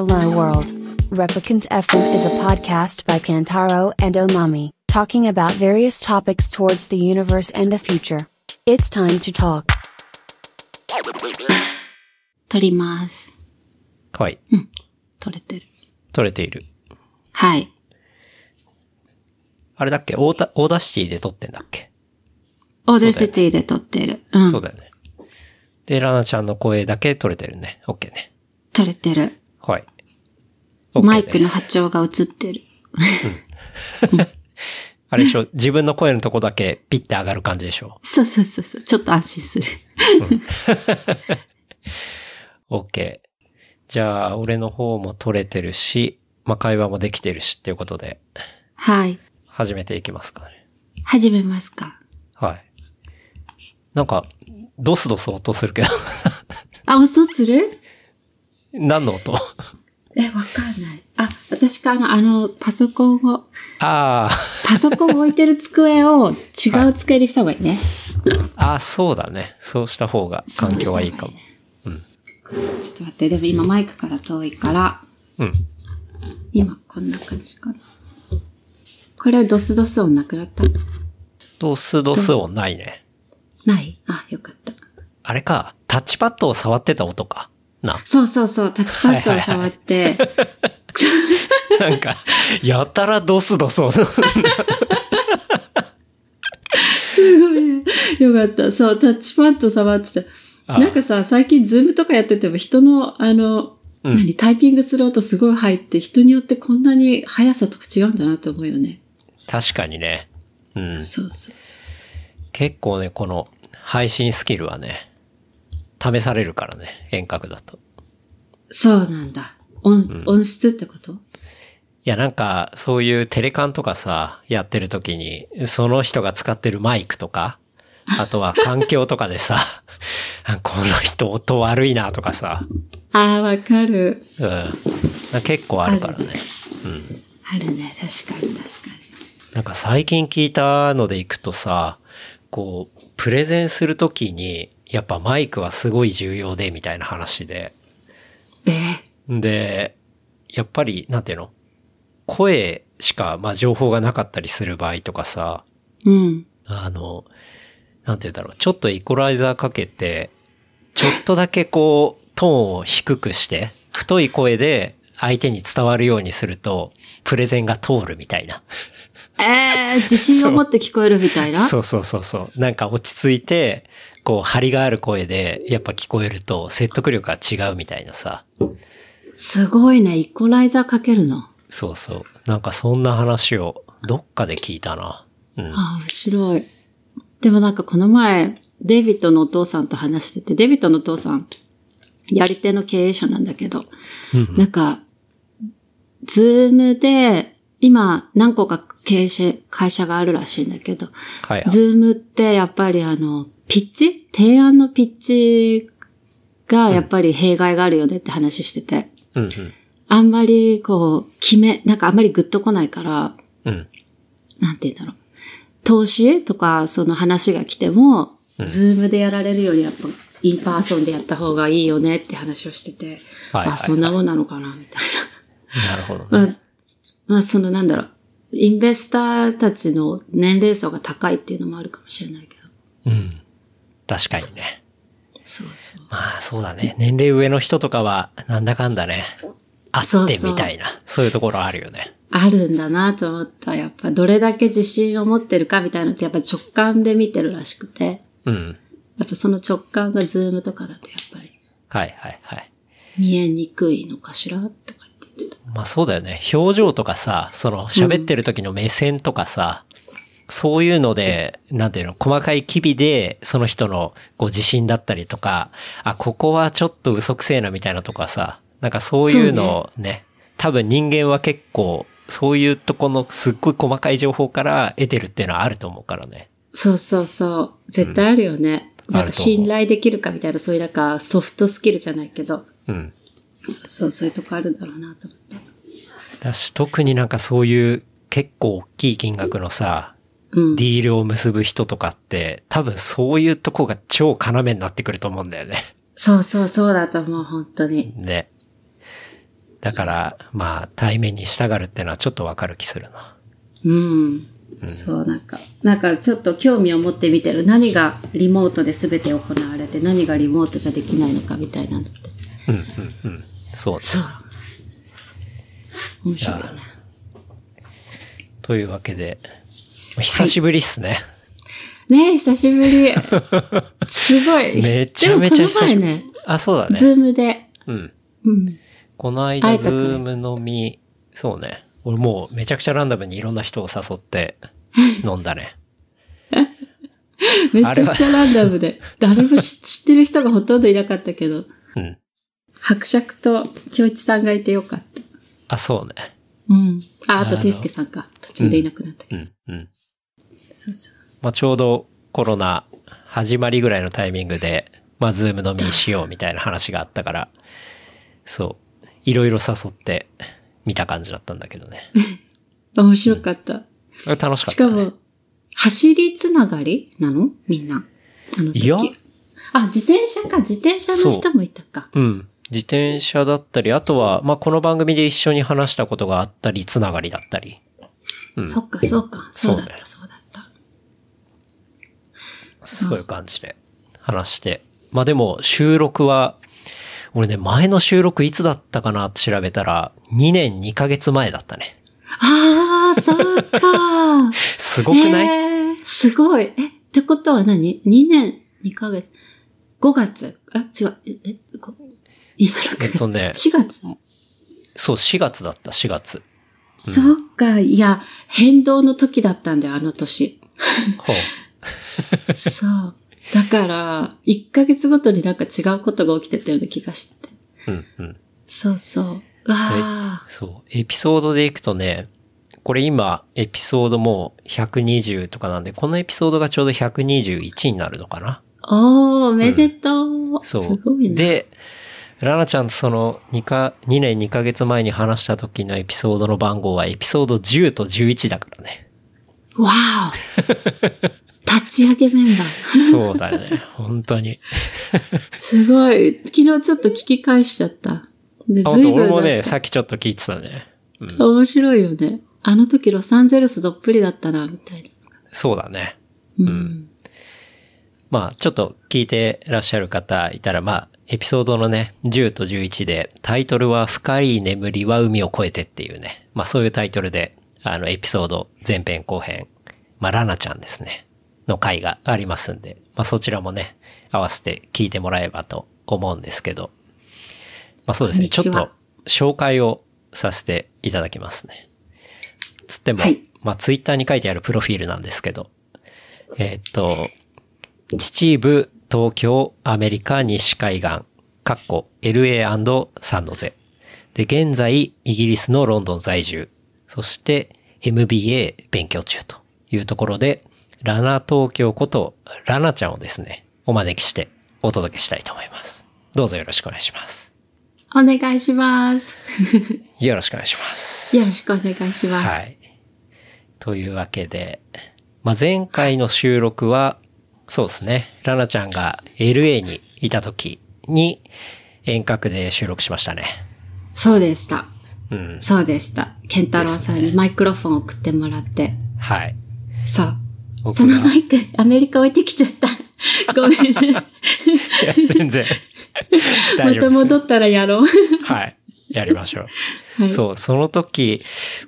[0.00, 0.72] Hello World.
[1.10, 6.96] Replicant FM is a podcast by Kantaro and Omami, talking about various topics towards the
[6.96, 8.26] universe and the future.
[8.64, 9.66] It's time to talk.
[12.48, 13.34] 撮ります。
[14.14, 14.38] はい。
[15.18, 15.66] 撮れてる。
[16.14, 16.64] 取れている。
[17.32, 17.70] はい。
[19.76, 21.90] あれだっけオーダオーダーシティで撮ってんだっけ、
[22.86, 24.22] オーダーシティで撮ってる。
[24.32, 24.50] うん。
[24.50, 24.90] そうだよね。
[25.84, 27.82] で、ラナちゃんの声だけ取れてるね。
[27.86, 28.32] OK ね。
[28.72, 29.39] 撮れてる。
[29.60, 29.84] はい。
[30.94, 32.62] マイクの波長が映ってる。
[35.10, 35.46] あれでしょ？
[35.54, 38.00] 自分の声のとこだけピッて上がる感じでしょ？
[38.02, 38.82] そうそうそうそう。
[38.82, 39.66] ちょっと安心する。
[42.70, 43.20] ?OK。
[43.88, 48.20] じゃあ、俺の方も取れてるし、まあ、会話もできてるしっていうことで、
[48.74, 49.18] はい。
[49.46, 50.66] 始めていきますかね。
[51.04, 52.00] 始めますか。
[52.34, 52.64] はい。
[53.94, 54.26] なんか、
[54.78, 55.88] ドスドス音するけど、
[56.86, 57.79] あ、音する？
[58.72, 59.34] 何の音？
[60.16, 61.02] え、わかんない。
[61.16, 63.44] あ、私かな、あの、パソコンを、
[63.78, 64.30] あ
[64.64, 66.34] パソコン置いてる机を違
[66.88, 67.78] う机にした方がいいね。
[68.56, 69.56] あ、ああ、そうだね。
[69.60, 71.32] そうした方が環境はいいかも。
[71.84, 72.02] うん。
[72.80, 75.02] ちょっと待って、でも今マイクから遠いから、
[75.38, 75.54] うん。
[76.52, 77.76] 今こんな感じかな。
[79.16, 80.64] これドスドス音なくなった？
[81.58, 83.04] ドスドス音ないね。
[83.64, 84.00] ない？
[84.06, 84.72] あ、よかった。
[85.22, 87.50] あれか、タッチパッドを触ってた音か。
[87.82, 88.00] な。
[88.04, 90.18] そうそうそう、タッチパッドを触って、
[91.78, 92.16] なんか、
[92.62, 94.00] やたらドスドス音。
[98.18, 98.72] よかった。
[98.72, 100.28] そう、タッチパッド触ってた。
[100.66, 109.00] あなんかさ、最近ズームとかやってても人の、あの、うん何、タイピングする音すごい入って、人によってこんなに速さとか違うんだなと思うよね。
[109.46, 110.28] 確かにね。
[110.74, 111.02] うん。
[111.02, 111.82] そうそうそう。
[112.52, 115.09] 結構ね、この配信スキルはね、
[116.02, 117.78] 試されるからね、遠隔だと。
[118.70, 119.56] そうなんだ。
[119.82, 121.12] 音、音質ってこと？
[121.12, 121.16] い
[122.04, 127.58] や、なんか、そういうテレカンとかさ、やってる時に、その人が使ってるマイクとか、
[128.18, 129.58] あとは環境とかでさ、
[130.44, 132.66] あ この人音悪いなとかさ、
[133.12, 134.24] ああ、わかる。
[134.38, 135.42] うん。
[135.42, 136.40] 結構あるからね。
[136.84, 137.22] うん。
[137.44, 137.96] あるね。
[138.00, 139.00] 確かに確かに。
[139.52, 141.98] なんか最近聞いたのでいくとさ、
[142.50, 147.72] こう、プレゼンするときに、やっぱマイクはすごい重要で、みたいな話で。
[148.66, 148.72] え
[149.28, 149.96] で、
[150.48, 151.50] やっぱり、なんていうの？
[152.26, 155.64] 声しか、まあ、情報がなかったりする場合とかさ、
[156.04, 156.46] うん。
[156.66, 157.24] あの、
[158.04, 160.30] なんて言うんだろう、ちょっとイコライザーかけて、
[160.94, 166.92] ちょっとだけこう、トーンを低くして、太い声で相手に伝わるようにすると、
[167.24, 168.62] プレゼンが通るみたいな。
[169.38, 171.58] えー、自信を持って聞こえるみたいな？
[171.66, 172.60] そうそうそうそう。
[172.60, 173.89] なんか落ち着いて、
[174.24, 178.44] こう、張りがある声で、やっぱ聞こえると説得力が違うみたいなさ。
[179.34, 180.16] すごいね。
[180.16, 181.48] イコライザーかけるの。
[181.68, 182.24] そうそう。
[182.46, 185.26] なんかそんな話を、どっかで聞いたな。
[185.56, 185.72] うん。
[185.72, 186.66] ああ、面白い。
[187.40, 191.46] でもなんかこの前、デイビッドのお父さんと話してて、デイビッドのお父さん、
[192.30, 193.84] やり手の経営者なんだけど、
[194.34, 195.00] うんなんか、
[196.24, 201.08] ズームで、今何個か経営者、会社があるらしいんだけど、
[201.42, 201.64] はい。
[201.66, 204.28] ズームってやっぱりあの、ピッチ？
[204.32, 205.90] 提案のピッチ
[206.66, 209.72] がやっぱり弊害があるよねって話してて、うんうん。
[210.08, 213.88] あんまりこう、決め、なんかあんまりグッとこないから、うん。
[214.58, 215.14] なんて言うんだろう。
[215.84, 220.08] 投資とかその話が来ても、うんズームでやられるよりやっぱ、
[220.42, 225.02] in person でやった方がいいよねって話をしてて、はいはいはいあ、そんなもんなのかな、みたい
[225.88, 226.26] な るほどな。
[226.30, 226.58] まね。
[226.58, 226.92] あ、
[227.26, 228.10] まあ、そのなんだろう。
[228.52, 233.12] investor たちの年齢層が高いっていうのもあるかもしれないけど。
[233.12, 233.39] うん。
[234.10, 234.82] 確かにね。
[235.44, 236.06] そうそう。
[236.10, 236.96] まあそうだね。
[236.98, 239.24] 年齢上の人とかは、なんだかんだね。
[239.92, 241.00] あってみたいな。
[241.06, 242.16] そういうところあるよね。
[242.32, 243.76] あるんだなと思った。
[243.76, 248.76] やっぱどれだけ自信を持ってるかみたいなのってやっぱ直感で見てるらしくて、うん。
[249.16, 252.72] やっぱその直感がズームとかだとやっぱりはいはいはい。
[253.18, 254.94] 見えにくいのかしらとかって
[255.38, 255.70] 言ってた。
[255.72, 256.40] まあそうだよね。
[256.52, 259.84] 表情とかさ、その喋ってる時の目線とかさ、
[260.50, 265.70] そういうので、なんていうの、細かい機微で、その人のこう自信だったりとか、
[266.04, 270.24] あ、ここはちょっと嘘くせえなみたいなとかさ、なんかそういうのをね、
[270.56, 276.48] 多分人間は結構、そういうとこのすっごい細かい情報から得てるっていうのはあると思うからね。
[276.72, 277.72] そうそうそう。
[277.90, 278.92] 絶対あるよね。
[279.10, 283.12] んなんか信頼できるかみたいな、そういうなんかソフトスキルじゃないけど、うん。
[283.68, 285.56] そうそう、そういうとこあるんだろうなと思って。
[286.40, 290.19] だし、特になんかそういう結構大きい金額のさ、うん。
[290.52, 295.84] ディールを結ぶ人とかって、多分そういうとこが超要になってくると思うんだよね。
[296.16, 298.12] そうそうそうだと思う、本当に。
[298.16, 298.50] ね。
[299.80, 303.36] だから、まあ、対面に従うっていうのはちょっとわかる気するな。
[303.84, 304.46] うん。
[304.82, 307.64] そう、なんか、なんかちょっと興味を持って見てる。
[307.64, 312.10] 何がリモートで全て行われて、何がリモートじゃできないのかみたいなのって。
[312.68, 312.84] うん、うん、
[313.24, 313.44] うん。
[313.74, 314.00] そうね。
[314.02, 314.22] そう。
[316.24, 316.80] 面白いよね。
[318.62, 319.38] というわけで、
[320.20, 321.18] 久しぶりっすね。
[322.08, 323.14] ねえ、久しぶり。
[324.08, 324.82] すごい。
[324.82, 326.06] めちゃめちゃ久しぶり。
[326.06, 327.12] ね、あ、そうだズね。
[327.12, 328.12] ームで、うん。
[328.44, 328.78] うん。
[329.16, 330.98] この間、ズーム飲み、
[331.32, 331.84] そうね。
[332.04, 334.56] 俺もうめちゃくちゃランダムにいろんな人を誘って
[335.22, 335.76] 飲んだね。
[337.72, 339.00] めちゃくちゃランダムで。
[339.18, 341.66] 誰も知知ってる人がほとんどいなかったけど、
[341.96, 342.18] うん。
[342.72, 345.22] 伯爵と京一さんがいてよかった。
[345.68, 346.36] あ、そうね。
[346.68, 347.00] うん。
[347.26, 348.28] あ、あと、ていすけさんか。
[348.40, 349.42] 途中でいなくなったけど。
[349.42, 349.52] うん、うん。
[350.80, 351.14] そうそう。
[351.42, 352.84] まあ、ちょうどコロナ
[353.26, 357.48] 始まりぐらいのタイミングで、まあ、ズーム飲みしようみたいな話があったから、
[358.46, 359.06] そう。
[359.24, 360.26] いろいろ誘って
[360.86, 362.00] 見た感じだったんだけどね。
[362.96, 363.82] 面白かった。
[364.26, 364.66] 楽しかった、ね。
[364.72, 365.12] しかも、
[365.74, 367.14] 走りつながり？
[367.18, 367.50] なの？
[367.68, 368.04] みんな？
[368.56, 368.96] あの時いや
[369.74, 370.58] あ、自転車か。
[370.58, 372.08] 自転車の人もいたか。
[372.14, 372.48] うん。
[372.70, 377.76] 自転車だったり、あとは、まあ、この番組で一緒に話したことがあったり、つながりだったり。
[378.56, 378.68] うん。
[378.68, 379.50] そっか、そうか。
[379.52, 380.09] そうだっそうねた、そうだった。
[382.96, 383.76] そういう感じで
[384.20, 384.84] 話して。
[385.10, 386.56] まあ、でも、収録は、
[387.32, 391.96] 俺ね、前の収録いつだったかなって調べたら、2年2ヶ月前だったね。
[392.40, 394.52] ああ、そうか。
[394.78, 396.72] すごくない、えー、すごい。
[396.76, 399.30] え、ってことは何 ?2 年2ヶ月
[400.00, 400.58] ？5月？
[400.72, 401.16] あ、違う。
[401.26, 401.94] え、え、こ
[402.56, 404.02] 今えっとね、4月？
[404.96, 406.42] そう、4月だった、4月。
[407.00, 407.78] そっか。
[407.78, 410.60] いや、変動の時だったんだよ、あの年。
[411.18, 411.36] ほう。
[412.56, 413.14] そう。
[413.52, 417.54] だから、1ヶ月ごとになんか違うことが起きてたような気がしてて。
[417.88, 418.36] うん、うん。
[418.66, 419.42] そうそう。
[419.64, 419.76] うわ
[420.42, 420.44] あ。
[420.46, 420.88] そう。
[420.90, 422.28] エピソードでいくとね、
[422.82, 430.60] これ今、エピソードもう120とかなんで、このエピソードがちょうど121になるのかなおー、おめでとう。
[430.62, 430.84] そう。
[430.84, 431.34] すごいね。
[431.34, 431.66] で、
[432.40, 439.10] ラナちゃんとその2か、2年2ヶ月前に話した時のエピソードの番号はエピソード10と11だからね。
[439.76, 441.39] わお。
[441.66, 443.10] 立ち上げメンバー。
[443.10, 443.82] そうだね。
[443.94, 444.58] 本当に。
[445.58, 446.40] すごい。
[446.44, 448.28] 昨日ちょっと聞き返しちゃった。
[448.68, 450.86] で、随分俺もね、さっきちょっと聞いてたね。
[451.20, 451.36] うん。
[451.56, 452.40] 面白いよね。
[452.62, 455.08] あの時ロサンゼルスどっぷりだったな、みたいな。
[455.52, 456.16] そうだね。
[456.58, 457.08] うん。
[458.30, 469.68] まあ、ちょっと聞いてらっしゃる方いたら、まあ、エピソードのね、10と11で、タイトルは深い眠りは海を越えてっていうね、まあそういうタイトルで、あの、エピソード前編後編、
[470.18, 471.26] まあ、ラナちゃんですね、
[471.70, 473.96] の回がありますんで、まあそちらもね、
[474.30, 476.90] 合わせて聞いてもらえばと思うんですけど、
[478.06, 478.90] まあそうですね、ちょっと
[479.26, 480.02] 紹介を
[480.32, 481.88] させていただきますね。
[482.88, 485.70] つっても、はいまあツイッターに書いてあるプロフィールなんですけど、
[486.56, 487.22] えーっと、
[488.16, 491.20] 秩父、東京、アメリカ、西海岸、
[491.62, 493.76] カッコ、LA& サンノゼ。
[494.34, 496.68] で、現在、イギリスのロンドン在住。
[497.06, 499.58] そして、MBA 勉強中と
[499.90, 500.64] いうところで、
[501.02, 502.34] ラナ東京こと、
[502.66, 504.48] ラナちゃんをですね、お招きして
[504.82, 506.04] お届けしたいと思います。
[506.34, 507.52] どうぞよろしくお願いします。
[508.14, 509.36] お願いします。
[510.20, 511.34] よろしくお願いします。
[511.34, 512.48] よろしくお願いします。
[512.48, 512.76] はい。
[513.78, 514.80] というわけで、
[515.42, 517.16] まあ、前回の収録は、
[517.68, 521.40] そうですね、ラナちゃんが LA にいた時に
[522.04, 523.46] 遠隔で収録しましたね。
[524.14, 524.84] そうでした。
[525.30, 525.58] うん。
[525.62, 526.34] そうでした。
[526.48, 528.92] ケンタロウさんにマイクロフォン送ってもらって。
[529.18, 529.56] はい。
[530.04, 530.36] そう。
[530.82, 532.88] 僕そのがマイク、アメリカ置いてきちゃった。
[533.54, 533.90] ごめんね。
[534.00, 534.24] いや、
[535.34, 535.64] 全然。
[536.76, 537.00] 大ま。
[537.00, 538.06] た戻ったらやろう。
[538.44, 538.76] はい。
[539.10, 539.66] やりましょ
[540.18, 540.22] う。
[540.22, 540.32] はい。
[540.32, 541.42] そう、その時、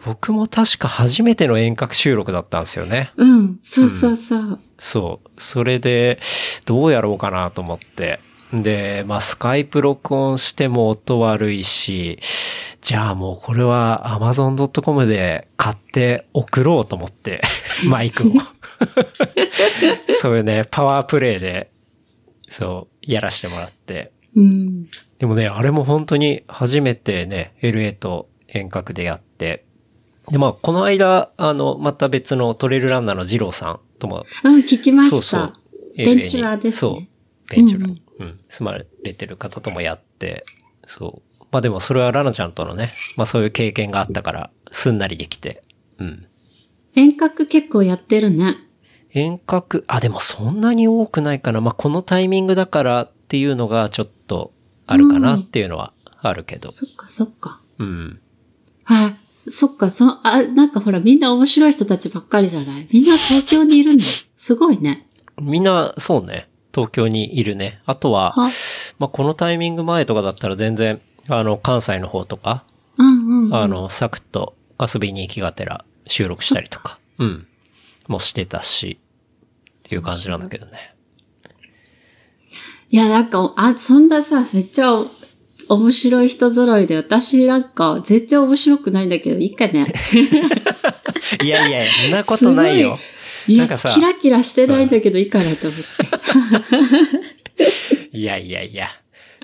[0.05, 3.13] 僕も確か初めての遠隔収録だったんですよね。
[3.17, 3.59] うん。
[3.63, 4.59] そうそうそう。
[4.79, 5.31] そう。
[5.41, 6.19] それで、
[6.65, 8.21] どうやろうかなと思って。
[8.53, 12.19] で、まあ、スカイプ録音しても音悪いし、
[12.83, 17.41] じゃあもうこれは amazon.com で買って送ろうと思って、
[17.89, 18.33] マイクを。
[20.21, 21.71] そういうね、パワープレイで、
[22.49, 24.11] そう、やらしてもらって。
[24.35, 24.89] うん。
[25.21, 29.65] でもね、あれも本当に初めてね、LA と遠隔でやって。
[30.29, 35.17] で、まあ、この間、あの、また別のトレイルランナーの二郎さんともうん、聞きました。
[35.17, 35.53] そうそう。
[35.97, 37.55] ベンチュラーですねそう。
[37.55, 37.93] ベンチュラー。
[37.93, 40.45] ううんん、住まれてる方ともやって、
[40.85, 41.32] そう。
[41.53, 45.63] まあでもそれはラナちゃんとのね、まあそういう経験があったから、すんなりできて。
[45.99, 46.27] うん。
[46.95, 48.57] 遠隔結構やってるね。
[49.13, 51.61] 遠隔、あ、でもそんなに多くないかな。
[51.61, 54.53] まあこのタイミングだからっていうのがちょっと
[54.87, 56.73] あるかなっていうのはあるけど。
[56.73, 57.61] そっかそっか。
[57.79, 58.21] うん。
[58.85, 59.17] はい。
[59.51, 62.89] そっか、そ、あ、なんかほら、みんな面白い人たちばっかりじゃない？
[62.93, 64.05] みんな東京にいるんだ。
[64.37, 65.07] すごいね。
[65.41, 66.49] みんな、そうね。
[66.73, 67.83] 東京にいるね。
[67.85, 68.51] あとは、は、
[69.01, 72.65] まあ、このタイミング前とかだったら全然、あの、関西の方とか、
[72.99, 73.55] うんうん、うん。
[73.55, 77.47] あの、サクッと遊びに行きがてら収録したりとか、うん。
[78.09, 78.99] もしてたし、
[79.81, 80.95] っていう感じなんだけどね。
[82.91, 85.11] いや、なんか、あ、そんなさ、めっちゃお
[85.69, 89.87] 面白い人揃いで、私なんか、全然面白くないんだけど、いいかね。
[91.43, 92.99] いやいや、そんなことないよ。
[93.47, 95.87] いや、なんかさキラキラしてないんだけど、いいかなと思って。
[98.17, 98.89] いやいやいや。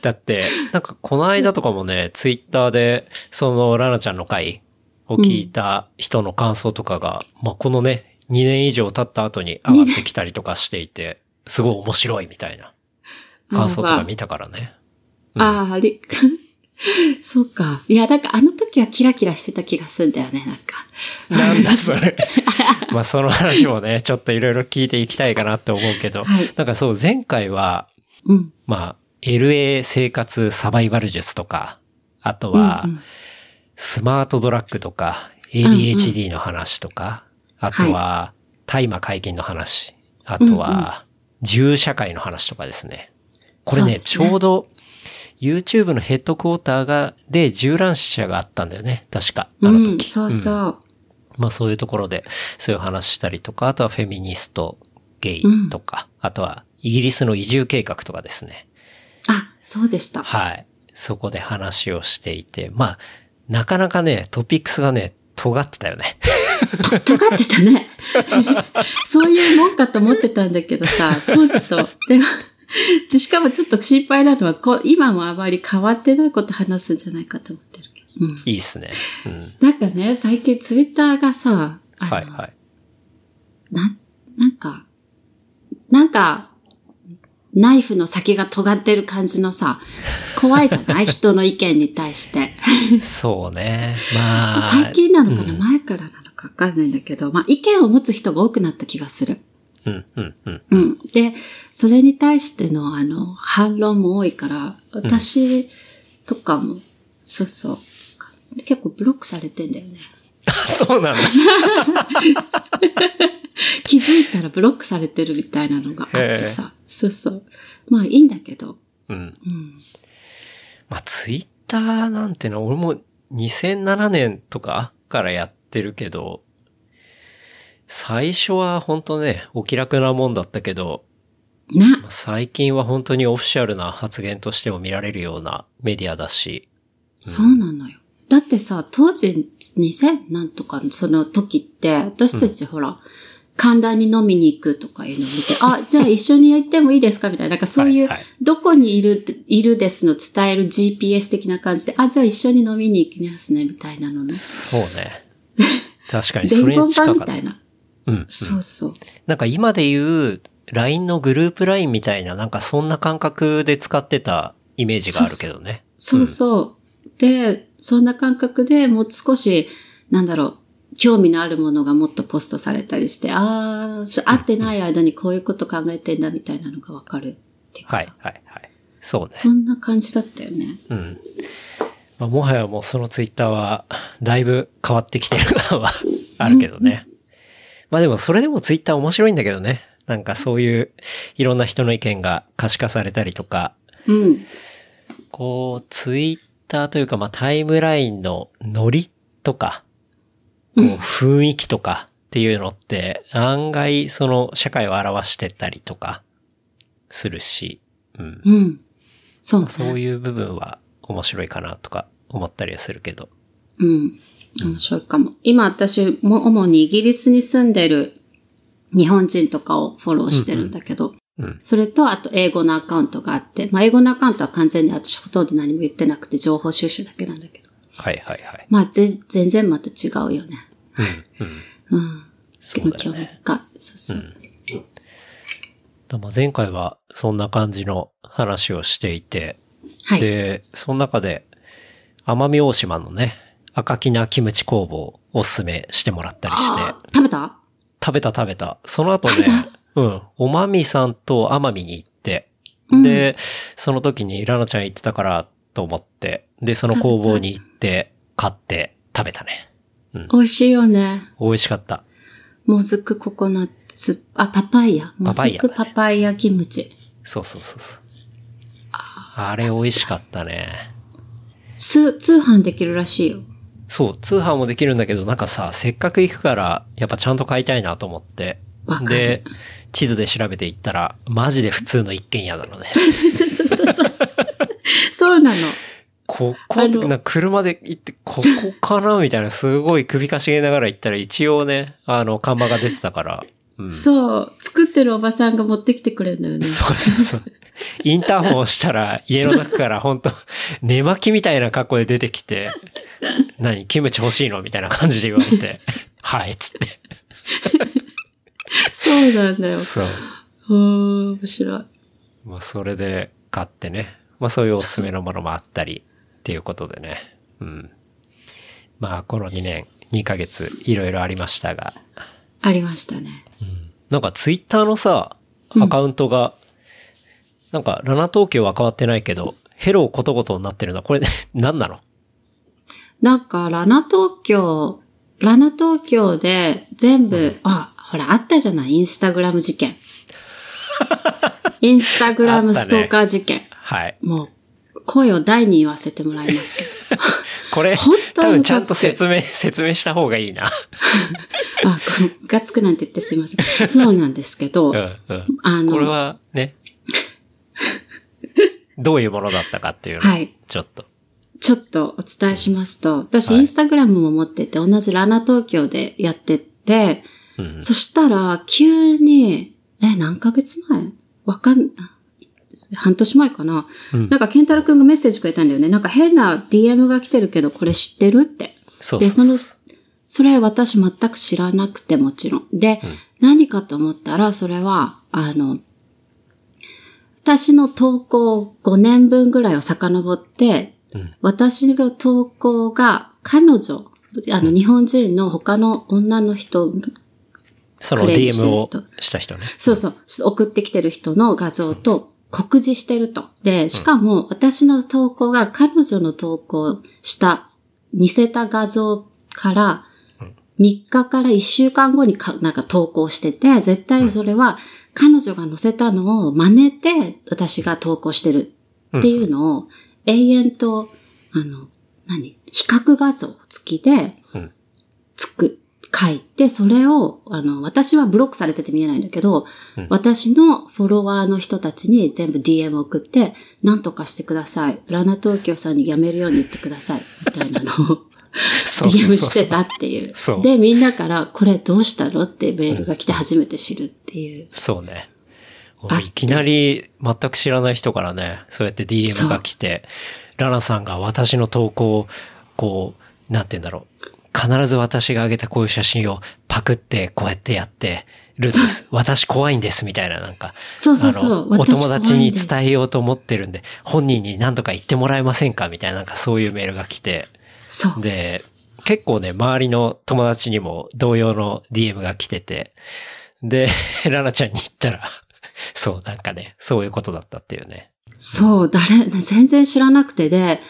[0.02, 4.62] だって、なんかこの間とかもね、ツイッターで、そのラナちゃんの回
[5.06, 12.74] を聞いた人の感想とかが、まあこのね、2年以上経った後に上がってきたりとかしていて、すごい面白いみたいな
[13.50, 14.72] 感想とか見たからね。
[14.72, 14.78] うん
[15.40, 16.00] ああ、あれ、
[17.22, 17.82] そうか。
[17.88, 20.86] いや、なんかあの時はキラキラしてた気がするんだよね、なんか。
[21.28, 22.16] なんだそれ。
[22.92, 27.88] まあその話もね、ちょっといろいろ聞いていきたいかなって思うけど、はいなんかそう、前回は、
[28.26, 28.52] うん。
[28.66, 31.78] まあ、LA 生活サバイバル術とか、
[32.20, 33.00] あとはうんうん、
[33.76, 37.24] スマートドラッグとか、ADHD の話とか、
[37.58, 38.32] あとは、
[38.66, 41.06] 大麻解禁の話、あとは、
[41.42, 43.12] 銃社会の話とかですね。
[43.64, 44.66] これね、ねょうど、
[45.40, 49.06] YouTube のヘッドクォーターが、で、銃乱射があったんだよね。
[49.10, 49.48] 確か。
[49.62, 50.08] あのうん、時。
[50.08, 50.54] そうそう。
[50.54, 50.74] うん
[51.38, 52.24] まあそういうところで、
[52.58, 54.76] そういう話したりとか、あとはフェミニスト、
[55.20, 58.67] ゲイとか、あとはイギリスの移住計画とかですね。
[59.28, 60.22] あ、そうでした。
[60.24, 60.66] はい。
[60.94, 62.98] そこで話をしていて、まあ、
[63.48, 66.18] なかなかね、トピックスがね、尖ってたよね。
[67.04, 67.88] 尖ってたね。
[69.06, 71.88] そういうもんかと思ってたんだけどさ、当時と。
[72.08, 72.24] でも、
[73.16, 78.26] しかもちょっと心配なのは、こう今もあまり変わってないこと話すんじゃないかと思ってるけど。
[78.26, 78.42] うん。
[78.44, 78.90] いいっすね。
[79.24, 79.54] うん。
[79.60, 82.52] なんかね、最近ツイッターがさ、はいはい。
[83.70, 83.96] な、
[84.36, 84.84] なんか、
[85.90, 86.47] なんか、
[87.54, 89.80] ナイフの先が尖ってる感じのさ、
[90.38, 91.06] 怖いじゃない？
[91.10, 92.54] 人の意見に対して。
[93.00, 93.96] そうね。
[94.14, 94.70] まあ。
[94.70, 99.38] 最近なのかな、うん前からなのかわかんないんだけど、まあ意見を持つ人が多くなった気がする。
[99.86, 100.62] うん、うん、うん。
[100.70, 100.98] うん。
[101.12, 101.34] で、
[101.72, 105.68] それに対しての、あの、反論も多いから、私
[106.26, 106.80] とかも、
[107.22, 107.78] そうそう。
[108.64, 109.98] 結構ブロックされてんだよね。
[110.46, 111.20] あ そうなんだ。
[113.86, 116.72] 気づいたらブロックされてるみたいなのがあってさ。
[116.88, 117.46] そうそう。
[117.88, 118.78] まあいいんだけど。
[119.08, 119.16] うん。
[119.16, 119.78] うん。
[120.88, 122.96] まあ、ツイッターなんてのは、俺も
[123.32, 126.42] 2007年とかからやってるけど、
[127.86, 131.04] 最初は本当ね、お気楽なもんだったけど、
[131.70, 136.68] なまあ、最近は本当にオフィシャルな発言としても見られるようなメディアだし、
[137.20, 137.98] そうなのよ。
[138.28, 142.96] だってさ、当時2000なんとかのその時って、私たちほら、
[143.58, 148.08] 神田に飲みに行くとかいうのを見て、あ、じゃあ一緒に行ってもいいですかみたいな、なんかそういう、
[148.40, 154.32] どこにいる、いるですの伝える GPS 的な感じで、あ、じゃあ一緒に飲みに行きますね、みたいなのね。
[154.32, 155.24] そうね。
[156.08, 157.18] 確かに伝それに言近かった。
[157.18, 157.60] 版みたいな。
[158.06, 158.26] うん、うん。
[158.28, 158.92] そうそう。
[159.26, 160.40] なんか今で言う
[160.72, 165.82] LINE のグループ LINE みたいな、なんかそんな感覚で使ってたイメージがあるけどね。
[165.98, 167.10] そうそう。
[167.18, 169.68] で、そんな感覚でもう少し、
[170.10, 170.58] なんだろう、
[170.98, 178.70] 興味のあるものがもっとポストされたりして、ああ、会ってない間にこういうこと考えてんだみたいなのがわかるっていうはい、はい、はい。
[179.00, 179.30] そうね。
[179.34, 180.80] そんな感じだったよね。
[180.90, 181.20] うん。
[182.18, 183.84] まあ、もはやもうそのツイッターは、
[184.20, 185.92] だいぶ変わってきてる感は
[186.36, 187.06] あるけどね。
[187.90, 189.82] まあでもそれでもツイッター面白いんだけどね。
[190.06, 190.90] なんかそういう
[191.36, 193.74] いろんな人の意見が可視化されたりとか、
[194.06, 194.46] うん。
[195.30, 199.10] こう、ツイッターというか、まあタイムラインのノリ
[199.44, 199.84] とか、
[200.78, 206.22] こう雰囲気とかっていうのって、案外その社会を表してたりとか、
[207.10, 207.80] するし、
[208.18, 208.42] うん。
[208.44, 208.80] うん。
[209.40, 209.68] そうね。
[209.68, 213.28] そういう部分は面白いかなとか思ったりはするけど。
[213.78, 214.20] うん。
[214.60, 215.32] 面白いかも。
[215.42, 218.20] 今私も主にイギリスに住んでる
[218.92, 221.60] 日本人とかをフォローしてるんだけど、うん。
[221.62, 227.68] それと、あと英語のアカウントがあって、まあ英語のアカウントは完全に私ほとんど何も言ってなくて情報収集だけなんだけど。
[227.92, 228.66] はいはいはい。
[228.68, 230.67] まあぜ全然また違うよね。
[230.98, 231.46] うん。
[231.46, 231.62] うん。
[231.90, 232.24] うん。
[232.60, 233.26] そうだ興味。
[233.42, 233.80] 深い。
[233.80, 234.34] そうそう。
[236.08, 239.58] だまあ前回はそんな感じの話をしていて、
[240.04, 240.20] はい。
[240.20, 241.46] で、その中で
[242.26, 243.34] 奄美大島のね、
[243.74, 246.80] 赤きなキムチ工房をおすすめしてもらったりして、
[247.14, 247.56] 食べた？
[248.04, 248.78] 食べた食べた。
[248.84, 252.48] その後ね、うん、おまみさんと奄美に行って、
[252.90, 253.36] うんで、
[253.76, 259.67] その時にラナちゃん行ってたからと思って、で、その工房に行って買って食べたね。
[260.14, 261.28] 美味しいよね。
[261.40, 262.02] 美味しかった。
[262.66, 265.14] もずくココナッツ、あ、パパイヤ。
[265.18, 266.90] もずくパパイヤキムチ。
[267.22, 268.00] そうそうそうそう。
[268.92, 270.68] あれ美味しかったね。
[271.76, 273.38] 通、通販できるらしいよ。
[273.86, 279.04] そう、通販もできるんだけど、なんかさ、せっかく行くから、やっぱちゃんと買いたいなと思ってわか。
[279.04, 279.44] るで、
[279.92, 282.82] 地図で調べて行ったら、マジで普通の一軒家なのね。
[282.82, 284.12] そうそうそうそう。
[285.12, 285.56] そうなの。
[286.30, 288.42] ここ、な車で行って、ここ
[288.82, 293.44] かなみたいな、すごい首かしげながら行ったら、一応ね、あの、看板が出てたから。
[293.78, 293.90] うん。
[293.90, 294.52] そう。
[294.60, 296.66] 作ってるおばさんが持ってきてくれるんだよね。
[296.66, 297.42] そうそうそう。
[298.04, 300.30] インターホンしたら、家の中から本当
[300.82, 302.72] 寝巻きみたいな格好で出てきて、
[303.58, 303.86] 何？
[303.86, 304.60] キムチ欲しいの？
[304.62, 305.80] みたいな感じで言われて、
[306.20, 307.00] はい、つって。
[308.92, 309.80] そうなんだよ。
[309.80, 310.06] そう。
[310.68, 311.84] うーん、面白い。
[312.44, 314.18] まあ、それで買ってね。
[314.40, 316.04] まあ、そういうおすすめのものもあったり、
[316.48, 317.18] っていうことでね。
[317.60, 317.90] うん。
[319.00, 321.92] まあ、この2年、2ヶ月、いろいろありましたが。
[322.62, 323.44] ありましたね。
[324.08, 325.36] なんか、ツイッターのさ、
[325.78, 326.54] アカウントが、
[327.70, 331.20] なんか、ラナ東京は変わってないけど、ヘローことごとになってるのは、これ、
[331.52, 332.00] 何なの？
[333.20, 335.02] なんか、ラナ東京、
[335.40, 338.92] ラナ東京で全部、あ、ほら、あったじゃない？
[338.94, 339.98] インスタグラム事件。
[341.82, 343.66] インスタグラムストーカー事件。
[343.70, 344.16] はい。
[344.22, 344.48] もう、
[345.08, 346.90] 声を大に言わせてもらいますけど。
[347.72, 350.66] これ、本当に多分ちゃんと説明、説明した方がいいな。
[351.86, 351.98] あ、
[352.46, 353.88] ガツくなんて言ってすいません。
[353.88, 355.46] そうなんですけど、うん、うん。
[355.62, 356.74] あの、これは、ね。
[358.98, 361.06] どういうものだったかっていうのをはいちょっと。
[361.60, 367.24] ちょっとお伝えしますと、私、はいインスタグラムも持ってて、同じラナ東京でやってて、
[367.56, 367.82] うん。
[367.82, 371.12] そしたら、急に、え、何ヶ月前？
[371.46, 371.90] わかん、
[372.94, 374.28] 半年前かな、うん。
[374.28, 375.88] なんか、ケンタロウくんがメッセージくれたんだよね。
[375.88, 378.76] なんか変な DM が来てるけど、これ知ってるって。
[379.00, 379.46] そうで、そう。
[379.46, 379.56] の
[380.30, 382.66] それ私全く知らなくてもちろん。
[382.72, 383.18] で、うん。
[383.40, 385.78] 何かと思ったら、それは、あの、
[387.42, 391.34] 私の投稿5年分ぐらいを遡って、うん。
[391.40, 394.10] 私の投稿が彼女、
[394.50, 396.92] あの、日本人の他の女の人、
[398.00, 399.04] その DM るを人。
[399.20, 399.66] した人ね。
[399.78, 403.46] そうそう、送ってきてる人の画像と酷似してると。
[403.62, 407.70] で、しかも私の投稿が彼女の投稿した、
[408.12, 410.04] 似せた画像から、
[410.78, 414.78] 3日から1週間後にかなんか投稿してて、絶対それは
[415.12, 418.72] 彼女が載せたのを真似て私が投稿してる
[419.16, 419.88] っていうのを
[420.26, 421.08] 永遠と、
[421.52, 421.88] あの、
[422.26, 422.58] 何？
[422.70, 424.72] 比較画像付きでうん、
[425.34, 425.80] つく、
[426.14, 429.66] 書いて、それを、あの、私はブロックされてて見えないんだけど、
[429.96, 435.00] うん私のフォロワーの人たちに全部 DM 送って、なんとかしてください。
[435.06, 437.22] ラナ東京さんに辞めるように言ってください。
[437.46, 438.28] みたいなのを
[438.86, 440.32] そうそう DM そうしてたっていう。
[440.34, 444.68] そうで、みんなから、これどうしたのってメールが来て初めて知るっていう。
[444.70, 445.30] そうね。
[446.08, 450.04] あっていきなり全く知らない人からね、そうやって DM が来て、
[450.56, 452.28] ラナさんが私の投稿を、
[452.76, 453.14] こ
[453.50, 454.17] う、なんて言うんだろう。
[454.54, 458.26] 必ず私が上げたこういう写真をパクってこうやってやって
[458.58, 459.06] るんです。
[459.12, 460.74] 私怖いんですみたいななんか。
[460.96, 467.48] そうそうそうあのお私友達に伝えようと思ってるんで、本人に何とか言ってもらえませんかみたいななんかそういうメールが来て。
[467.88, 468.20] そう。
[468.22, 468.64] で、
[469.04, 472.94] 結構ね、周りの友達にも同様の DM が来てて、
[473.62, 473.88] で、
[474.28, 475.30] ラナちゃんに言ったら、
[475.94, 478.10] そう、なんかね、そういうことだったっていうね。
[478.36, 480.80] そう、誰、全然知らなくてで、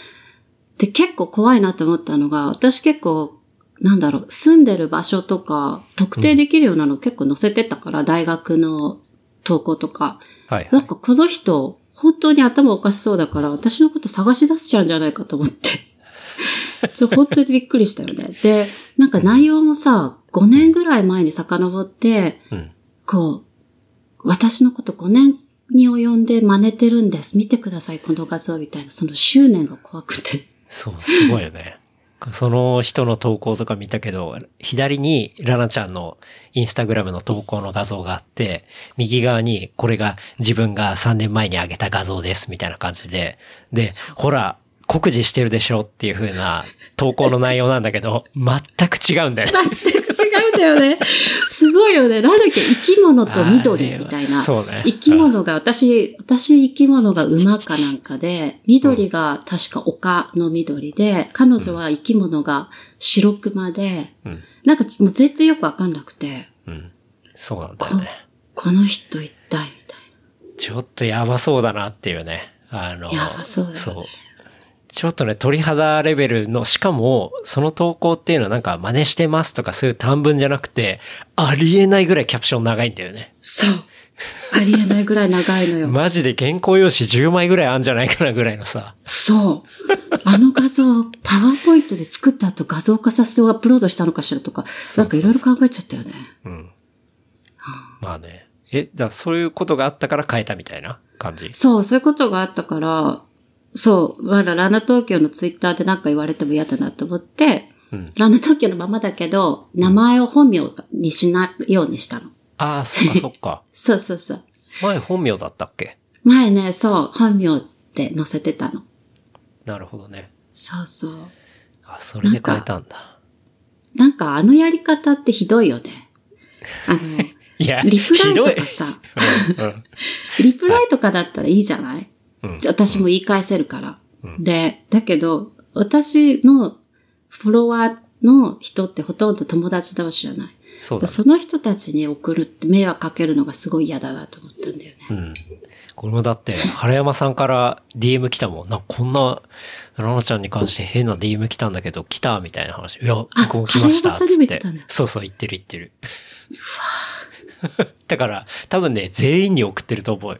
[0.79, 3.38] で、結構怖いなと思ったのが、私結構、
[3.80, 9.00] なんだろう、住んでる場所とか、特定できるようなの結構載せてたから、大学の
[9.44, 10.18] 投稿とか。
[10.48, 10.68] はい、はい。
[10.72, 15.80] なんかこの人、本当に頭おかしそうだから、私のこと探し出しちゃうんじゃないかと思って。
[16.94, 18.36] ちょ、本当にびっくりしたよね。
[18.42, 22.70] で、なんか内容もさ、5年ぐらい前に遡って、うん。
[23.06, 25.36] こう、私のこと5年
[25.70, 27.36] に及んで真似てるんです。
[27.36, 28.90] 見てください、この画像みたいな。
[28.90, 30.48] その執念が怖くて。
[30.68, 31.78] そう、すごいよね。
[32.33, 36.18] その人の投稿とか見たけど、左にラナちゃんの
[36.52, 38.64] インスタグラムの投稿の画像があって、
[38.96, 43.38] 右側にこれが自分が3年前に上げた画像ですみたいな感じで、
[43.72, 46.64] で、ほら、酷似してるでしょっていう風な
[46.96, 49.77] 投稿の内容なんだけど、全く違うんだよね。
[49.83, 50.98] 全く違うんだよね。
[51.46, 52.22] すごいよね。
[52.22, 54.42] なんだっけ、生き物と緑みたいな。
[54.42, 54.83] そうね。
[54.87, 64.42] 生き物が、私、私生き物が馬かなんかで、緑が確か丘の緑で、彼女は生き物が白熊で、うん。
[64.64, 66.90] なんかもう全然よくわかんなくて、うん。
[67.35, 68.09] そうなんだこよね。
[68.55, 70.01] この人一体みたい
[70.57, 72.55] ちょっとやばそうだなっていうね。
[72.70, 74.05] あの、やばそうだよねそう。
[74.88, 81.01] ちょっとね、鳥肌レベルの、しかも、その投稿っていうのはなんか真似してますとかそういう短文じゃなくて、
[81.37, 83.35] ありえないぐらいキャプション長いんだよね。
[83.40, 83.70] そう。
[84.53, 85.88] ありえないぐらい長いのよ。
[85.88, 88.94] マジで原稿用紙10枚ぐらいあるんじゃないかなぐらいのさ。
[89.05, 90.18] そう。
[90.24, 94.64] あの画像、パワーポイントで作った後画像化させてアップロードしたのかしらとか、
[94.96, 96.12] なんかいろいろ考えちゃったよね。
[96.44, 96.70] うん。
[98.01, 98.48] まあね。
[98.72, 101.51] え、だそういうことがあったから変えたみたいな感じ？
[101.53, 103.22] そう、そういうことがあったから、
[103.78, 108.12] そう、まだランナ東京のツイッターでなんか言われても嫌だなと思って、うん。
[108.16, 110.60] ランナ東京のままだけど、名前を本名
[110.92, 112.30] にしないようにしたの。
[112.58, 113.62] ああ、そっかそっか。
[113.72, 114.42] そうそうそう。
[114.82, 115.96] 前本名だったっけ？
[116.24, 117.60] 前ね、そう、本名っ
[117.94, 118.82] て載せてたの。
[119.64, 120.32] なるほどね。
[120.52, 121.16] そうそう。
[121.84, 123.18] あ、それで変えたんだ。
[123.94, 126.10] なんかあのやり方ってひどいよね。
[126.86, 126.98] あの、
[127.58, 128.98] いや、リプライとかさ、
[129.56, 129.84] うんうん
[130.42, 131.98] リプライとかだったらいいじゃない？
[131.98, 132.06] うん
[132.66, 133.98] 私も言い返せるから。
[134.24, 136.77] うんで、だけど、私の
[137.29, 140.55] フォロワーの人ってほとんど友達同士じゃない。
[140.81, 141.05] そ。
[141.07, 144.96] その人たちに送るって迷惑かけるのがすごい嫌だなと思ったんだよね。
[145.11, 145.35] うん。
[145.94, 148.68] これもだって、原山さんから DM 来たもん。
[148.68, 149.42] な、こんな、
[149.96, 153.01] ラナちゃんに関して変な DM 来たんだけど、来たみたいな話。
[153.01, 154.11] いや、僕も来ました。
[154.11, 155.92] 原山さんにも言ってそうそう、言ってる言ってる。
[158.07, 160.38] だから、多分ね、全員に送ってると思うよ。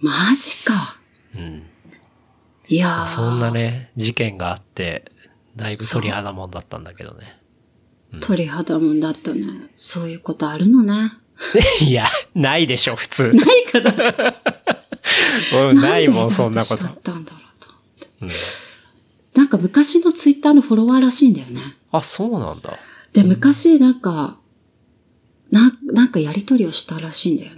[0.00, 0.98] マジか。
[1.34, 1.62] うん。
[2.68, 3.06] いやー。
[3.06, 5.12] そんなね、事件があって、
[5.56, 7.38] だいぶ鳥肌もんだったんだけどね。
[8.20, 9.46] 鳥肌もんだったね。
[9.74, 11.12] そういうことあるのね。
[11.80, 13.32] いや、ないでしょ、普通。
[13.32, 14.36] ないから。
[15.70, 16.90] うんないもん、そんなことだ。
[16.90, 17.68] ったんだろうと。
[18.22, 18.30] うん
[19.34, 21.76] なんか昔のツイッターのフォロワーらしいんだよね。
[21.92, 22.76] あ、そうなんだ。
[23.12, 24.36] で、昔なんか、
[25.52, 27.57] な、なんかやりとりをしたらしいんだよね。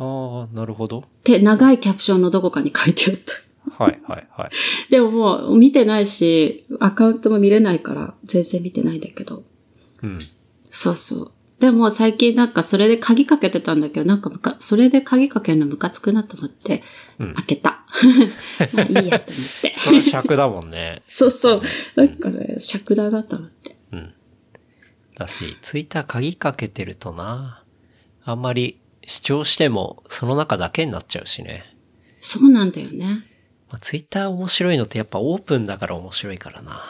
[0.00, 1.00] ああ、なるほど。
[1.00, 3.84] って長いキャプションのどこかに書いてあった。
[3.84, 4.50] はい、はい、はい。
[4.90, 9.42] でももう見てないし、アカウントも見れないから全然見てないんだけど。
[10.02, 10.26] うん。
[10.70, 11.32] そうそう。
[11.60, 16.82] でも最近なんかそれで鍵かけてたんだけど、なんかむか、それで鍵かけるのムカつくなと思って、
[17.18, 17.84] うん開けた。
[18.72, 19.74] まあいいやと思って。
[19.76, 21.02] それは尺だもんね。
[21.08, 21.62] そうそう。
[21.96, 23.76] なんかね、尺だなと思って。
[23.92, 24.14] うん。
[25.14, 27.62] だし、ツイッター鍵かけてるとな、
[28.24, 28.78] あんまり
[29.10, 31.64] 主張してもその中だけになっちゃうしね。
[32.20, 33.24] そうなんだよね。
[33.68, 36.82] まあ、ツイッター面白いのってやっぱオープンだから面白いからな。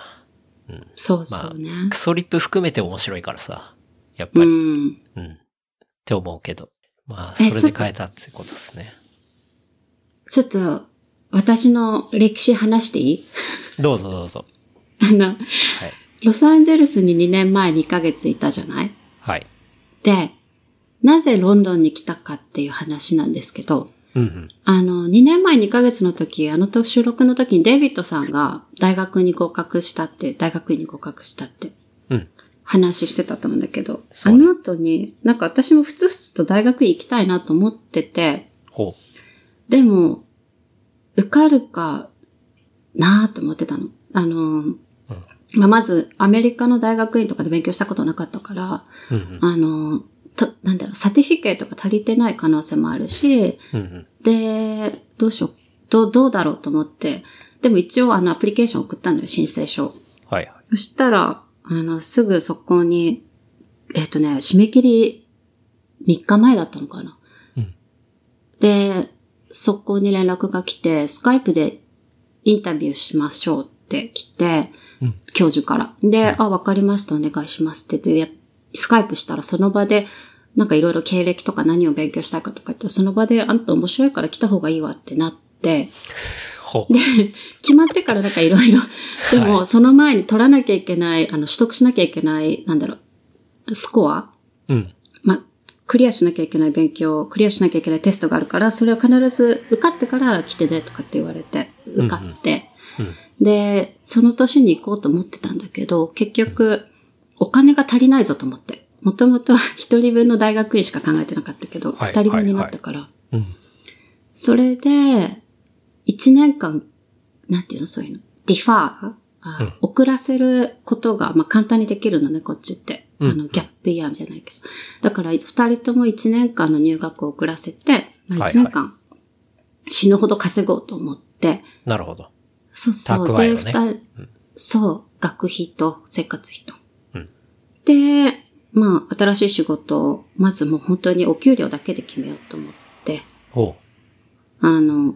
[0.94, 1.70] そうまあそうね。
[1.90, 3.74] クソリップ含めて面白いからさ。
[4.16, 4.46] やっうぱり。
[4.46, 4.50] ん。
[5.16, 5.26] うん。
[5.32, 5.36] っ
[6.04, 6.68] て思うけど。
[7.06, 8.92] まあ、えそれで変えたってことですね。
[10.30, 10.82] ちょっと、
[11.32, 13.26] 私の歴史話していい？
[13.82, 14.44] どうぞどうぞ。
[15.00, 15.36] あの、はい。
[16.24, 18.94] ロサンゼルスに2年前2ヶ月いたじゃない？
[19.20, 19.46] はい。
[20.02, 20.32] で、
[21.02, 24.48] なぜロンドンに来たかっていう話なんですけど、うんうん。
[24.64, 31.72] あの、2年前2ヶ月の時、あの時収録の時にデイビッドさんが大学に合格したって、大学院に合格したって
[32.10, 32.28] うん。
[32.62, 38.94] 話してたと思うんだけど、そうあの後に、なんか私もふつふつと大学院行きたいなと思ってて、ほ
[39.68, 40.24] でも、
[41.16, 42.10] 受かるか
[42.94, 43.88] なぁと思ってたの。
[44.12, 44.76] あの、
[45.52, 49.14] まあ、まず、アメリカの大学院とかで勉強したことなかったから、う。
[49.14, 50.04] うんあの、
[50.40, 53.80] たなんだろう、サティフィケートが足りてない可能性もあるし、うん。
[53.80, 54.06] うんうん。
[54.22, 55.52] で、どうしよう、
[55.88, 57.22] どう、どうだろうと思って、
[57.62, 59.94] でも一応あのアプリケーション送ったのよ、申請書。
[60.26, 60.52] はいはい。
[60.70, 63.26] そしたら、あの、すぐそこに、
[63.94, 65.28] えっ、とね、締め切り
[66.06, 67.18] 3日前だったのかな。
[67.56, 67.74] うん
[68.60, 69.10] で、
[69.52, 71.80] そこに連絡が来て、スカイプで
[72.44, 74.70] インタビューしましょうって来て、
[75.02, 75.94] うん教授から。
[76.02, 78.40] で、あ、わかりました、お願いしますって言って、で
[78.74, 80.06] スカイプしたらその場で、
[80.56, 85.88] なんかいろいろ経歴とか何を勉強したいかとか言って、その場であんた面白いから来た方がいいわってなって、
[86.64, 86.94] ほう。
[87.62, 88.80] 決まってからなんかいろいろ、
[89.32, 92.96] ではもその前に取らなきゃいけない、あの、取得しなきゃいけない、なんだろ
[93.66, 94.30] う、スコア？
[94.68, 94.94] うん。
[95.22, 95.44] ま、
[95.86, 103.14] クリアしなきゃいけない勉強、クリアしなきゃいけないテストがあるから、それを必ず受かってから来てねとかって言われて、受かって、うん。
[103.40, 106.86] で、その年に行こうと思ってたんだけど、結局、
[107.38, 108.86] お金が足りないぞと思って。
[109.02, 113.08] もともと一人分の大学院しか考えてなかったけど、はい二人分になったから。
[113.32, 113.46] うん。
[114.34, 115.42] それで、
[116.06, 116.84] 一年間、
[117.48, 118.18] なんていうのそういうの。
[118.46, 123.06] ディファーあうん遅らせることが、まあ、簡単にできるのね、こっちって。
[123.20, 124.60] うんあの、ギャップイヤーじゃないけど。
[125.02, 128.96] だから、二人とも一年間の入学を遅らせて、まあ、はい一年間、
[129.88, 132.30] 死ぬほど稼ごうと思って、なるほど。
[132.72, 133.38] そうそう。
[133.38, 134.00] ね二人、
[134.54, 136.74] そう、学費と生活費と。
[137.14, 137.28] うん
[137.84, 142.72] で、まあ、新しい仕事を、まずもう本当にお給料だけで決めようと思っ
[143.04, 143.76] て、ほ
[144.60, 145.14] あの、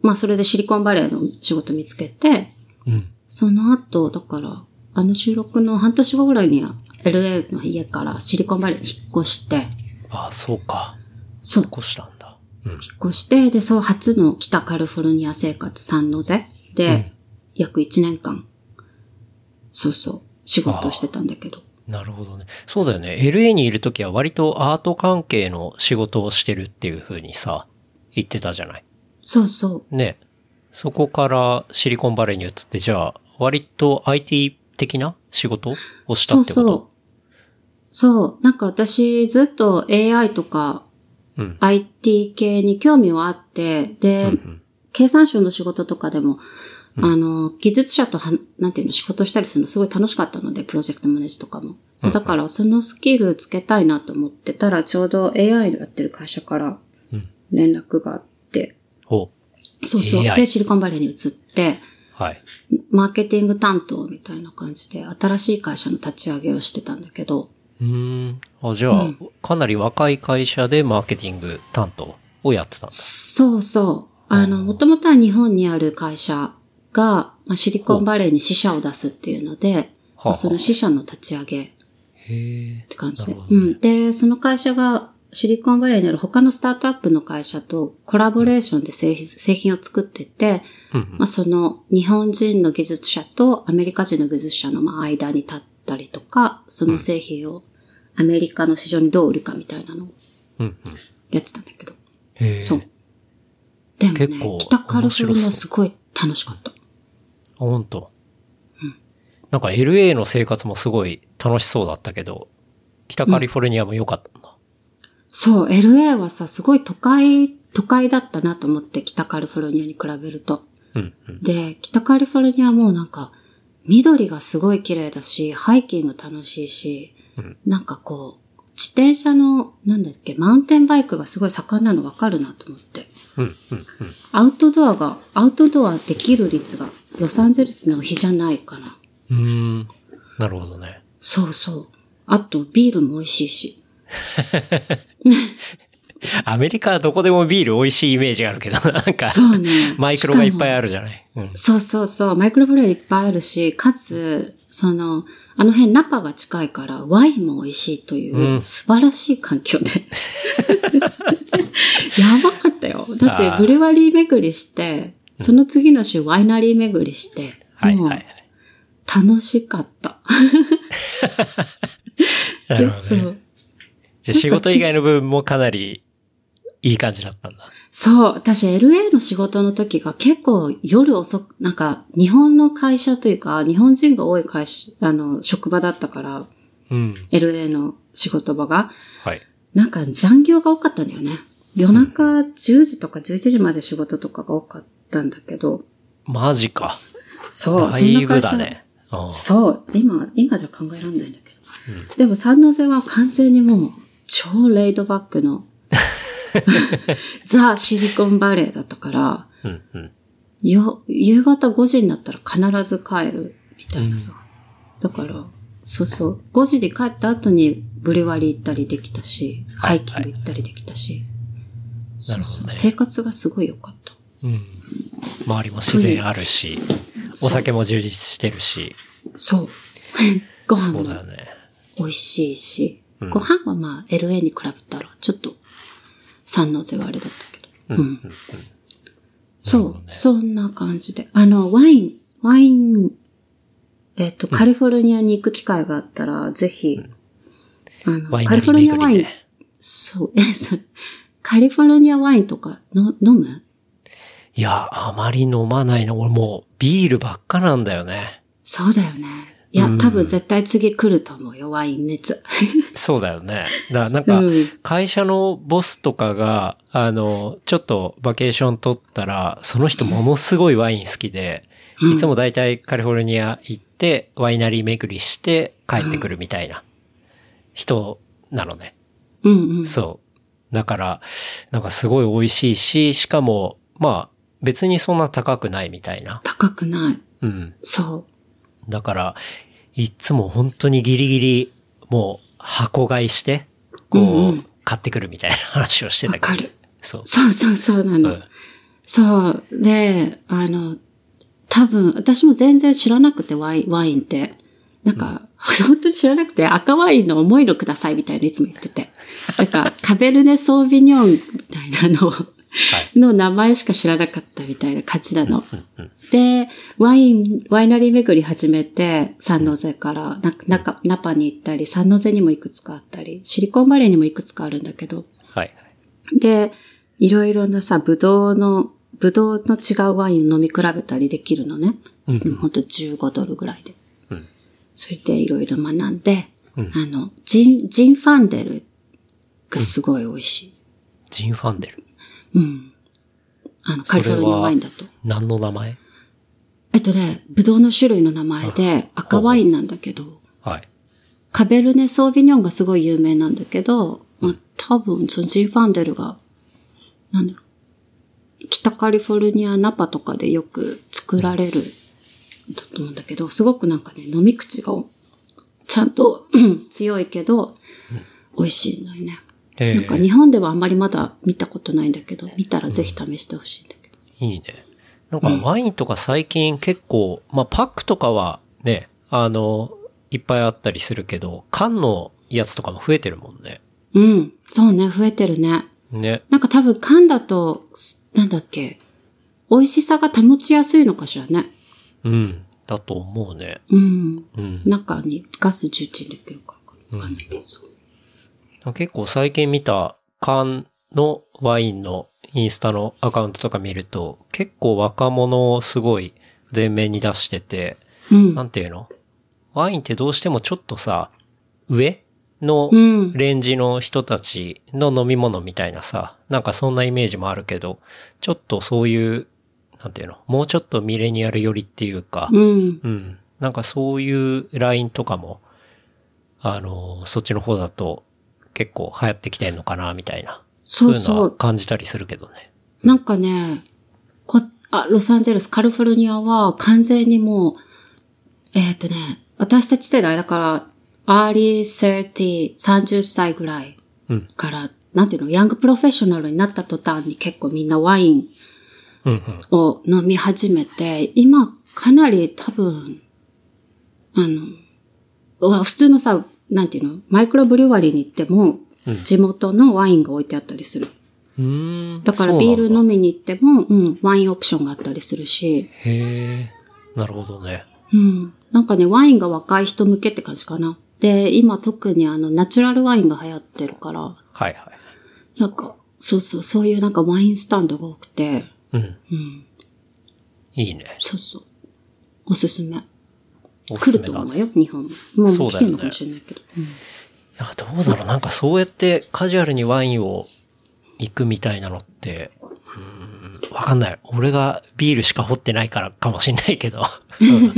[0.00, 2.54] まあ、それでシリコンバレーの仕事見つけて、
[2.86, 2.90] う。
[2.90, 3.08] うん。
[3.26, 9.68] その後、だから、あの収録の半年後ぐらいには LA の家からシリコンバレーに引っ越して、
[10.10, 10.96] ああ、そうか。
[11.42, 12.38] そう、引っ越したんだ。
[12.64, 12.72] うん。
[12.72, 17.18] 引っ越して、で、そう、初の北カリフォルニア生活、サンノゼで、うん
[17.58, 18.46] 約1年間、
[19.72, 21.58] そうそう、仕事をしてたんだけど。
[21.88, 22.44] なるほどね。
[22.66, 23.18] そうだよね。
[23.20, 27.66] LA にいるときは割とアート関係の仕事をしてるっていう風にさ、
[28.12, 28.84] 言ってたじゃない。
[29.22, 29.96] そうそう。
[29.96, 30.18] ね。
[30.70, 35.74] そこからシリコンバレーに移って、じゃあ、割と IT 的な仕事
[36.06, 36.66] をしたそうってこと？
[36.68, 36.88] そう。
[37.90, 38.38] そう。
[38.42, 40.84] なんか私、ずっと AI とか
[41.38, 41.56] うん。
[41.60, 46.38] IT 系に興味はあって、で、うん経産省の仕事とかでも、
[47.02, 51.76] あの、技術者とは、なんていうの、仕事したりするのすごい楽しかったので、プロジェクトマネージとかも。
[52.02, 56.78] うんだから、そのスキルつけたいなと思ってたら、ちょうど AI のやってる会社から
[57.12, 57.28] うん。
[57.50, 58.76] 連絡があって、
[59.08, 59.30] お
[59.84, 60.22] そうそう。
[60.22, 61.80] AI で、シリコンバレーに移って、
[62.12, 62.42] はい。
[62.90, 68.40] マーケティング担当みたいな感じで、新しい会社の立ち上げをしてたんだけど、うーん。
[68.62, 72.94] あ、じゃあ、うんかなり若い会社でマーケティング担当をやってたんだ。
[72.94, 74.14] そうそう。
[74.28, 76.52] あの、もともとは日本にある会社
[76.92, 81.68] が、まあ、シリコンバレーに支社を出すっていうので、はあその支社の立ち上げっ。
[82.88, 83.34] て感じで。
[83.34, 83.80] ねうん。
[83.80, 97.62] で、その会社がシリコンバレーにある他のスタートアップの会社とコラボレーションで製品製品を作ってて、うんうんまあ、その日本人の技術者とアメリカ人の技術者のまあ間に立ったりとか、その製品を
[98.16, 100.08] アメリカの市場にどう売るかみたいなのを
[100.58, 100.96] うんうん。
[101.30, 101.92] やってたんだけど。
[102.34, 102.64] へえ。
[102.64, 102.82] そう。
[103.98, 106.72] でもね、北カリフォルニアすごい楽しかった。
[107.58, 108.10] あ、本当。
[109.50, 112.48] なんか LA の生活もすごい楽しそうだったけど、
[113.08, 114.54] 北カリフォルニアも良かったんだ。
[115.28, 120.64] そう、LA はさ、すごい都会、都会だったなと思って、北カリフォルニアに比べると。
[120.94, 121.42] うんうん。
[121.42, 123.32] で、北カリフォルニアはもうなんか、
[123.86, 128.47] 緑がすごい綺麗だし、ハイキング楽しいし、うんなんかこう、
[128.78, 133.08] 自転車の、なんだっけ、マウンテンバイクがすごい盛んなのわかるなと思って。
[133.36, 134.14] うんうんうん。
[134.30, 136.88] アウトドアが、アウトドアできる率が、
[137.18, 138.96] ロサンゼルスの比じゃないかな。
[139.30, 139.88] うーん。
[140.38, 141.02] なるほどね。
[141.20, 141.88] そうそう。
[142.26, 143.82] あと、ビールも美味しいし。
[146.44, 149.94] アメリカはどこでもビール美味しいイメージがあるけど、 なんか、そうね。
[149.98, 150.76] マイクロがいっぱいる。
[150.76, 151.26] あるじゃない。
[151.34, 151.50] うん。
[151.54, 152.36] そうそうそう。
[152.36, 155.24] マイクロブレーいっぱいあるし、かつ、その、
[155.60, 159.90] あの辺ナパが近いから、ワインも美味しいという、うん素晴らしい環境で。
[162.16, 163.08] やばかったよ。
[163.18, 168.24] だってブルワリー巡りして、その次の週ワイナリー巡りして、もうはい。
[169.12, 170.20] 楽しかった。
[172.68, 173.38] なるほどね。
[174.22, 176.04] じゃあ仕事以外の部分もかなり
[176.82, 177.68] いい感じだったんだ。
[177.90, 186.46] そう、私 LA の仕事の時が結構夜遅く、なんか日本の会社というか、日本人が多い会社、あの、職場だったから、
[186.90, 187.26] うん。
[187.30, 188.90] LA の仕事場が、
[189.22, 189.42] はい。
[189.74, 191.38] なんか残業が多かったんだよね。
[191.74, 195.82] 夜中10時とか11時まで仕事とかが多かったんだけど、
[196.24, 196.98] マジか。
[197.50, 198.84] そう、だいぶだね。
[199.32, 201.52] そう、今、今じゃ考えられないんだけ
[202.10, 202.16] ど。
[202.16, 203.92] でもサンノゼは完全にもう
[204.26, 205.64] 超レイドバックの
[207.44, 210.10] ザ・シリコンバレーだったから、うんうん。
[210.62, 214.34] よ、夕方5時になったら必ず帰るみたいなさ。
[215.00, 215.46] だから、
[215.84, 216.40] そうそう。
[216.52, 221.24] 5時に帰った後にブリワリ行ったりできたし、ハはいイキング行ったりできたし。
[222.28, 224.12] なるほどねそうそう生活がすごい良かった。
[224.42, 224.64] うん。
[225.46, 226.78] 周りも自然あるし、
[227.42, 228.94] お酒も充実してるし。
[229.36, 229.68] そう。
[230.66, 231.02] ご飯も。
[231.96, 235.56] 美味しいし、うんご飯はまあ LA に比べたらちょっと
[236.48, 238.02] 三の瀬はあれだったけど。
[238.02, 238.20] うん。
[239.62, 241.28] そう、ねそんな感じで。
[241.34, 243.10] あの、ワイン、ワイン、
[244.16, 247.00] えっ、と、カリフォルニアに行く機会があったら、ぜひ、
[248.06, 249.26] あの、カリフォルニアワイン、
[249.78, 250.80] そう、え、そう
[251.42, 253.62] カリフォルニアワインとかの飲む？
[254.54, 256.14] いや、あまり飲まないな。
[256.14, 258.42] 俺もうビールばっかなんだよね。
[258.64, 259.57] そうだよね。
[259.70, 262.42] いや、うん多分絶対次来ると思うよ、ワイン熱。
[262.94, 263.66] そうだよね。
[263.92, 271.64] だなんかうん、会社のボスとかが、あの、ちょっとバケーション取ったら、その人ものすごいワイン好きで、
[272.00, 276.84] うんいつもだいたいカリフォルニア行って、ワイナリー巡りして帰ってくるみたいな
[277.74, 278.94] 人なのね。
[279.42, 279.86] うんうん。
[279.86, 280.20] そ
[280.70, 280.74] う。
[280.74, 281.20] だから、
[281.70, 286.40] なんかすごい美味しいし、しかも、まあ、別にそんな高くないみたいな。
[286.44, 287.20] 高くない。
[287.42, 287.74] うん。
[287.82, 288.26] そ
[288.88, 289.34] だから、
[289.94, 291.72] いつも本当にギリギリ、
[292.08, 293.66] もう箱買いして、
[294.08, 296.30] こう、うんうん買ってくるみたいな話をしてう。
[296.30, 296.50] たけど。
[296.50, 296.72] わかる。
[297.02, 297.22] そう。
[297.26, 298.30] そうそうそうなの。
[298.30, 298.42] うん
[299.08, 299.64] そう。
[299.72, 300.98] で、あの、
[301.70, 304.54] 多分、私も全然知らなくて、ワイン、ワインって。
[305.02, 309.10] なんか、本当に知らなくて、赤ワインの重いのくださいみたいないつも言ってて。
[309.56, 312.32] なんか、 カベルネ・ソービニョンみたいなの
[313.16, 315.64] の名前しか知らなかったみたいな感じなの。
[315.72, 316.10] うんうん。
[316.30, 325.88] で、ワイン、ワイナリー巡り始めて、サンノゼから、な、なか、ナパに行ったり、サンノゼにもいくつかあったり、シリコンバレーにもいくつかあるんだけど、はいは
[326.32, 326.38] い。
[326.38, 326.72] で、
[327.18, 331.94] いろいろなさ、ブドウの、ブドウの違うワインを飲み比べたりできるのね。
[332.26, 333.94] うんうん、ほんと15ドルぐらいで。
[334.30, 334.46] うん。
[334.94, 338.84] それでいろいろ学んで、うんあの、ジン、ジンファンデル
[339.70, 340.74] がすごい美味しい。
[341.30, 342.04] ジンファンデル。
[342.54, 342.92] うん。
[343.82, 345.06] あの、カリフォルニアワインだと。
[345.24, 345.98] 何の名前？
[346.92, 350.88] えっとね、ブドウの種類の名前で赤ワインなんだけど、はい。
[351.52, 356.38] カベルネ・ソービニョンがすごい有名なんだけど、まあ、多分、そのジンファンデルが、
[357.32, 361.82] なんだろう、北カリフォルニアナパとかでよく作られる、
[362.70, 364.92] だと思うんだけど、すごくなんかね、飲み口が、
[365.86, 366.46] ちゃんと
[366.90, 367.76] 強いけど、
[368.56, 369.38] 美味しいのよね。
[369.78, 374.46] えなんか日本ではあんまりまだ見たことないんだけど、見たらぜひ試してほしいんだけど。
[374.46, 374.87] いいね。
[375.30, 379.90] なんかワインとか最近結構、まあパックとかはね、あの、
[380.30, 383.80] いっぱいあったりするけど、缶のやつとかも増えてるもんね。
[384.14, 385.86] うん、そうね、増えてるね。
[386.10, 386.42] ね。
[386.48, 388.98] なんか多分缶だと、すなんだっけ、
[389.70, 391.66] 美味しさが保ちやすいのかしらね。
[392.24, 392.64] うん。
[392.86, 393.80] だと思うね。
[393.90, 394.44] うん。
[394.56, 394.82] うん。
[394.86, 396.74] 中にガス充填できるか
[397.12, 397.28] らか
[398.84, 398.92] な。
[398.94, 406.32] 結構最近見た缶のワインのインスタのアカウントとか見ると、結構若者をすごい
[406.74, 407.96] 前面に出してて、
[408.30, 408.54] うん。
[408.54, 409.08] なんていうの？
[409.74, 411.30] ワインってどうしてもちょっとさ、
[411.88, 412.22] 上
[412.60, 413.32] のうん。
[413.32, 417.98] レンジの人たちの飲み物みたいなさ、なんかそんなイメージもあるけど、
[418.40, 419.46] ちょっとそういう、
[420.02, 420.38] なんていうの？
[420.46, 423.00] もうちょっとミレニアル寄りっていうか、うん。
[423.02, 423.38] うん。
[423.60, 425.60] なんかそういうラインとかも、
[426.60, 428.24] あの、そっちの方だと
[428.74, 430.62] 結構流行ってきてんのかな、みたいな。
[430.90, 431.56] そういうのはそう。
[431.56, 432.72] 感じたりするけどね。
[433.04, 433.84] なんかね、
[434.46, 437.74] こ、あ、ロサンゼルス、カリフォルニアは完全にもう、
[438.72, 439.14] えっ、とね、
[439.58, 440.86] 私たち世代だから、
[441.26, 443.98] early 30、30歳ぐらい
[444.30, 444.48] うん。
[444.56, 448.48] から、なんていうの、 young professional になった途端に結構みんなワイン
[449.26, 449.60] うんうん。
[449.70, 453.20] を飲み始めて、今かなり多分、
[454.34, 454.40] あ
[455.60, 458.87] の、普通のさ、なんていうの、 microbrewery に行っても、うん
[459.24, 461.08] 地元のワインが置いてあったりする。
[461.58, 462.24] うーん。
[462.24, 466.72] だからビール飲みに行っても、うん、ワインオプションがあったりするし、へえ。
[467.16, 467.84] なるほどね。
[468.12, 468.54] うん。
[468.70, 470.98] なんかね、ワインが若い人向けって感じかな。
[471.20, 474.74] で、今特にあの、ナチュラルワインが流行ってるから、はいはい。
[475.60, 479.16] なんか、そうそう、そういうなんかワインスタンドが多くて、うん。
[479.32, 479.66] うん、
[480.74, 481.16] いいね。
[481.18, 481.62] そうそう。
[482.46, 483.02] おすすめ。
[483.90, 484.26] おす来すめだね。
[484.28, 485.10] ると思うよ、日本も。
[485.36, 486.60] もう来てるのかもしれないけど。
[486.76, 486.86] うん
[487.58, 490.46] いや、どうだろうなんかそうやってカジュアルにワインを
[491.18, 492.50] 行くみたいなのって、
[493.70, 494.18] わかんない。
[494.24, 497.02] 俺がビールしか掘ってないからかもしんないけど。
[497.40, 497.74] う ん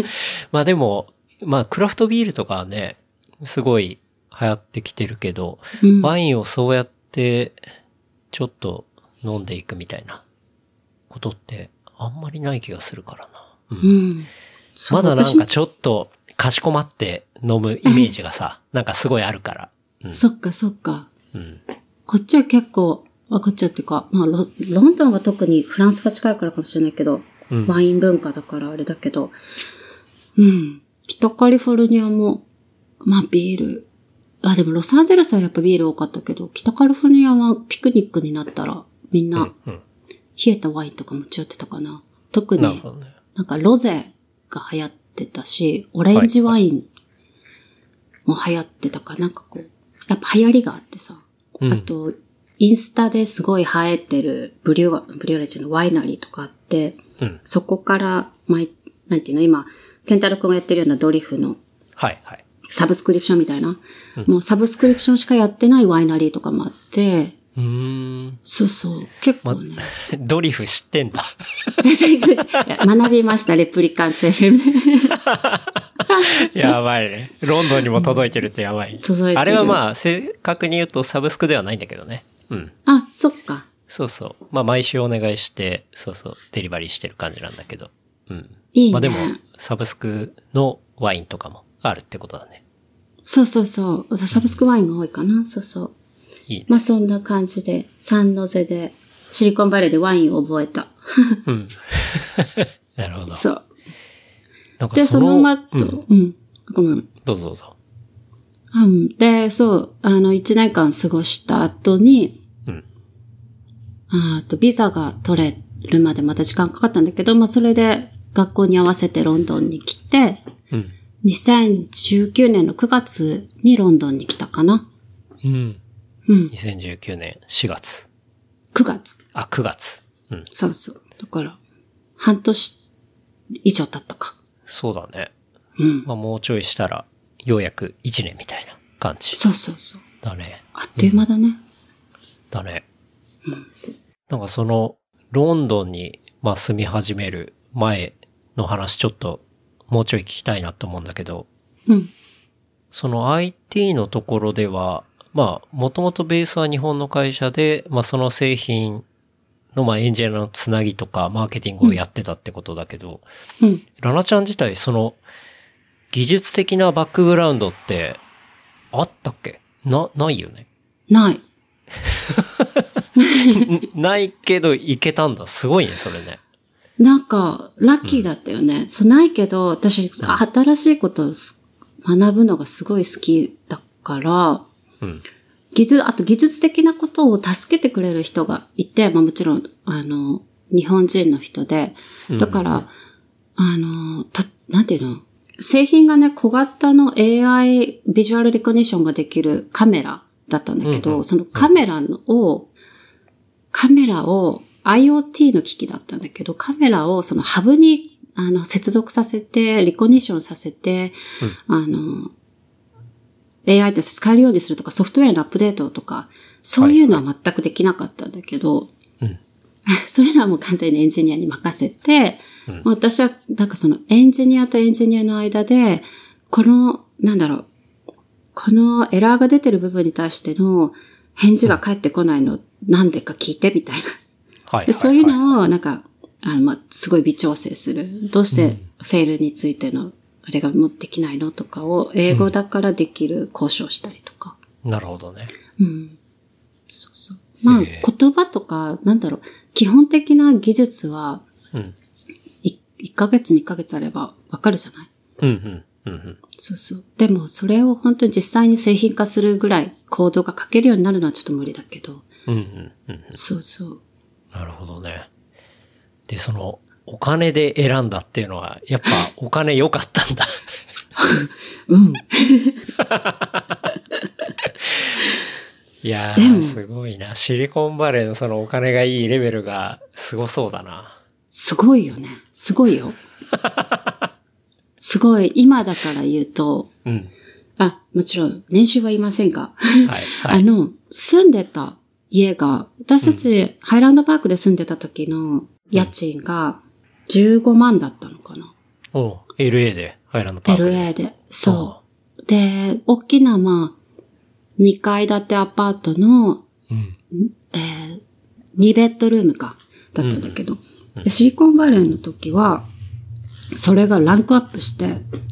[0.52, 1.08] まあでも、
[1.42, 2.96] まあクラフトビールとかはね、
[3.42, 3.98] すごい
[4.38, 7.52] 流行ってきてるけど、うんワインをそうやって
[8.30, 8.84] ちょっと
[9.22, 10.22] 飲んでいくみたいな
[11.08, 13.46] ことってあんまりない気がするからな。
[13.70, 14.26] うん
[14.90, 19.70] まだなんかちょっとかしこまって飲むイメージがさ、なんかすごいあるから。
[20.04, 20.14] うん。
[20.14, 21.08] そっかそっか。
[21.34, 21.60] うん。
[22.06, 29.32] こっちは結構、あ、こっちはっていうか、まあロ、ロンドンは特にフランスが近いからかもしれないけど、うんワイン文化だからあれだけど、
[30.36, 30.82] うん。
[31.08, 32.44] 北カリフォルニアも、
[33.00, 33.86] まあビール。
[34.42, 39.36] あ、でもロサンゼルスはやっぱビール多かったけど、北カリフォルニアはピクニックになったら、みんう。
[39.36, 39.52] な。
[39.66, 42.02] 冷えたワインとか持ち寄ってたかな。
[42.32, 42.82] 特に。
[43.34, 44.12] なんかロゼ
[44.48, 46.84] が流行ってたし、オレンジワイン
[48.30, 49.68] も流行ってたかなんかこう、
[50.08, 51.20] やっぱ流行りがあってさ。
[51.60, 52.14] うんあと、
[52.58, 57.40] インスタですごい生えてるブリュワ、ブリュレッジのワイナリーとかあって、うん。
[57.44, 58.70] そこから、毎、
[59.08, 59.66] なんていうの、今、
[60.06, 61.56] ケンタロウ君がやってるようなドリフの
[61.94, 62.44] はいはい。
[62.70, 63.78] サブスクリプションみたいな、
[64.26, 68.38] もうサブスクリプションしかやってないワイナリーとかもあって、うーん。
[68.42, 69.76] そうそう、結構ね。
[70.18, 71.24] ドリフ知ってんだ。
[72.86, 75.09] 学びました、レプリカンツ FM で。
[76.54, 77.32] やばいね。
[77.40, 78.98] ロンドンにも届いてるってやばい。
[79.00, 82.24] 届いてるあれはまあ、正確に言うとサブスクではないんだけどね。
[82.50, 82.72] うん。
[82.86, 83.66] あ、そっか。
[83.86, 84.46] そうそう。
[84.50, 87.90] まあ、毎週お願いして、そうそう、デリバリーしてる感じなんだけど。
[88.28, 88.50] うん。
[88.72, 88.92] いいね。
[88.92, 89.16] まあでも、
[89.56, 92.64] サブスクのワインとかもあるってことだね。
[93.24, 94.18] そうそうそう。
[94.18, 95.44] サブスクワインが多いかな。
[95.44, 95.92] そうそう。
[96.46, 96.66] いいね。
[96.68, 98.94] まあそんな感じで、サンノゼで、
[99.32, 100.88] シリコンバレーでワインを覚えた。
[101.46, 101.68] うん。
[102.96, 103.34] なるほど。
[103.34, 103.62] そう。
[104.88, 106.34] で、そのま、うんうん、
[106.72, 107.08] ごめん。
[107.24, 107.76] どうぞどうぞ。
[108.74, 109.08] うん。
[109.16, 112.84] で、そう、あの、一年間過ごした後に、うん。
[114.08, 120.90] あと、ビザが取れるまでまた時間かかったんだけど、まあ、それで学校に合わせてロンドンに来て、うん。
[121.24, 124.88] 2019年の9月にロンドンに来たかな。
[125.44, 125.80] うん。
[126.28, 126.46] うん。
[126.46, 128.08] 2019年4月。
[128.74, 129.18] 9月。
[129.32, 130.02] あ、9月。
[130.30, 130.44] うん。
[130.50, 131.02] そうそう。
[131.20, 131.58] だから、
[132.16, 132.76] 半年
[133.64, 134.39] 以上経ったか。
[134.70, 135.32] そうだね。
[135.78, 136.04] うん。
[136.06, 137.04] まあもうちょいしたら、
[137.44, 139.36] ようやく1年みたいな感じ。
[139.36, 140.00] そうそうそう。
[140.22, 140.62] だね。
[140.72, 141.56] あっという間だね。
[142.50, 142.84] だね。
[144.28, 144.96] なんかその、
[145.32, 148.14] ロンドンに、まあ住み始める前
[148.56, 149.40] の話ちょっと、
[149.88, 151.46] もうちょい聞きたいなと思うんだけど、
[151.88, 152.10] うん。
[152.90, 159.04] その IT のところでは、まあ、もともとベースは日本の会社で、まあその製品
[159.76, 163.20] の、まあエンジニアのつなぎとか、マーケティングをやってたってことだけど、
[163.60, 163.82] うん。
[164.00, 165.14] ラナちゃん自体、その、
[166.12, 168.16] 技術的なバックグラウンドって、
[168.92, 169.60] あったっけ？
[169.84, 170.66] な、ないよね？
[171.08, 171.34] ない。
[171.34, 171.40] ん
[174.00, 175.46] ないけど、いけたんだ。
[175.46, 176.38] すごいね、それね。
[176.98, 178.86] なんか、ラッキーだったよね。
[178.90, 181.62] そうないけど、私、新しいことをす
[182.06, 184.62] 学ぶのがすごい好きだから、
[185.00, 185.22] うん。
[185.74, 190.42] 技術、あと技術的なことを助けてくれる人がいて、まあもちろん、あの、
[190.72, 191.94] 日本人の人で、
[192.38, 192.88] だから、
[193.56, 195.20] あの、た、なんていうの？
[195.60, 202.68] 製品がね、小型の AI ビジュアルレコニションができるカメラだったんだけど、うんうんそのカメラのを、
[203.70, 211.12] カメラを IoT の機器だったんだけど、カメラをそのハブにあの接続させて、リコニションさせて、
[211.66, 212.30] あの、
[213.68, 216.28] AI として使えるようにするとか、ソフトウェアのアップデートとか、
[216.62, 218.88] そういうのは全くできなかったんだけど、
[219.20, 219.38] うん
[220.08, 222.38] それらはもう完全にエンジニアに任せて、
[222.68, 226.02] うん私はなんかそのエンジニアとエンジニアの間で、
[226.50, 227.64] この、なんだろう、
[228.54, 230.92] このエラーが出てる部分に対しての
[231.34, 234.02] 返事が返ってこないの、なんでか聞いてみたいな。
[234.66, 234.86] はい。
[234.86, 236.02] でそういうを、のを、なんか、
[236.42, 238.30] あの、まあ、すごい微調整する。
[238.30, 240.12] どうしてフェールについての、
[240.50, 244.56] あれがもうできないのとかを、英語だからできる交渉したりとか。
[244.84, 245.46] なるほどね。
[245.78, 246.18] うん。
[246.88, 247.38] そうそう。
[247.62, 249.42] まあ、言葉とか、なんだろう、
[249.74, 251.42] 基本的な技術は、
[251.72, 251.94] うん。
[252.64, 255.08] い1ヶ月2ヶ月あればわかるじゃない？
[255.38, 256.38] うん、うん、うん、うん。
[256.58, 257.04] そうそう。
[257.16, 262.22] でも、それを本当に実際に製品化するぐらいコードが書けるようになるのはちょっと無理だけど。
[262.48, 263.24] うん、うん、うん。
[263.30, 264.00] そうそう。
[264.52, 265.28] なるほどね。
[266.26, 266.80] で、その、
[267.12, 270.46] お金で選んだっていうのは、やっぱお金良かったんだ。
[271.88, 272.12] うん。
[276.04, 277.34] いやー、すごいな。
[277.34, 281.10] シリコンバレーのそのお金がいいレベルがすごそうだな。
[281.48, 282.28] すごいよね。
[282.54, 283.12] すごいよ。
[285.00, 285.50] すごい。
[285.56, 287.28] 今だから言うと、うん。
[287.76, 289.72] あ、もちろん、年収は言いませんが。
[289.74, 290.22] はい、はい。
[290.46, 291.96] あの、住んでた
[292.30, 296.80] 家が、私たち、ハイランドパークで住んでた時の家賃が
[297.30, 298.74] 15万だったのかな。
[299.12, 300.90] おう LA で、ハイランドパークで。
[300.90, 301.34] LA で。
[301.50, 302.02] そ
[302.38, 302.46] う。
[302.46, 304.22] で、大きな、まあ、
[304.80, 307.16] 2階建てアパートの、うん。
[307.72, 308.20] えー、
[308.78, 309.76] 2ベッドルームか、
[310.14, 310.78] だったんだけど、
[311.22, 312.84] でシリコンバレーの時は、
[313.76, 315.04] それがランクアップして、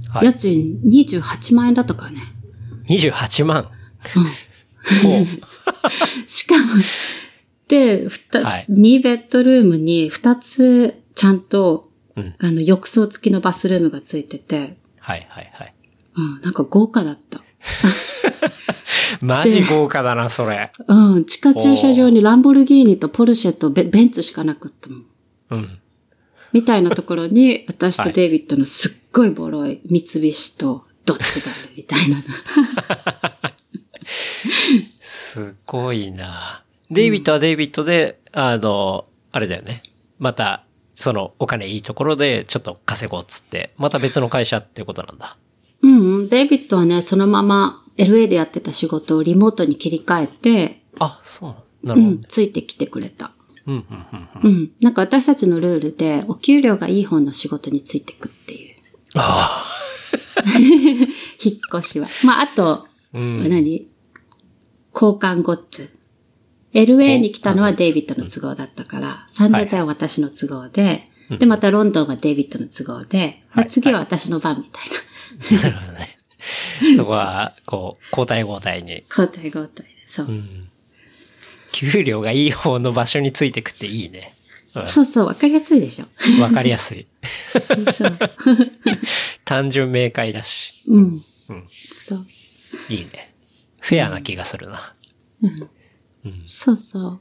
[0.09, 2.23] はい家賃28万円だったからね。
[2.89, 3.69] 28万。
[5.05, 5.27] うん。
[6.27, 6.65] しかも、
[7.69, 15.75] で、ふた、はい2ベッドルームに2つちゃんと、うんあの、浴槽付きのバスルームがついてて、はい、はい、はい。
[16.15, 17.43] うん、なんか豪華だった。
[19.21, 20.71] マジ豪華だな、それ。
[20.87, 25.05] うん、地下駐車場にランボルギーニとポルシェとベベンツしかなかったもん。
[25.51, 25.79] うん。
[26.53, 32.23] みたいなところに、 私はいとデイビッドのすっごいボロい三菱とどっちがあるみたいな。
[35.01, 36.63] すごいな。
[36.93, 39.83] デイビッドはデイビッドで、あの、あれだよね。
[40.21, 40.65] また、
[40.99, 45.37] そのお金いいところでちょっと稼ごうっつって、また別の会社っていうことなんだ。
[45.83, 53.31] うんうん、デイビッドはね、そのまま LA でやってた仕事をリモートに切り替えて、あ、そうなるほどうん、ついてきてくれた。
[53.65, 54.51] うん、うん、うん、うん。
[54.51, 54.71] うん。
[54.81, 58.75] なんか私たちのルールで、お給料がいい方の仕事についてくっていう。
[59.15, 59.65] あ
[60.59, 62.09] 引っ越しは。
[62.25, 62.87] まあ、あと、あ。
[63.15, 63.49] うん。
[63.49, 63.87] 何？
[64.93, 65.97] 交換ゴッツ。
[66.73, 74.81] LA に来たのはデイビッドの都合だったから、サンデーザは私の都合で、で、またロンドンはデイビッドの都合で、はい次は私の番みた
[75.59, 75.71] いな。
[75.71, 76.19] なるほどね。
[76.97, 79.05] そこは、こう、交代交代に。
[79.11, 79.85] 交代交代で。
[80.07, 80.27] そう。
[80.27, 80.69] うん。
[81.73, 84.35] 給料がいい方の場所についてくっていいね。
[84.85, 86.07] そうそう、わかりやすいでしょ。
[86.37, 87.07] うんわかりやすい。
[87.93, 88.19] そう。
[89.45, 90.83] 単純明快だし。
[90.87, 91.23] うん。
[91.49, 91.69] うん。
[91.91, 92.27] そう。
[92.89, 93.31] いいね。
[93.81, 94.95] フェアな気がするな。
[95.43, 95.51] うん。
[95.51, 95.71] うん。
[96.45, 97.21] そうそう。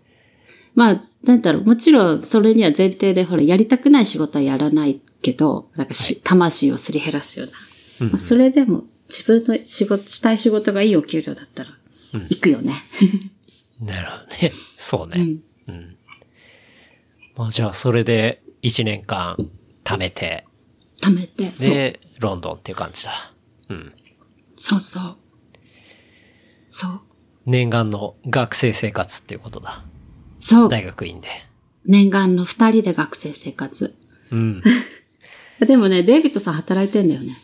[0.75, 7.53] まあ、なんだろう、もちろんそれには前提で、ほら、やりたくない仕事はやらないけど、なんかし、魂をすり減らすような。
[8.01, 11.71] うんまあ、それでも、自分の仕事、したい仕事がいいお給料だったら、
[12.13, 12.83] うん行くよね。
[13.81, 14.51] なるほどね。
[14.77, 15.39] そうね。
[15.67, 15.73] うん。
[15.73, 15.95] うん。
[17.35, 19.37] まあじゃあ、それで1年間
[19.83, 20.45] 貯めて、
[21.01, 21.51] 貯めて。
[21.51, 23.33] で、ロンドンっていう感じだ。
[23.69, 23.93] うん。
[24.55, 25.17] そうそう。
[26.69, 27.01] そう。
[27.47, 29.83] 念願の学生生活っていうことだ。
[30.39, 30.69] そう。
[30.69, 31.29] 大学院で。
[31.85, 33.95] 念願の二人で学生生活。
[34.31, 34.61] うん。
[35.65, 37.37] でもね、デイビッドさん働いてんだよね。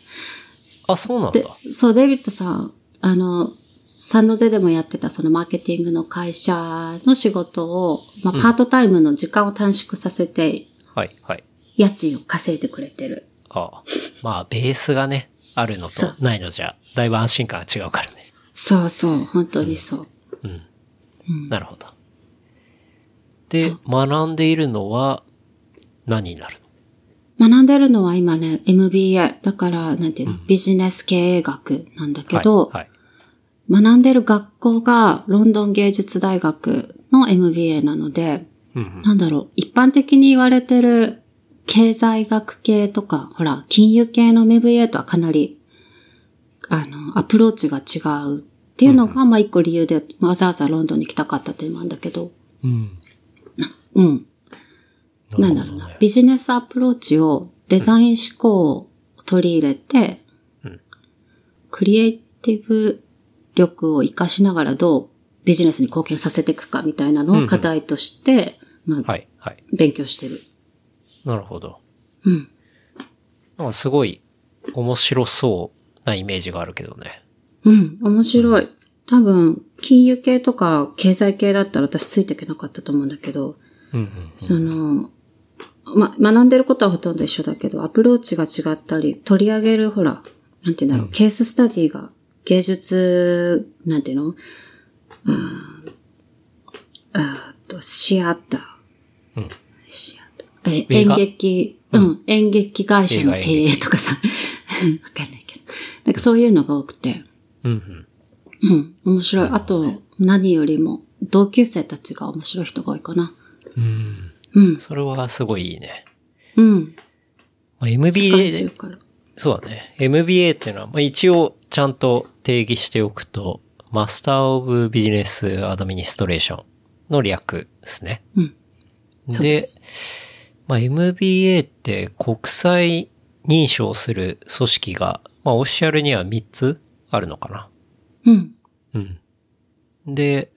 [0.86, 3.50] あ、そうなんでだ。、そう、デイビッドさん、あの、
[3.80, 11.44] サンノゼでもやってたそのマーケティングの会社の仕事を、まあ、パートタイムの時間を短縮させて、はい、はい。
[11.76, 13.26] 家賃を稼いでくれてる。
[13.48, 13.82] ああ
[14.22, 18.23] まあ、ベースがね、あるのとないのじゃ、だいぶ安心感が違うからね。
[18.54, 20.06] そうそう、本当にそう。
[20.42, 20.62] うん。
[21.28, 21.86] うんなるほど。
[23.48, 25.22] で、学んでいるのは
[26.06, 26.58] 何になる
[27.38, 29.40] 学んでるのは今ね、MBA。
[29.42, 32.76] だから、なんていうの、ビジネス経営学なんだけのど、はい。
[32.78, 32.90] はい。
[33.70, 38.46] 学んでる学校がロンドン芸術大学の MBA なので、
[38.76, 41.22] うんなんだろう、一般的に言われてる
[41.66, 45.58] 経済学系とか、ほら、金融系の MBA とはかなり、
[46.68, 48.42] あの、アプローチが違うっ
[48.76, 52.98] ていうのが、まあ一個理由で、わざわざロンドンに来たかったっていうのもあるんだけど、うん。
[53.94, 54.26] うん。
[55.30, 55.96] ななんだろうな。
[55.98, 58.90] ビジネスアプローチをデザイン思考を
[59.24, 60.22] 取り入れて、
[60.64, 60.80] うん
[61.70, 63.02] クリエイティブ
[63.56, 65.08] 力を活かしながらどう
[65.44, 69.64] ビジネスに貢献させていくかみたいなのを課題として、まあ、はい、はい。
[69.76, 70.40] 勉強してる。
[71.24, 71.80] なるほど。
[72.24, 72.48] うん。
[73.58, 74.20] なんかすごい
[74.72, 77.22] 面白そうなイメージがあるけどね。
[77.64, 78.68] うん、面白い。
[79.06, 83.56] 多分、金融系とか経済系だったら私ついていけなかったと思うんだけど、
[83.92, 84.32] うんうん。
[84.36, 85.10] その、
[85.84, 90.22] ま、学んでることはほとんど一緒だけど、アプローチが違ったり、取り上げる、ほら、
[90.64, 92.10] なんて言うんだろう、ケーススタディが、
[92.46, 94.24] 芸術、なんていうの？
[94.26, 94.36] うん
[97.14, 99.40] あーと、シアター。
[99.40, 99.50] うん
[99.88, 100.22] シア
[100.62, 100.86] ター。
[100.90, 104.12] え、演劇、うん、演劇会社の経営とかさ、
[105.04, 105.43] わかんない。
[106.04, 107.24] なんかそういうのが多くて、
[107.62, 108.06] うん
[108.62, 108.70] うん。
[108.70, 109.48] うん、面白い。
[109.48, 113.34] あと、何よりも、同級生たちが面白い人が多いかな。
[113.76, 114.32] うん。
[114.54, 116.04] うん、それはすごいいいね。
[116.56, 116.94] うん。
[117.80, 118.98] まあ、MBA、から。
[119.36, 119.94] そうだね。
[119.98, 126.64] MBA っていうのは、まあ、一応ちゃんと定義しておくと、マスターオブビジネスアドミニストレーション
[127.10, 128.22] の略ですね。
[128.36, 128.54] うん。
[129.28, 129.80] でです
[130.66, 133.10] まあ、MBA って国際
[133.46, 136.80] 認証する組織が、まあ、オフィシャルには3つ
[137.10, 137.68] あるのかな。
[138.26, 138.54] うん。
[138.94, 140.14] うん。
[140.14, 140.50] で、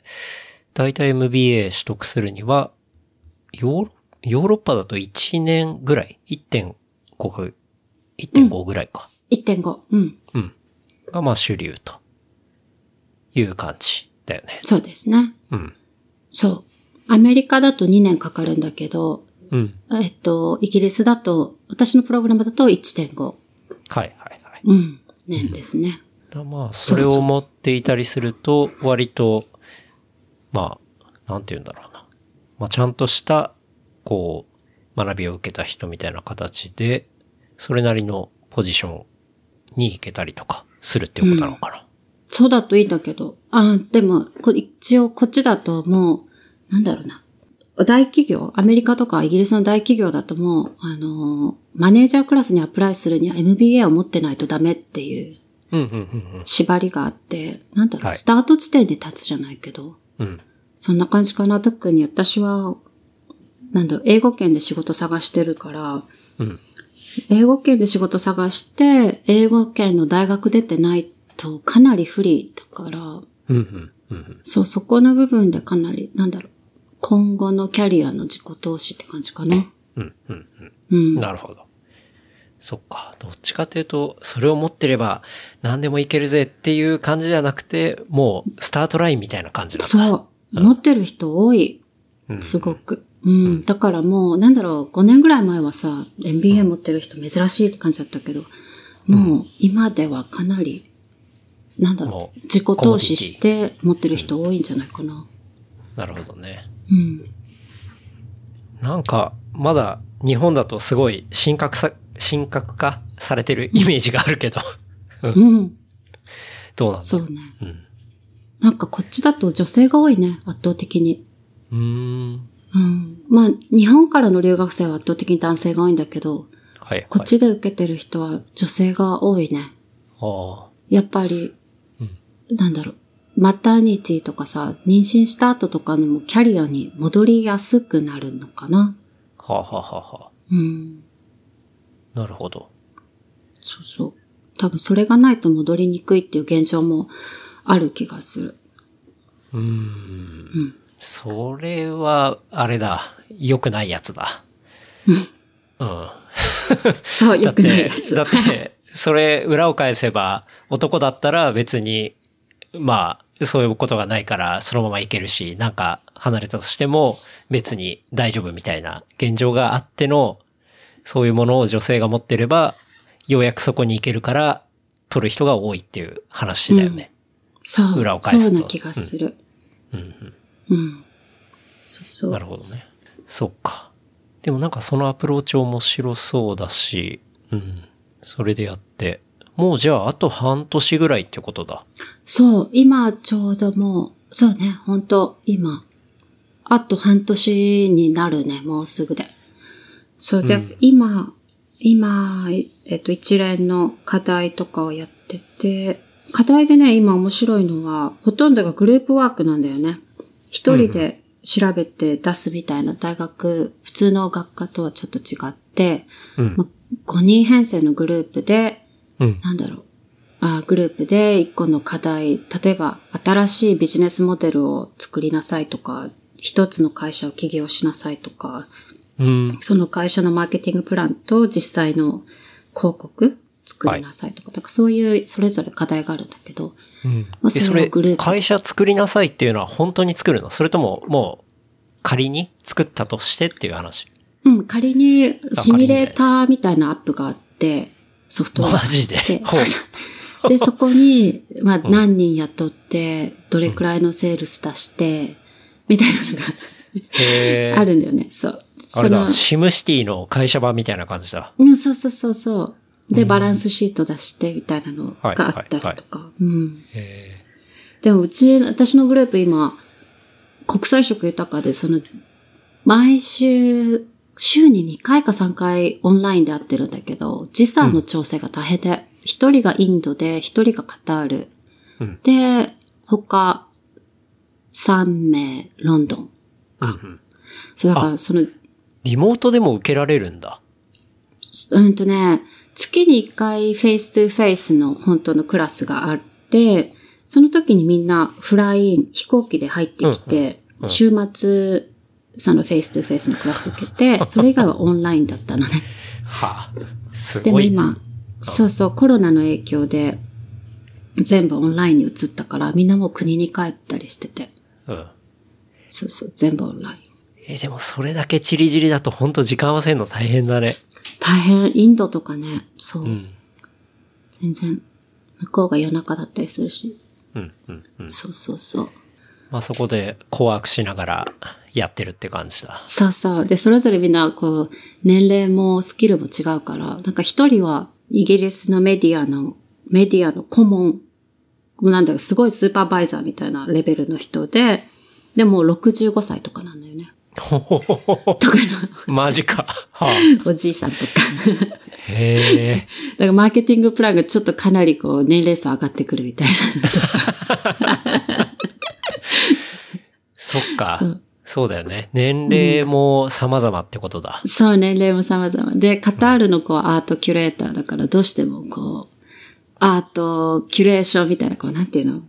[0.73, 2.71] だいたい MBA 取得するには、
[3.53, 3.91] ヨーロ
[4.23, 6.73] ヨーロッパだと1年ぐらい ?1.5
[7.17, 7.49] か、
[8.17, 9.09] 1.5ぐらいか。
[9.31, 9.79] 1.5。
[9.91, 10.17] うん。
[10.33, 10.53] うん。
[11.11, 11.95] が、まあ主流と
[13.33, 14.59] いう感じだよね。
[14.63, 15.33] そうですね。
[15.51, 15.75] うん。
[16.29, 16.63] そう。
[17.07, 19.73] アメリカだと2年かかるんだけど、うん。
[20.01, 23.23] えっと、イギリスだと、私のプログラムだと1.5。
[23.23, 23.35] はい
[23.89, 24.16] はいはい。
[24.63, 24.99] うん。
[25.27, 26.01] 年ですね。
[26.29, 29.45] だまあ、それを持っていたりすると、割と、
[30.51, 30.79] ま
[31.27, 32.05] あ、なんて言うんだろうな。
[32.59, 33.53] まあ、ちゃんとした、
[34.03, 34.45] こ
[34.95, 37.07] う、学びを受けた人みたいな形で、
[37.57, 39.05] それなりのポジション
[39.75, 41.85] に行けたりとかするっていうことなのかな。
[42.27, 43.37] そうだといいんだけど。
[43.51, 46.25] あでもこ、一応こっちだとも
[46.69, 47.23] う、なんだろうな。
[47.85, 55.37] 大企業、アメリカとかイギリスの大企業だともう、あのー、マネージャークラスにアプライするには MBA を持ってないとダメっていう
[56.45, 60.27] 縛りがあって、なんだろう、はいスタート地点で立つじゃないけど、うん。
[60.27, 60.39] うん。
[60.77, 61.59] そんな感じかな。
[61.59, 62.75] 特に私は、
[63.73, 66.03] なんだろう、英語圏で仕事探してるから、
[66.39, 66.59] うん。
[67.29, 74.39] 英語圏で仕事探して、英語圏の大学出てないとかなり不利だから、うん、うん、うん。
[74.43, 76.51] そう、そこの部分でかなり、なんだろう、
[77.07, 79.55] 今後のキャリアの自己投資って感じかな。
[79.55, 80.73] うん、うん、うん。
[80.89, 81.15] うん。
[81.21, 81.61] なるほど。
[82.59, 83.15] そっか。
[83.17, 85.21] どっちかというと、それを持ってれば
[85.61, 89.87] 何でもいけるぜっていう感じじゃなくて、もうスタートラインみたいな感じなんだ。
[89.87, 90.61] そう。
[90.61, 91.79] 持ってる人多い。
[92.27, 93.05] うんすごく。
[93.23, 93.63] うん。
[93.63, 98.43] だからもう、なんだろう、5年ぐらい前はさ、MBA 持ってる人珍しいって感じだったけど、
[99.05, 100.91] もう今ではかなり、
[101.79, 105.25] なんだろう、自己投資して持ってる人多いんじゃないかな。
[105.95, 106.66] なるほどね。
[106.89, 107.25] うん。
[108.81, 114.61] なんか、まだ日本だとすごい神格さ、神格化されてるイメージがあるけど。
[115.23, 115.73] うん。
[116.75, 117.27] どうなんだそうね。
[117.61, 117.75] うん。
[118.59, 121.25] なんかこっちだと女性が多いね、圧倒的に。
[121.71, 122.49] うーん。
[122.73, 123.21] うん。
[123.29, 126.47] まあ、日本からの留学生は圧倒的に男性が多いんだけど、
[126.79, 127.07] はい、はい。
[127.09, 129.71] こっちで受けてる人は女性が多いね。
[130.19, 130.69] ああ。
[130.89, 131.53] やっぱり、
[131.99, 132.17] うん
[132.49, 132.95] なんだろう。
[133.37, 138.95] マターニティとかさ、妊娠した後とかにもキャリアに戻りやすくなるのかな？
[139.37, 141.03] はあ、はあはあはうん。
[142.15, 142.69] あ、なるほど。
[143.59, 144.13] そうそう。
[144.57, 147.09] 多分それがないと戻りにくいっていう現状も
[147.63, 148.55] ある気がする。
[149.53, 149.63] うーん。
[149.63, 150.75] うん。
[150.99, 153.03] それは、あれだ。
[153.37, 154.43] 良くないやつだ。
[155.07, 155.15] うん。
[157.05, 158.15] そう、だっよくないやて、つ。
[158.15, 162.15] だって、それ裏を返せば、男だったら別に、
[162.73, 167.19] まあ、そういうことがないから、そのままいけるし、なんか離れたとしても
[167.49, 170.39] 別に大丈夫みたいな現状があっての、
[171.03, 172.75] そういうものを女性が持ってれば、
[173.27, 174.63] ようやくそこに行けるから、
[175.09, 177.11] 取る人が多いっていう話だよね。
[177.63, 177.99] そう。
[177.99, 179.37] 裏を返すとそうな気がする。
[179.93, 180.33] うん、うん、
[180.69, 181.03] うん。
[181.83, 182.31] そうそう。
[182.31, 182.85] なるほどね。
[183.25, 183.91] そっか。
[184.41, 187.21] でもなんかそのアプローチ面白そうだし、
[187.51, 187.83] うん。
[188.21, 189.21] それでやって。
[189.57, 191.83] もうじゃああと半年ぐらいってことだ。
[192.25, 195.83] そう、今ちょうどもう、そうね、本当今、
[196.63, 199.31] あと半年になるね、もうすぐで。
[200.17, 201.33] そうで、うん今、
[201.79, 202.47] 今、
[202.85, 206.01] えっと、一連の課題とかをやってて、
[206.31, 209.99] 課題でね、今面白いのは、ほとんどがグループワークなんだよね。
[210.49, 216.05] 一人で調べて出すみたいな大学、普通の学科とはちょっと違って、
[216.37, 216.67] うんま。
[217.05, 218.86] 5人編成のグループで、
[219.19, 219.39] うん。
[219.43, 219.83] なんだろう。
[220.39, 228.67] あグループで一個の課題、例えば新しいビジネスモデルを作りなさいとか、一つの会社を起業しなさいとか、
[229.17, 229.57] うん。
[229.61, 232.21] その会社のマーケティングプランと実際の
[232.75, 237.27] 広告作りなさいとか、なんかそういうそれぞれ課題があるんだけど、うん。
[237.41, 240.51] まあで、それそれ会社作りなさいっていうのは本当に作るの？
[240.51, 241.45] それとも、もう、
[242.03, 244.05] 仮に作ったとしてっていう話？
[244.45, 247.91] うん、仮にシミュレーターみたいなアップがあって、
[248.27, 249.17] ソフトウェアがあってマジで
[250.49, 255.35] で、そこに、まあ、うん何人雇って、どれくらいのセールス出して、
[255.87, 256.37] みたいなの
[257.75, 258.27] が あるんだよね。
[258.31, 258.59] そう。
[258.95, 261.53] あれだ、シムシティの会社版みたいな感じだ。
[261.57, 262.75] うん、そうそうそうそ
[263.09, 263.13] う。
[263.13, 266.29] で、うんバランスシート出して、みたいなのがあったりとか。
[266.39, 266.83] うん。
[266.93, 267.37] へ
[268.01, 269.77] でも、うち、私のグループ今、
[270.67, 272.01] 国際色豊かで、その、
[272.85, 274.05] 毎週、
[274.37, 281.47] 週に2回か3回オンラインで会ってるんだけど、時差の調整が大変で、一、人がインドで、一人がカタール。
[281.99, 282.73] うんで、
[283.05, 283.67] 他、
[284.73, 286.29] 3名、ロンドン。
[286.81, 287.19] ーうんうん
[287.75, 288.45] そう、だから、その、
[289.03, 290.61] リモートでも受けられるんだ。
[291.71, 292.41] うんとね、
[292.75, 296.93] 月に1回 face to face の本当のクラスがあって、
[297.25, 301.89] その時にみんな fly in、飛行機で入ってきて、うんうん週末、
[302.37, 305.83] その face to face のクラス受けて、 それ以外はオンラインだったのね。
[306.25, 306.73] はあ、
[307.13, 307.43] すごい。
[307.43, 307.97] でも今、
[308.41, 310.19] そうそう、コロナの影響で、
[311.17, 314.51] 全部オンラインに移ったから、みんなもう国に帰ったりしてて、
[314.87, 315.05] うん。
[315.87, 316.97] そうそう、全部オンライン。
[317.47, 320.75] え、でもそれだけチリチリだと本当時間合わせるの大変だね。
[321.19, 323.29] 大変、インドとかね、そう、うん。
[324.31, 324.81] 全然、
[325.39, 326.99] 向こうが夜中だったりするし、
[327.33, 328.09] うん、うん、うん。
[328.09, 328.89] そうそうそう。
[329.49, 331.25] まあそこでコワークしながら
[331.73, 332.81] やってるって感じだ。
[332.85, 333.45] そうそう。
[333.45, 334.69] で、それぞれみんな、こう、
[335.03, 339.55] 年齢もスキルも違うから、なんか一人はイギリスのメディアの、
[339.89, 341.01] メディアの顧問、
[341.81, 344.87] なんだろう、すごいスーパーバイザーみたいなレベルの人で、
[345.35, 347.13] でも65歳とかなんだよね。
[347.39, 348.57] ほほほほほとか
[349.05, 349.67] マジか。
[349.91, 351.11] はあ、のおじいさんとか。
[352.07, 352.87] へえ。
[353.13, 356.47] だからマーケティングプランがちょっとかなりこう、年齢層上がってくるみたい
[357.79, 358.46] な。
[360.37, 361.67] そっかそう。
[361.69, 362.09] だよね。
[362.13, 364.41] 年齢も様々ってことだ。
[364.45, 365.75] そう、年齢も様々。
[365.75, 369.15] で、カタールのこう、アートキュレーターだから、どうしてもこう、
[369.79, 372.21] アートキュレーションみたいな、こう、なんていうの？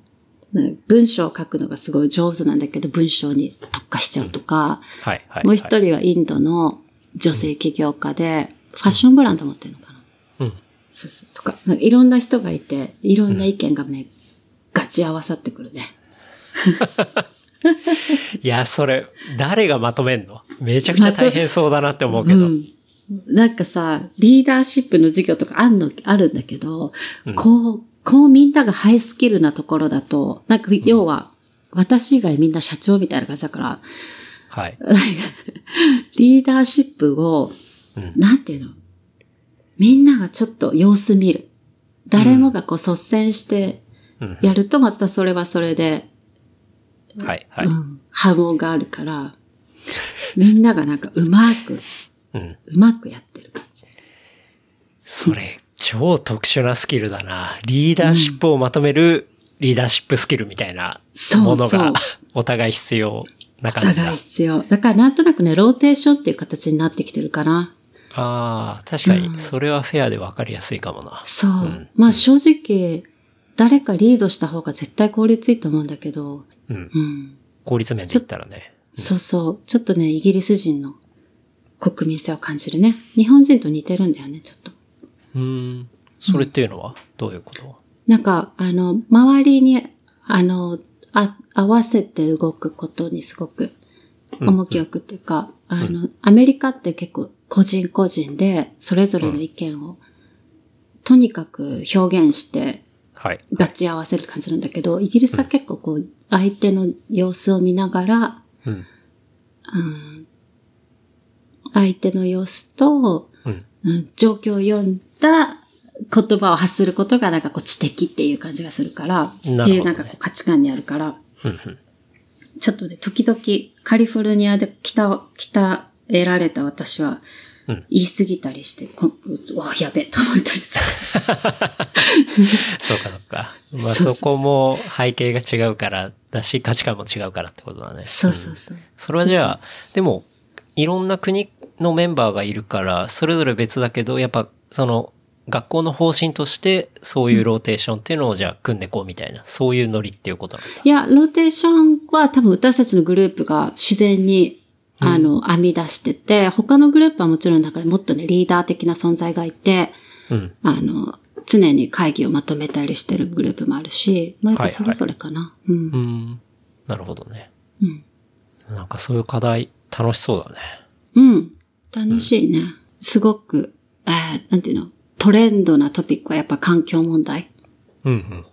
[0.53, 5.45] ね文章を書くのがすごい上手なんだけど、文章に特化しちゃうとか、はい、はい。
[5.45, 6.81] もう一はい人はインドの
[7.17, 10.47] 女性起業家で、ファッションブランド持ってるのかな？
[10.47, 10.53] うん。
[10.91, 11.35] そうそう。
[11.35, 14.07] とか、かいろんな人がいて、いろんな意見がね、
[14.73, 15.95] ガチ合わさってくるね。
[18.43, 19.07] いや、それ、
[19.37, 20.43] 誰がまとめんの？
[20.61, 22.47] めちゃくちゃ大変そうだなって思うけど。
[22.47, 22.69] うん。
[23.27, 26.93] なんかさ、リーダーシップの授業とかあんの、あるんだけど、
[27.27, 31.31] うんこう、こうみんながハイスキルなところだと、なんか要は、
[31.71, 33.81] 私以外みんな社長みたいな感じだから、
[34.49, 34.79] はい。
[36.17, 37.53] リーダーシップを、
[37.97, 38.13] うん。
[38.17, 38.71] なんていうの？
[39.79, 41.49] みんながちょっと様子見る。
[42.09, 43.83] 誰もがこう率先して
[44.21, 44.39] うん。
[44.43, 46.09] やるとまたそれはそれで、
[47.25, 47.67] はい、はい。
[47.67, 49.35] うん、波紋があるから、
[50.37, 51.81] みんながなんかうまく、
[52.35, 52.57] うん。
[52.67, 53.87] うまくやってる感じ。
[55.05, 57.59] それ、超特殊なスキルだな。
[57.67, 59.29] リーダーシップをまとめる
[59.61, 61.93] リーダーシップスキルみたいなそうものがそう
[62.35, 63.25] お互い必要
[63.61, 64.17] なお感じだ互い。
[64.17, 64.63] 必要。
[64.63, 67.75] だからなんとなくね、ローテーションっていう形になってきてるかな。
[68.15, 71.23] ああ、確かに、うんそれはフェアでわかりやすいかもな。
[71.25, 71.51] そう。
[71.51, 73.05] んまあ正直、
[73.57, 76.77] 誰かリードした方が絶対効率いいと思うんだけど、うん。
[76.77, 77.39] うん。
[77.65, 78.75] 効率面で言ったらね。
[78.95, 79.61] そうそう。
[79.67, 80.95] ちょっとね、イギリス人の
[81.79, 82.97] 国民性を感じるね。
[83.15, 84.73] 日本人と似てるんだよね、ちょっと。
[85.37, 85.89] うーん。
[86.21, 86.97] それっていうのは？
[87.17, 87.77] どういうこと？
[88.07, 89.87] なんか、あの、周りに、
[90.27, 90.79] あの、
[91.13, 93.73] あ、合わせて動くことにすごく
[94.41, 99.99] 重きを置くっていうか、あの、アメリカって結構個人個人でそれぞれの意見を
[101.05, 102.85] とにかく表現して
[103.19, 103.89] はい。
[103.89, 108.75] 合わせる感じなんだけど、イギリスは結構こう、相手の様子を見ながら、うん。
[108.75, 110.27] うん
[111.75, 113.65] 相手の様子と、うん。
[113.85, 115.59] うん状況を読んだ
[116.11, 121.79] 言葉を発することがなんかこう知的っていう感じがするから、ねっていうなんかこう価値観にあるから、うんうん。
[122.61, 123.41] ちょっとね、時々
[123.83, 127.19] カリフォルニアで北、北得られた私は、うん
[127.69, 130.85] 言い過ぎたりして、こうわ、やべえと思ったりする。
[132.81, 133.55] そうか、そうか。
[133.73, 138.05] まあそこも背景が違うからだし、価値観も違うからってことだね。
[138.07, 138.79] そうそうそう。
[138.97, 139.61] それはじゃあ、
[139.93, 140.25] でも、
[140.77, 145.13] いろんな国のメンバーがいるから、それぞれ別だけど、やっぱ、その、
[145.49, 150.73] 学校の方針として、そういうローテーションっていうのをじゃあ組んでこうみたいな、そういうノリっていうことなんだ。
[150.85, 154.63] いや、ローテーションは多分私たちのグループが自然に、
[155.01, 159.93] あの、編み出してて、他のグループはもちろん中でもっとね、リーダー的な存在がいて、
[160.31, 160.53] うん。
[160.63, 165.55] あの、常に会議をまとめたりしてるグループもあるし、まあ、やっぱそれぞれかな。
[165.67, 165.99] うんう。
[165.99, 166.41] ん。
[166.87, 167.51] なるほどね。
[167.81, 168.05] うん。
[168.69, 170.59] なんかそういう課題、楽しそうだね。
[171.15, 171.53] うん。
[171.93, 172.63] 楽しいね。
[173.01, 173.75] すごく、
[174.07, 177.51] えーなんていうの、トレンドなトピックはやっぱ環境問題。
[178.05, 178.45] うん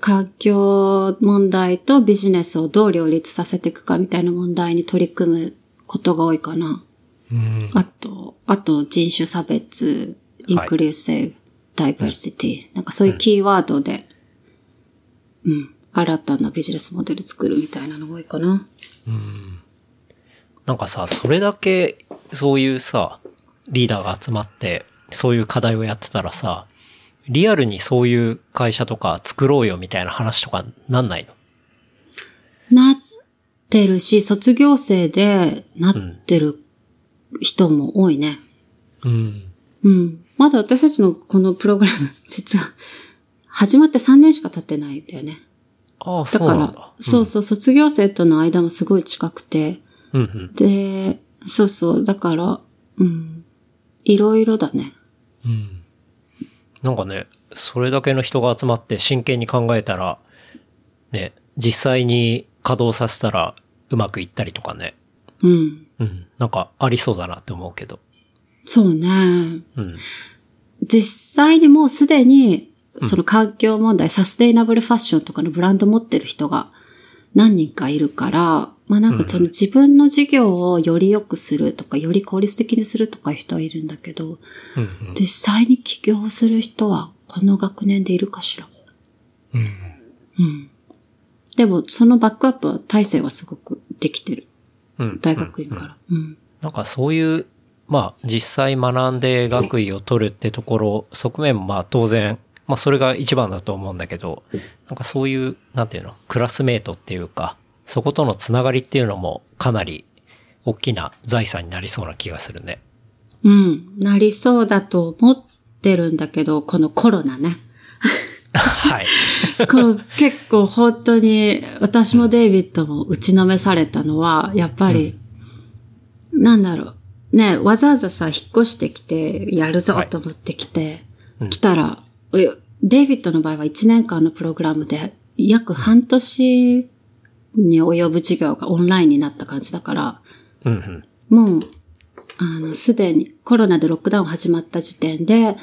[0.00, 5.54] 環境問題とビジネスをどう両立させていくかみたいな問題に取り組む
[5.92, 6.82] ことが多いかな。
[7.30, 7.36] うん。
[7.36, 7.70] うん。
[7.74, 10.16] あと、あと人種差別、
[10.46, 11.34] インクルーシブ、
[11.76, 12.74] ダイバーシティ。
[12.74, 14.08] なんかそういうキーワードで、
[15.44, 18.66] うん、新たなビジネスモデル作るみたいなのが多いかな。
[19.06, 19.60] うん。
[20.64, 23.20] なんかさ、それだけ、そういうさ、
[23.68, 26.66] リーダーが集まって、そういう課題をやってたらさ、
[27.28, 31.34] リアルにそういう会社とか作ろうよみたいな話とかなんないの？
[32.70, 32.96] なっ
[33.72, 35.94] てるし、卒業生でなっ
[36.26, 36.62] てる
[37.40, 38.38] 人も多いね。
[39.02, 39.44] うん。
[39.82, 40.24] うん。
[40.36, 42.74] まだ私たちのこのプログラム、 実は、
[43.46, 45.40] 始まって3年しか経ってないんだよね。
[46.00, 49.80] ああ、だそうなんだから。、そうそう、卒業生との間もすごい近くて、
[50.12, 50.54] うんうん。
[50.54, 52.60] で、そうそう、だから、
[52.98, 53.44] うん、
[54.04, 54.92] いろいろだね。
[55.46, 55.82] うん。
[56.82, 60.18] なんかね、それだけの人が集まって真剣に考えたら、
[61.10, 63.54] ね、実際に稼働させたら
[63.92, 64.94] うまくいったりとかね。
[65.42, 65.86] うん。
[66.00, 66.26] うん。
[66.38, 68.00] なんかありそうだなって思うけど。
[68.64, 69.08] そうね。
[69.76, 69.96] うん。
[70.84, 72.72] 実際にもうすでに、
[73.02, 76.70] その環境問題、サステイナブルファッションとかのブランド持ってる人が
[77.34, 84.38] 何人かいるから、まあなんかその自分の事業をより良くするとか、より効率的にするとか人はいるんだけど、
[84.76, 85.14] うんうん。
[85.14, 88.68] 実際に起業する人はこの学年でいるかしら？
[89.54, 89.60] うん。
[90.38, 90.70] うん。
[91.56, 94.46] でも、そのバックアップは体制はすごくできてる。
[94.98, 95.20] うん。
[95.20, 95.96] 大学院から。
[96.10, 96.38] うん。
[96.60, 97.46] なんかそういう、
[97.88, 104.42] まあ実際学んで学位を取るってところ、側面もまあ当然、まあそれが一番だと思うんだけど、
[104.88, 110.04] なんかそういう、なんていうの、クラスメートっていうか、そことのつながりっていうのもかなり
[110.64, 112.78] 大きな財産になりそうな気がするね。
[113.44, 113.98] うん。
[113.98, 115.44] なりそうだと思っ
[115.82, 117.58] てるんだけど、このコロナね。
[118.54, 119.66] はい。
[119.66, 125.18] この結構本当に、私もデイビッドも打ちのめされたのは、やっぱり、
[126.32, 126.92] なんだろ
[127.32, 127.36] う。
[127.36, 131.04] ね、わざわざさ、引っ越してきて、やるぞはいと思ってきて、
[131.40, 132.02] うん来たら、
[132.34, 132.50] え
[132.82, 136.88] デイビッドの場合は1年間のプログラムで、約半年
[137.56, 140.20] に及ぶ授業がオンラインになった感じだから、
[140.64, 141.36] うんうん。
[141.36, 141.60] もう、
[142.38, 145.56] あの、すでにコロナでロックダウン始まった時点で、うん。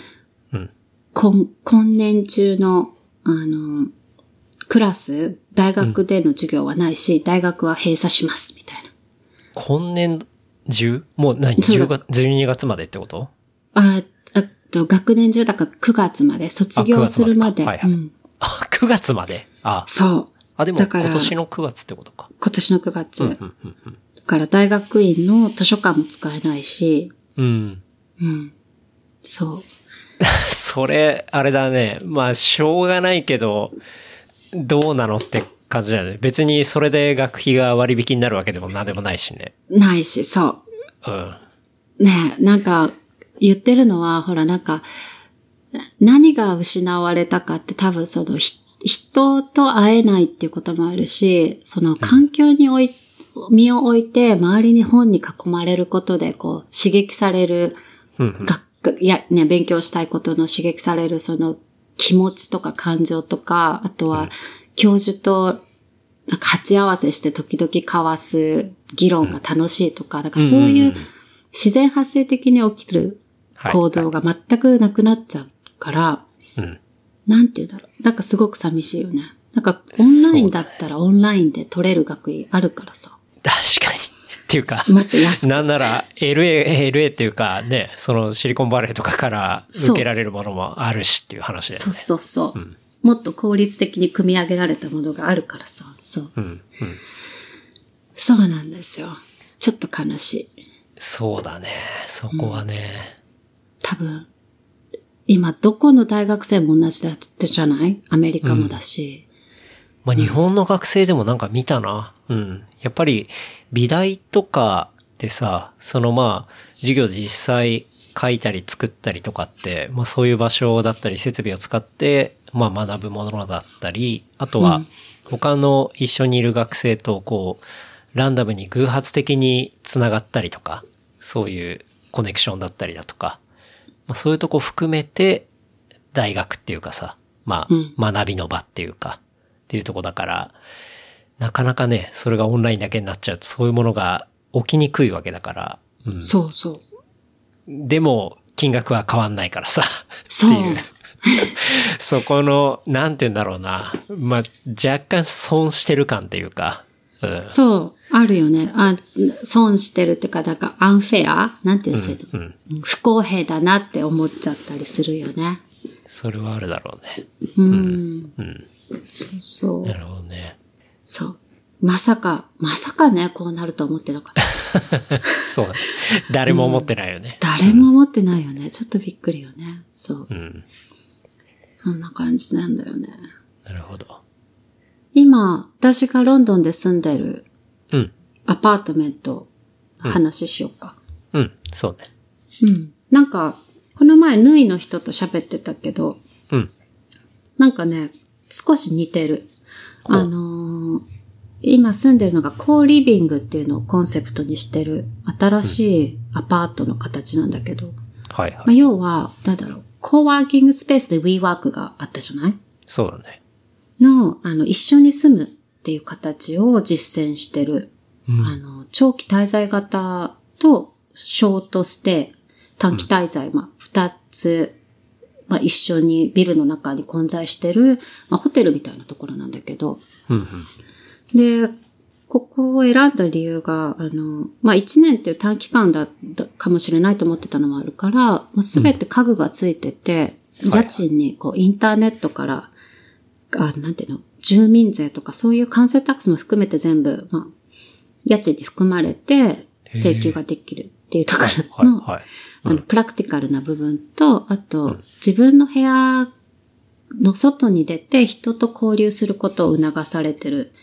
[1.14, 2.94] 今、今年中の、
[3.24, 3.88] あの、
[4.68, 8.90] クラス、大学での授業はないし、大学は閉鎖します、みたいな。
[9.56, 10.20] 今年
[10.70, 11.04] 中？
[11.16, 13.30] もう何そうだ ?10 月、12月までってこと？
[13.74, 14.02] あ、
[14.34, 17.66] あと学年中だから9月まで、卒業するまで。
[17.66, 18.10] あ9月まで。
[18.40, 19.48] あ、9月まで？
[19.64, 20.28] あ、そう。
[20.56, 22.30] あ、でも今年の9月ってことか。
[22.40, 23.24] 今年の9月。
[23.24, 23.54] うん、うん、
[23.86, 27.82] うんだから大学院の図書館も使えないし、うん。
[28.22, 28.28] うん。
[28.28, 28.54] うん。
[29.24, 29.64] そう。
[30.50, 31.98] それ、あれだね。
[32.04, 33.72] まあ、しょうがないけど、
[34.54, 36.18] どうなのって感じだよね。
[36.20, 39.54] 別にそれで学費が割引になるわけでもなんでもないしね。
[39.70, 40.64] ないし、そ
[41.06, 41.12] う。
[41.12, 42.06] うん。
[42.06, 42.92] ねえ、なんか、
[43.40, 44.84] 言ってるのは、ほら、なんか、
[46.00, 52.96] 何が失われたかって多分その、ひ人と会えないっていうこともあるし、その環境に置い、
[53.52, 57.76] 身を置いて、周りに本に囲まれることで、こう、刺激される、
[58.18, 58.46] うん、うん。
[58.46, 58.69] 学
[59.00, 61.58] いや、ね、勉強したいことの刺激される、その、
[61.98, 64.30] 気持ちとか感情とか、あとは、
[64.76, 65.62] 教授と、
[66.28, 70.96] なんか鉢合わせして時々交わす議論が楽しいとか、なんかそういう
[71.52, 73.20] 自然発生的に起きる
[73.56, 75.50] はい行動が全くなくなっちゃう
[75.80, 76.26] から、
[76.56, 76.80] うん。
[77.28, 78.04] なんて言うんだろう。
[78.04, 79.34] なんかすごく寂しいよね。
[79.54, 83.18] なんかオンラインだったらオンラインで取れる学位あるからさ。
[83.44, 84.09] 確かに。
[84.50, 85.48] っていうか、もっと安く。
[85.48, 91.84] なんなら LA、LA っていうかね、そのシリコンバレーとかから受けられるものもあるしっていう話だよね。
[91.84, 92.60] そうそうそう。
[92.60, 95.86] うんもっと効率的に組み上げられたものがあるからさ。
[96.02, 96.32] そう。
[96.36, 96.44] うん。
[96.82, 96.98] うん。
[98.14, 99.16] そうなんですよ。
[99.58, 100.50] ちょっと悲しい。
[100.98, 101.70] そうだね。
[102.08, 103.22] そこはね。
[103.82, 104.28] 多分、
[105.28, 108.02] 今どこの大学生も同じだってじゃない？
[108.10, 109.30] アメリカもだし。
[110.04, 112.14] まあ、日本の学生でもなんか見たな。
[112.28, 112.66] うん。
[112.82, 113.30] やっぱり、
[113.72, 117.86] 美大とかでさ、そのまあ、授業実際
[118.20, 124.88] 書いたり作ったりとかって、まあそういう場所だったり設備を使って、まあ学ぶものだったり、あとはうん、
[125.26, 130.84] 他の一緒にいる学生とこう、ランダムに偶発的に繋がったりとか、
[131.20, 133.40] そういうコネクションだったりだとか、
[134.08, 135.46] まあそういうとこ含めて、
[136.12, 137.94] 大学っていうかさ、まうん。
[138.00, 140.52] あ、学びの場っていうか、っていうとこだから、
[141.40, 146.24] なかなかね、それがオンラインだけになっちゃうと、そういうものが起きにくいわけだから、うん。
[146.24, 146.76] そうそう。
[147.68, 149.84] でも、金額は変わんないからさ、
[150.28, 150.78] そうっていう。
[152.00, 153.94] そこの、なんて言うんだろうな。
[154.10, 156.84] まあ、若干損してる感っていうか、
[157.22, 157.44] うん。
[157.48, 158.72] そう、あるよね。
[158.76, 158.98] あ、
[159.44, 162.56] 損してるっていうか、なんかアンフェアなんて言うんですか、うん。
[162.82, 165.62] 不公平だなって思っちゃったりするよね。
[166.08, 167.28] それはあるだろうね。
[167.58, 168.34] うん。
[168.38, 168.68] うん。
[169.08, 169.94] そうそうな。
[169.94, 170.59] るほどね。
[171.10, 171.38] そう。
[171.82, 175.22] まさか、まさかね、こうなると思ってなかった。
[175.44, 175.80] そうだね。
[176.32, 177.40] 誰も思ってないよね。
[177.42, 178.70] 誰も思ってないよね。
[178.70, 179.84] ちょっとびっくりよね。
[179.92, 180.34] そうう。
[180.36, 180.64] ん。
[181.74, 183.10] そんな感じなんだよね。
[183.64, 184.22] なるほど。
[185.14, 187.46] 今、私がロンドンで住んでる
[187.92, 188.12] うん。
[188.46, 189.50] アパートメント、
[189.98, 190.96] 話しようか。
[191.34, 191.52] うん。
[191.74, 192.14] そうね。
[192.62, 192.94] うん。
[193.10, 193.60] なんか、
[193.96, 196.20] この前、ヌイの人と喋ってたけど、
[196.52, 196.70] うん。
[197.58, 198.12] なんかね、
[198.48, 199.50] 少し似てる。
[200.04, 200.49] あのー
[201.62, 205.06] 今住んでるのがコーリビングっていうのをコンセプトにしてる
[205.40, 207.94] 新しいアパートの形なんだけど、ま
[208.30, 208.78] あ、はいはい。
[208.78, 212.58] 要は、なんだろう、コーワーキングスペースで WeWork があったじゃない？
[212.88, 213.42] そうだね。
[214.00, 215.48] の、あの、一緒に住むっ
[215.84, 217.92] ていう形を実践してる、
[218.30, 222.40] うんあの、長期滞在型とショートステイ、
[222.78, 224.80] 短期滞在、まあ、二つ、
[225.50, 228.00] まあ、一緒にビルの中に混在してる、
[228.30, 230.00] まあ、ホテルみたいなところなんだけど、
[230.30, 230.46] うんうん。
[231.34, 231.70] で、
[232.28, 240.20] ここを選んだ理由が、あの、まあ、一年っていう短期間だったかもしれないと思ってたのもあるから、すべて家具がついてて、うん。
[240.20, 242.70] はい家賃にこうインターネットから、
[243.56, 247.80] あなんていうの、住民税とかそういう関税タックスも含めて全部、まあ、
[248.26, 251.44] 家賃に含まれて請求ができるっていうとこ
[251.78, 252.04] ろの。
[252.08, 252.22] あ
[252.74, 256.30] の、プラクティカルな部分と、あと、自分の部屋
[257.22, 260.74] の外に出て人と交流することを促されてる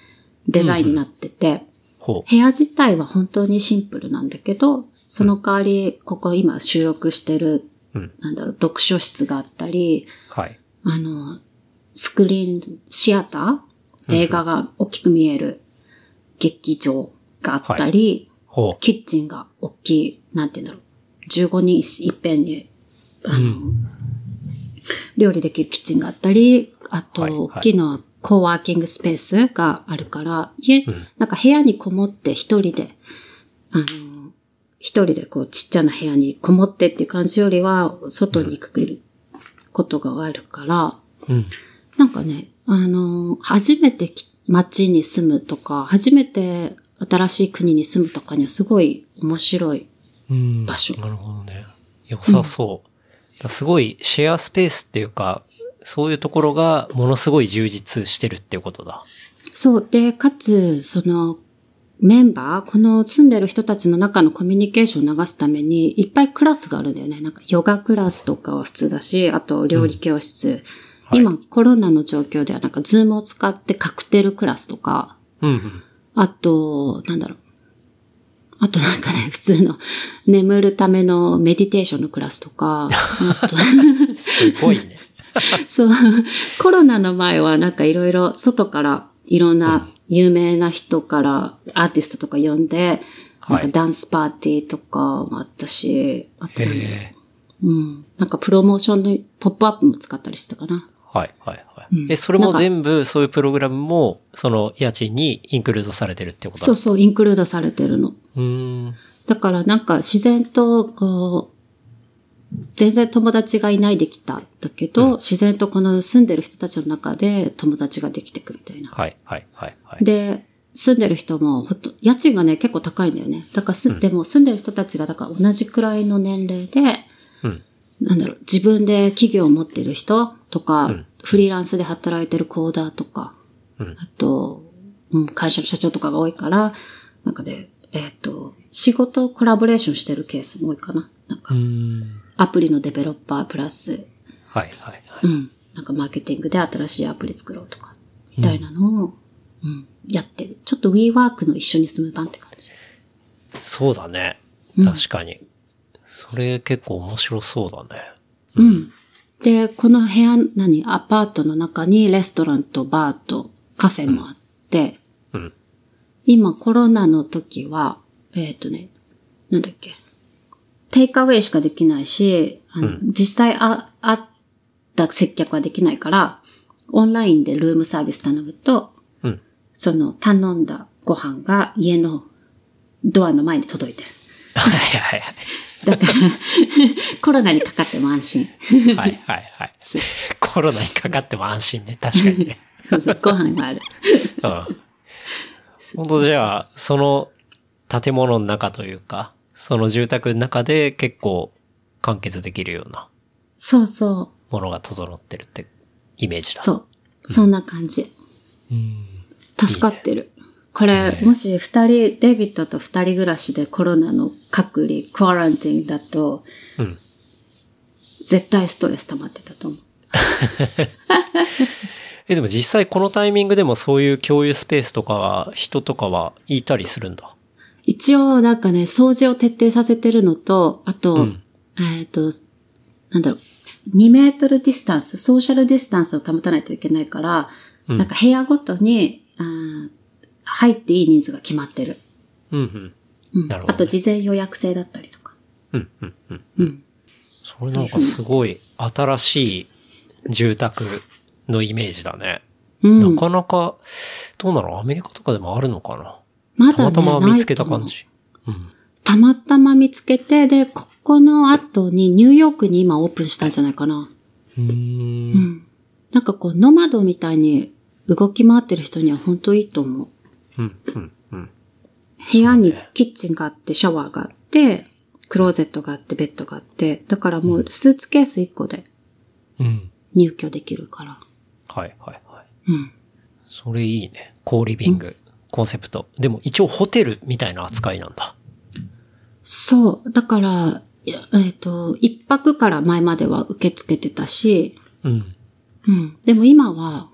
[0.48, 1.64] デザインになってて、
[1.98, 7.98] ほ部屋自体は本当にシンプルなんだけど、その代わり、ここ今収録してる、う。
[7.98, 8.12] うん。
[8.20, 10.58] なんだろう、読書室があったり、はい。
[10.84, 11.40] あの、
[11.94, 15.62] スクリーン、シアター映画が大きく見える
[16.38, 17.10] 劇場
[17.42, 18.80] があったり、ほう。
[18.80, 20.86] キッチンが大きい、なんて言うんだろう。
[21.28, 22.70] 15人いっぺんに、
[23.24, 23.72] あの、
[25.16, 32.96] 料理できるキッチンがあったり、あと、はいはい大きなコーワーキングスペースがあるから、家、んなんか部屋にこもって一人で、
[33.70, 34.32] あの、
[34.80, 39.00] 一人でこうちっちゃな部屋にこもってっていう感じよりは、外に行く
[39.72, 40.98] ことがあるから、
[41.28, 41.46] うん。
[41.98, 46.74] なんかね、あの、初めてき街に住むとか、初めて
[47.08, 49.86] 新しい国に住むとかにはすごい面白い。
[50.30, 50.66] うん。
[50.66, 51.64] 場所なるほどね。
[52.08, 52.82] 良さそ
[53.44, 53.48] う。
[53.48, 55.44] すごいシェアスペースっていうか、
[55.86, 59.04] そういうところがものすごい充実してるっていうことだ。
[59.54, 59.88] そう。
[59.88, 61.38] で、かつ、その、
[62.00, 67.20] メンバー、この住んでる人たちの中のコミュニケーションを流すために、いっぱいクラスがあるんだよね。
[67.20, 70.48] なんか、ヨガクラスとかは普通だし、あと、料理教室。
[70.48, 75.82] はい今、コロナの状況では、なんか、ズームを使ってカクテルクラスとか、うんうん。
[76.16, 77.38] あと、なんだろう。
[78.58, 79.78] あとなんかね、 普通の
[80.26, 83.56] 眠るためのメディテーションのクラスとか、あと
[84.16, 85.05] すごいね。
[85.68, 85.90] そう、
[86.58, 93.00] コロナの前はなんかいろいろ外からいろんな有名な人からアーティストとか呼んで、はい
[93.48, 96.90] なんかダンスパーティーとかもあったし、あとなんだろ
[97.62, 98.04] うん。
[98.18, 100.88] なんかプロモーションのポップアップも使ったりしてたかな。
[101.14, 101.86] ーはいはいはい。
[101.92, 106.60] うんえ、それも全部そういうプログラムも、その家賃にインクルードされてるってこと？
[106.60, 108.14] だそうそう、インクルードされてるの。
[108.34, 108.42] うー
[108.88, 108.94] ん。
[109.28, 111.55] だからなんか自然とこう、
[112.74, 114.42] 全然友達がいないできた。
[114.60, 118.90] だけど、うん自然とこの住んでる人たちの中で友達ができてくみたいな。
[118.90, 120.04] はいはいはいはい。
[120.04, 123.46] で、住んでる人も、ほんと、家賃がね、結構高いんだよね。
[123.54, 127.00] だからす、うんでも住んでる人たちが、だから同じくらいの年齢で、
[127.42, 127.62] うん。
[128.00, 133.34] なんだろう、自分で企業を持ってる人とか、うんフリーランスで働いてるコーダーとか、
[133.80, 133.96] うん。
[133.98, 134.62] あと、
[135.10, 136.72] うん、会社の社長とかが多いから、
[137.24, 141.10] なんかで、えっ、と、仕事コラボレーションしてるケースも多いかな。
[141.26, 142.22] なんかう、ーん。
[142.36, 144.06] アプリのデベロッパープラス、
[144.48, 145.24] はいはいはい。
[145.24, 147.94] うん、なんかマーケティングで新しいアプリ作ろうとか、
[148.36, 149.14] みたいなのを、
[149.62, 150.58] うん、やってる。
[150.64, 152.70] ちょっと WeWork の一緒に住む版って感じ。
[153.62, 154.38] そうだね。
[154.78, 155.40] うん確かに。
[156.04, 158.02] それ結構面白そうだね。
[158.56, 158.92] うん。
[159.42, 160.84] で、この部屋、何？
[160.86, 164.36] アパートの中にレストランとバーとカフェもあっ
[164.70, 164.98] て、
[165.32, 165.52] うん。
[166.24, 167.98] 今コロナの時は、
[168.34, 168.90] えっ、とね、
[169.50, 169.94] なんだっけ？
[170.96, 174.28] テイクアウェイしかできないし、うん実際あ、あっ
[174.94, 176.40] た接客はできないから、
[176.90, 179.40] オンラインでルームサービス頼むと、うん。
[179.74, 182.24] その頼んだご飯が家の
[183.04, 184.08] ドアの前に届いてる。
[184.54, 185.34] はいはいはい。
[185.84, 186.12] だから、
[187.20, 188.48] コロナにかかっても安心。
[188.96, 189.74] はいはいはい。
[190.40, 191.98] コロナにかかっても安心ね。
[192.00, 192.58] 確かにね。
[192.88, 193.82] そうそうご飯がある。
[194.42, 194.76] うん。
[195.96, 197.28] 本当じゃあ、その
[197.86, 201.50] 建物の中というか、その住宅の中で結構
[202.02, 203.08] 完結できるような
[203.56, 205.66] そうそものが整ってるって
[206.18, 206.56] イメージう。
[206.56, 206.62] だ。
[206.62, 206.84] そう。
[207.24, 208.14] そんな感じ。
[208.70, 209.06] うん。
[209.58, 210.30] 助かってる。
[210.74, 216.44] これ、もし二人、デイビッドと二人暮らしでコロナの隔離、クアランティンだと、
[216.76, 216.98] うん。
[218.26, 219.80] 絶対ストレス溜まってたと思う。
[222.28, 227.34] え、でも実際このタイミングでもそういう共有スペースとかは、人とかはいたりするんだ？
[227.86, 231.42] 一応、なんかね、掃除を徹底させてるのと、あと、うん
[231.78, 232.32] えっ、と、
[233.10, 237.48] なんだろう、2メートルディスタンス、ソーシャルディスタンスを保たないといけないから、
[237.88, 239.24] うんなんか部屋ごとに、
[240.42, 241.98] 入っていい人数が決まってる。
[242.50, 242.94] うんうん。
[243.34, 243.48] うん。
[243.48, 245.34] なるほどねあと事前予約制だったりとか。
[245.72, 246.44] うんうんうん。
[246.58, 246.84] うん。
[247.44, 249.66] それなんかすごい新しい
[250.30, 251.02] 住宅
[251.48, 252.42] のイメージだね。
[252.82, 253.14] うん。
[253.14, 253.76] なかなか、
[254.38, 256.18] どうなのアメリカとかでもあるのかな
[256.56, 258.06] まだね、たまたま見つけた感じ。
[258.46, 258.70] うん。
[259.04, 264.10] たまたま見つけて、で、ここの後にニューヨークに今オープンしたんじゃないかな。
[264.58, 264.64] うー。
[264.64, 265.66] うんん。
[266.12, 267.72] なんかこう、ノマドみたいに
[268.08, 270.08] 動き回ってる人には本当いいと思う。
[270.58, 270.76] うん。
[270.86, 271.12] うん。
[271.32, 271.50] うん。
[272.32, 274.88] 部屋にキッチンがあって、シャワーがあって、
[275.28, 278.84] クローゼットがあって、ベッドがあって、だからもうスーツケース1個で
[279.58, 279.90] うん。
[280.14, 281.20] 入居できるから。
[281.68, 282.72] はいはいはい。
[282.72, 282.92] うん。
[283.48, 284.34] それいいね。
[284.44, 285.16] コーリビング、
[285.56, 286.06] コンセプト。
[286.18, 288.34] でも一応ホテルみたいな扱いなんだ。
[289.42, 290.12] そう。
[290.12, 295.34] だから、えっ、と、一泊から前までは受け付けてたし、うん。
[295.88, 296.18] うん。
[296.26, 297.08] でも今は、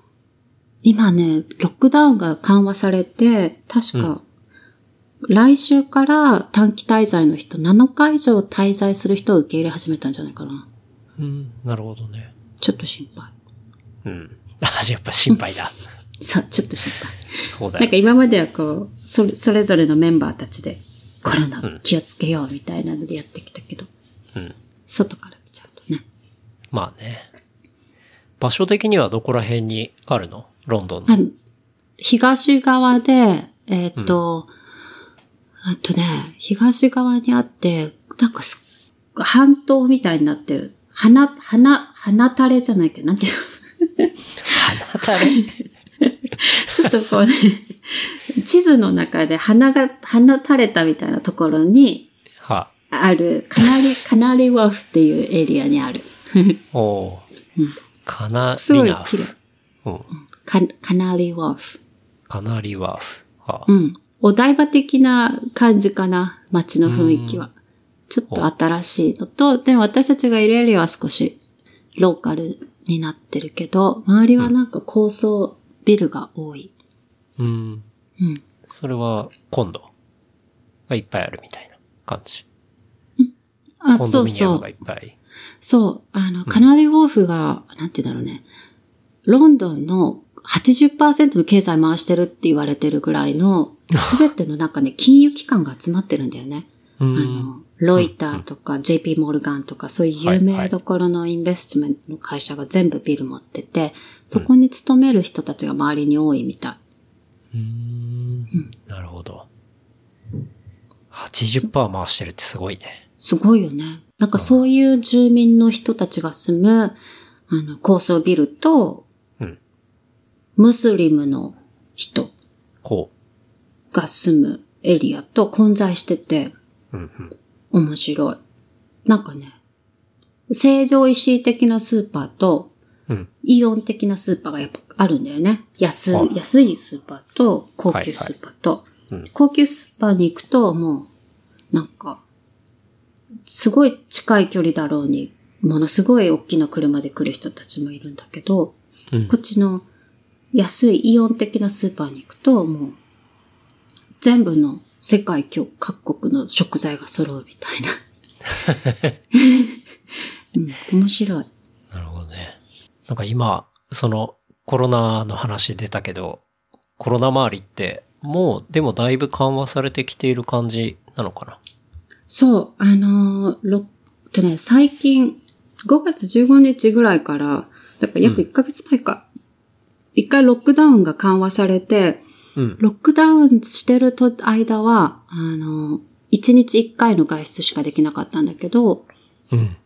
[0.82, 4.22] 今ね、ロックダウンが緩和されて、確か、
[5.28, 10.66] 来週から短期滞在の人、7日以上滞在する人を受け入れ始めたんじゃないかな。
[11.20, 11.52] うん。
[11.64, 12.34] なるほどね。
[12.58, 13.30] ちょっと心配。
[14.06, 14.36] うん。
[14.60, 15.70] あ、やっぱ心配だ。
[16.22, 17.12] さ、ちょっと心配。
[17.48, 17.96] そうだよなんか。
[17.96, 20.80] 今まではこう、それ、それぞれのメンバーたちで、
[21.22, 23.86] コロナうん気をつけようみたいなのでやってきたけど、
[24.36, 24.54] うん。
[24.88, 26.04] 外から来ちゃうとね。
[26.70, 27.30] まあね。
[28.40, 30.46] 場所的にはどこら辺にあるの？
[30.66, 31.14] ロンドンの。
[31.14, 31.18] あ
[31.96, 34.48] 東側で、えっ、と、
[35.64, 36.04] あとね、
[36.38, 38.60] 東側にあって、なんかす
[39.14, 40.74] 半島みたいになってる。
[40.90, 44.08] 花、花、花垂れじゃないけど、なんていうの？
[45.00, 45.71] 花垂れ？
[46.74, 47.32] ちょっとこうね、
[48.44, 52.70] 地図の中で花が、花垂れたみたいなところに、は。
[52.90, 56.02] ある、カナリ、 カナリワフっていうエリアにある。
[56.72, 57.18] おー
[57.58, 57.74] うん
[58.04, 59.16] カナリナフ。
[59.86, 60.00] うん。
[60.44, 61.80] カカナリーワーフ。
[62.28, 63.24] カナリワーフ。
[63.46, 63.92] あうん。
[64.20, 66.40] お台場的な感じかな。
[66.50, 67.50] 街の雰囲気は。
[68.08, 71.40] ちょっと新しいのと、でも私たちがいるエリアは少し
[71.96, 76.72] ローカルになってるけど、周りはなんか高層ビルが多い。
[77.38, 77.82] うん。
[78.20, 78.42] うん。
[78.64, 79.90] それは今度
[80.88, 81.76] がいっぱいあるみたいな
[82.06, 82.44] 感じ。
[83.78, 84.62] あ、コンそうそう。
[85.60, 86.02] そう。
[86.12, 88.44] あの、カナディウォーフが、なんて言うんだろうね。
[89.24, 96.66] ロンドンの80%の経済回してるって言われてるぐらいの、 すべての中ね、金融機関が集まってるんだよね。
[97.00, 103.92] うあの、ロイターとか JP モルガンとかそういう有名どころのインベストメントの会社が全部ビル持ってて、
[104.32, 106.78] そこに勤める人たちが周りに多いみた
[107.52, 107.56] い。
[107.56, 108.70] うーん。
[108.86, 109.46] なるほど。
[111.10, 113.10] 80%回してるってすごいね。
[113.18, 114.00] すごいよね。
[114.18, 116.96] なんかそういう住民の人たちが住む、
[117.48, 119.04] あの、高層ビルと、
[119.38, 119.58] うん。
[120.56, 121.54] ムスリムの
[121.94, 122.30] 人
[122.80, 123.10] ほ
[123.92, 126.54] が住むエリアと混在してて、
[126.94, 126.96] う。
[126.96, 127.10] うん
[127.72, 127.84] うん。
[127.86, 128.36] 面白い。
[129.04, 129.60] なんかね、
[130.50, 132.71] 成城石井的なスーパーと、
[133.12, 133.28] うん。
[133.44, 135.64] イオン的なスーパーがやっぱあるんだよね。
[135.78, 138.70] 安安いスーパーと高級スーパーと。
[138.70, 138.92] はいはいうん
[139.34, 141.06] 高級スーパーに行くとも
[141.72, 142.20] う、なんか、
[143.44, 148.74] すごい近い距離だろうに、ものすごい大きな車で来る人たちもいるんだけど、
[149.12, 149.82] うんこっちの
[150.52, 152.92] 安いイオン的なスーパーに行くと、もう、
[154.20, 155.44] 全部の世界
[155.78, 157.88] 各国の食材が揃うみたいな。
[160.92, 161.44] うん、面白い。
[163.08, 166.40] なんか今、そのコロナの話出たけど、
[166.98, 171.58] コロナ周りって、もうでもだいぶ緩和されてきている感じなのかな？
[172.28, 173.86] そう、あのーろ
[174.32, 175.42] とね、最近、
[175.86, 177.68] 5月15日ぐらいから、
[178.00, 179.26] だから約1ヶ月前か、
[180.14, 182.22] 一、回ロックダウンが緩和されて、
[182.56, 182.76] うん。
[182.78, 189.06] ロックダウンしてると間は、あのー、1日1回の外出しかできなかったんだけど、
[189.50, 189.76] うん。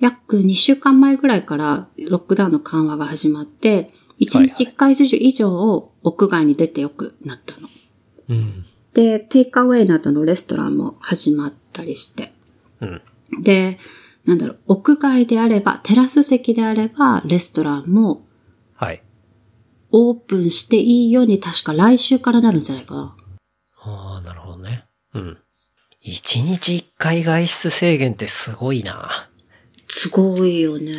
[0.00, 7.68] 約2週間前ぐらいからロックダウンの緩和が始まって、1日1回以上を屋外に出てよくなったの。
[8.28, 8.64] うん。
[8.94, 12.32] で、テイクアウェイなどのレストランも始まったりして。
[12.80, 13.02] うん。
[13.42, 13.78] で、
[14.24, 18.26] なんだろう、屋外であれば、テラス席であれば、レストランも
[18.78, 19.02] はい。
[19.90, 23.16] オープンしていいように確か来週からなるんじゃないかな。
[23.82, 24.84] ああ、なるほどね。
[25.14, 25.38] うん。
[26.00, 29.27] 一日一回外出制限ってすごいな。
[29.88, 30.92] すごいよね。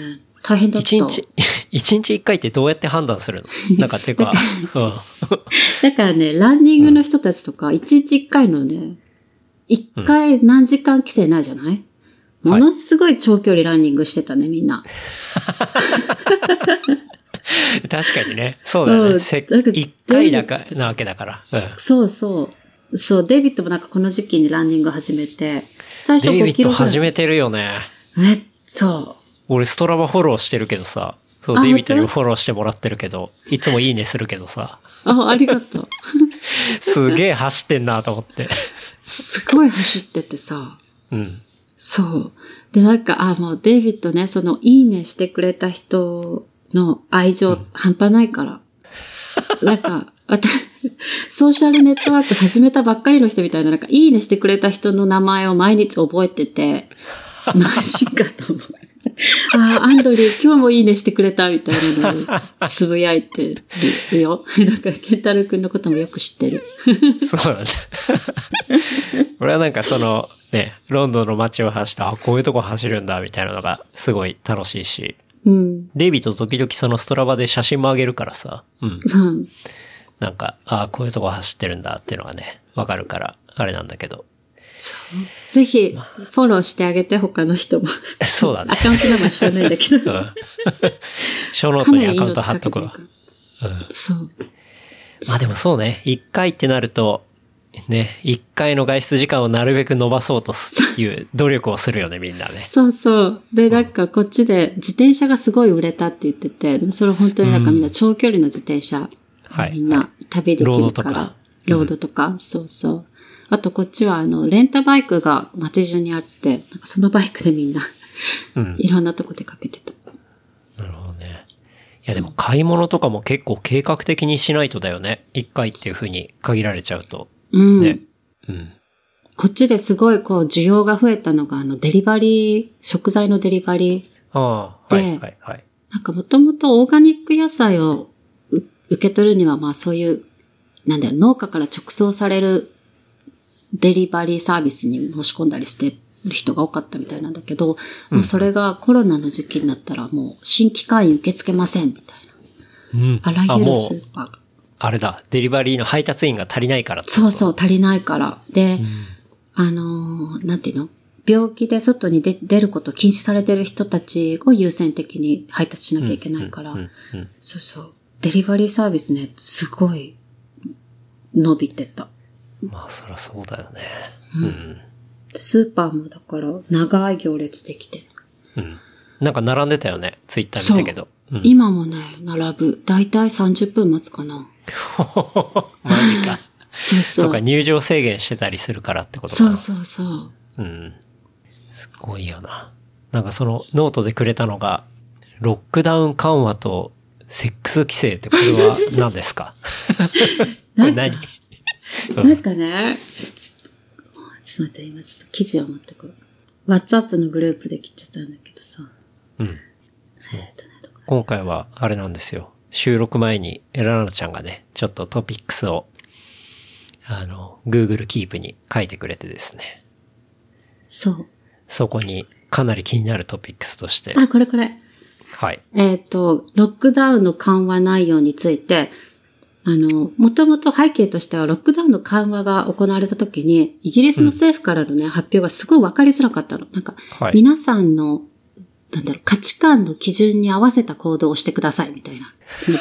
[0.44, 0.96] 大変だった。
[0.96, 1.28] 一日、
[1.72, 3.78] 一日一回ってどうやって判断するの？
[3.80, 4.32] なんかていうか、
[4.74, 4.92] うん。
[5.82, 8.98] だからね、ランニングの人たちとか、一日一回のね、
[9.68, 11.84] 一回何時間規制ないじゃない、
[12.42, 14.84] ものすごい長距離ランニングしてたね、みんな。
[17.90, 18.60] 確かにね。
[18.64, 19.20] そうだよね。
[19.74, 21.44] 一回だか、なわけだから。
[21.52, 21.64] うん。
[21.78, 22.50] そうそ
[22.92, 22.98] う。
[22.98, 25.64] そう、デイビッドもなんかこの時期にランニング始めて、
[26.00, 26.72] 最初5デイビッド。
[26.72, 27.80] 始めてるよね。
[28.16, 29.16] めっそ
[29.48, 31.16] 俺ストラバフォローしてるけどさ。
[31.42, 35.10] そう、あデイビッドにも本フォローしてもらってるけど、いつもいいねするけどさ、う。
[35.10, 35.88] あ、ありがとう。
[36.80, 38.48] すげえ走ってんなと思って。
[39.02, 40.78] すごい走っててさ。
[41.12, 41.42] うん。
[41.78, 42.32] そう。
[42.72, 48.60] で、なんか、あ、もうデイビッドね、その、いいねしてくれた人の愛情、半端ないから。
[49.64, 50.48] なんか、わた
[51.32, 56.88] ソーシャルネットワーク始めたばっかりの人みたいな、なんか、いいねしてくれた人の名前を毎日覚えてて、
[57.56, 58.90] マジかと思う。
[59.54, 62.22] ああ、アンドリュー、今日もいいねしてくれたみたいなの
[62.62, 63.64] をつぶやいて
[64.12, 64.46] るよ。
[64.66, 66.64] だから、ケンタロウ君のこともよく知ってる。
[67.22, 67.72] そうなんだ。
[69.42, 75.16] 俺はなんかその、ね、ロンドンの街を走って、あ、こういうとこ走るんだ、みたいなのがすごい楽しいし。
[75.46, 75.90] うん。
[75.96, 79.00] デイビッド時々そのストラバで写真も上げるからさ、うん。
[79.04, 79.48] うん。
[80.20, 84.26] なんか、あこういうとこ走ってるんだっていうのがね、わかるから、あれなんだけど。
[84.80, 85.52] そう。
[85.52, 85.98] ぜひ、
[86.32, 87.88] フォローしてあげて、他の人も。
[88.26, 88.78] そうだねア。
[88.78, 90.12] カウントナンバー知らないんだけど。
[90.12, 90.34] うん。
[91.52, 92.96] ショーノートにアカウント貼っとくわ
[93.62, 93.86] うん。
[93.92, 94.30] そう。
[95.28, 97.26] まあでもそうね、一回ってなると、
[97.90, 102.64] ね、一回の外出時間をなるべく伸ばそうとすいう努力をするよね、みんなね。
[102.68, 103.42] そうそう。
[103.54, 109.10] で、なんかこっちで自転車がすごい売れたって言ってて、それ本当になんかみんな長距離の自転車、
[109.44, 110.78] はいみんな旅できるから。
[110.78, 111.36] ロードとか
[111.68, 113.06] ロードとか、そうそう。
[113.50, 117.82] あとこっちはあの、レンタバイクが街中にあって、なんかそのバイクでみんな、
[118.56, 118.76] うん。
[118.78, 119.94] いろんなとこ出かけてた。
[120.82, 121.46] なるほどね。
[122.06, 125.26] いやでも買い物とかも結構計画的にしないとだよね。
[125.34, 127.28] 一回っていう風に限られちゃうと。
[127.52, 127.82] うん。
[127.82, 128.00] ね。
[128.48, 128.74] うん。
[129.36, 134.40] こっちですごいこう需要が増えたのがあのデリバリー、食材のデリバリあ
[134.90, 135.64] あ、はい、ではい、はい。
[135.92, 138.10] なんかもともとオーガニック野菜を
[138.52, 138.58] う
[138.90, 140.24] 受け取るには、まあそういう、
[140.86, 142.72] なんだろう、農家から直送される
[143.74, 145.92] デリバリーサービスに申し込んだりして
[146.26, 147.78] る人が多かったみたいなんだけど、
[148.10, 152.18] もうそれがコロナの時期になったらもう新規会員受け付けませんみたい
[152.94, 153.22] うんな。
[153.24, 154.40] あらゆるスーパーが。
[154.80, 158.42] あれだ、デリバリーの配達員が足りないからそうそう、足りないから。
[158.50, 158.80] で、
[159.54, 160.90] あのーなんていうの？
[161.26, 166.82] 病気で外に出出ることを禁止されてる人たちを優先的に配達しなきゃいけないから、うんう
[167.18, 167.94] んそうそう。
[168.22, 170.16] デリバリーサービスね、すごい
[171.36, 172.08] 伸びてた。
[172.62, 173.82] まあ、そりゃそうだよね。
[174.36, 174.82] うん。
[175.34, 178.08] スーパーもだから長い行列できて。
[178.56, 178.80] うん。
[179.20, 180.20] なんか並んでたよね。
[180.28, 181.08] ツイッター見たけど。
[181.32, 182.82] うん、今もね、並ぶ。
[182.86, 184.36] だいたい30分待つかな。
[185.84, 186.40] マジか。
[186.74, 187.26] そうそう。
[187.26, 189.58] そうか、入場制限してたりするからってことかな。
[189.58, 190.32] そうそうそう。
[190.58, 190.94] うん。
[191.72, 192.72] すごいよな。
[193.12, 194.84] なんかそのノートでくれたのが、
[195.40, 196.92] ロックダウン緩和と
[197.28, 199.56] セックス規制ってこれは何ですか
[200.76, 201.18] これ何？
[202.16, 203.70] なんかね、ちょっと、
[204.44, 206.14] ちょっと待って、今ちょっと記事を持ってくる。
[206.68, 208.84] WhatsApp のグループで来てたんだけどさ。
[209.40, 209.48] うん。
[209.48, 210.70] えっとね、
[211.10, 212.52] 今回はあれなんですよ。
[212.70, 215.88] 収録前にエララナちゃんがね、ちょっとトピックスを、
[217.08, 219.84] あの、Google Keep に書いてくれてですね。
[220.88, 221.26] そう。
[221.68, 224.14] そこにかなり気になるトピックスとして。
[224.16, 224.78] あ、これこれ。
[225.32, 225.62] はい。
[225.74, 228.92] えっ、と、ロックダウンの緩和内容について、
[229.66, 236.68] あの、もともと背景としては、ロックダウンの緩和が行われた時に、イギリスの政府からのね、発表がすごい分かりづらかったの。
[236.72, 238.22] なんか、はい皆さんの、
[238.92, 242.34] なんだろう、価値観の基準に合わせた行動をしてください、みたいな。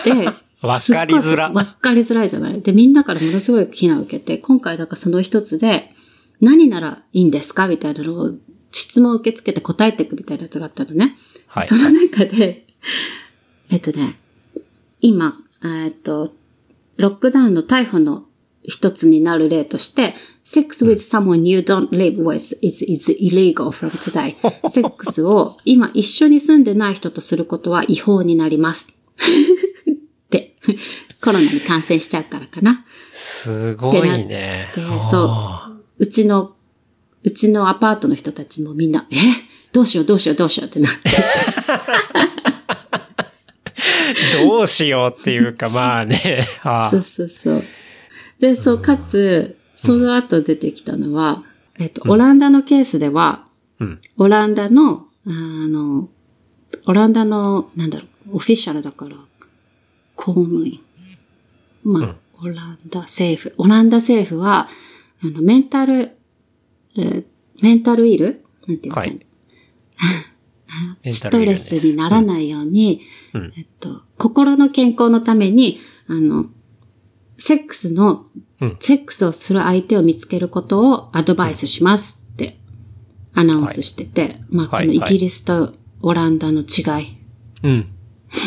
[0.04, 0.28] で、
[0.62, 5.92] わかりづらわかりづらいじゃないで、みんなからものすごい非難を受けて、今回なんかその一つで、
[6.40, 8.32] 何ならいいんですかみたいなのを、
[8.70, 11.16] 質問を受け付けて答えていくみたいなやつがあったのね。
[11.46, 12.66] はいその中で、
[13.70, 14.18] えっとね、
[15.00, 16.32] 今、えっと、
[16.98, 18.24] ロックダウンの逮捕の
[18.64, 20.14] 一つになる例として、
[20.44, 24.34] sex with someone you don't live with is, is illegal from today.
[24.68, 28.92] セックスを今一緒に住んでない人とすることは違法になります。
[30.28, 30.56] で、
[31.22, 32.84] コロナに感染しちゃうからかな。
[33.12, 34.72] すごいね。
[34.74, 35.24] で、そ
[35.68, 35.82] う。
[35.98, 36.54] うちの、
[37.22, 39.16] うちのアパートの人たちもみんな、え？
[39.72, 41.10] どうしようどうしようどうしようってなって。
[44.40, 46.46] どうしようっていうか、まあね。
[46.62, 47.64] あそうそうそう。
[48.38, 51.44] で、そう、かつ、その後出てきたのは、
[51.78, 53.46] えっと、オランダのケースでは、
[53.80, 54.00] うん。
[54.16, 56.08] オランダの、あの、
[56.86, 59.16] オランダの、なんだろう、オフィシャルだから、
[60.16, 60.80] 公務員。
[61.84, 63.54] まあ、オランダ政府。
[63.56, 64.68] オランダ政府は、
[65.22, 66.12] あの、メンタル、
[66.96, 67.24] えー
[67.60, 68.44] メンタルイル？
[68.66, 69.06] なんていうんですかね。
[69.06, 69.26] はい
[71.12, 73.00] ストレスにならないように、
[73.34, 76.46] うんえっと、心の健康のために、あの、
[77.38, 78.26] セックスの、
[78.60, 82.58] うんセックスをする相手を見つけることをアドバイスしますって
[83.32, 87.16] アナウンスしてて、まあ、こはいはいのイギリスとオランダの違い。
[87.62, 87.88] うん。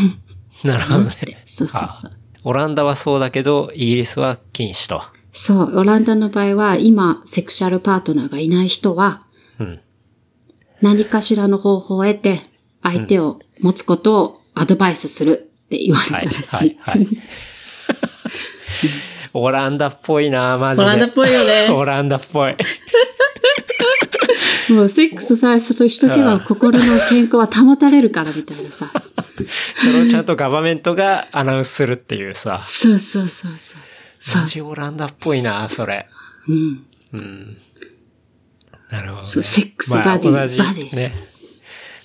[0.66, 1.44] なるほどね。
[1.48, 2.18] そうそうそうあ。
[2.44, 5.02] オランダはそうだけど、イギリスは禁止と。
[5.32, 9.24] そう、オランダの場合は、今、セクシャルパートナーがいない人は、
[9.60, 9.80] うん。
[10.82, 12.42] 何かしらの方法を得て、
[12.82, 16.78] 相手を持つことをアドバイスするって言われたはい、らしい。
[16.80, 17.08] はい、はい。
[19.34, 20.88] オランダっぽいな、マジで。
[20.88, 22.56] オランダっぽいよね オランダっぽい。
[24.70, 28.92] もうセックスさえしとけば心の健康は保たれるからみたいなさ。
[29.76, 32.62] それをちゃんとガバメントがアナウンスするっていうさ。
[32.64, 33.82] そうそうそうそう。
[34.20, 34.48] そうマ。
[34.48, 36.08] ジオランダっぽいな、それ。
[36.48, 36.86] うん。
[37.14, 37.58] うん。
[38.90, 39.24] なるほど、ね。
[39.24, 41.14] そうセックスバディまあ同じバディね。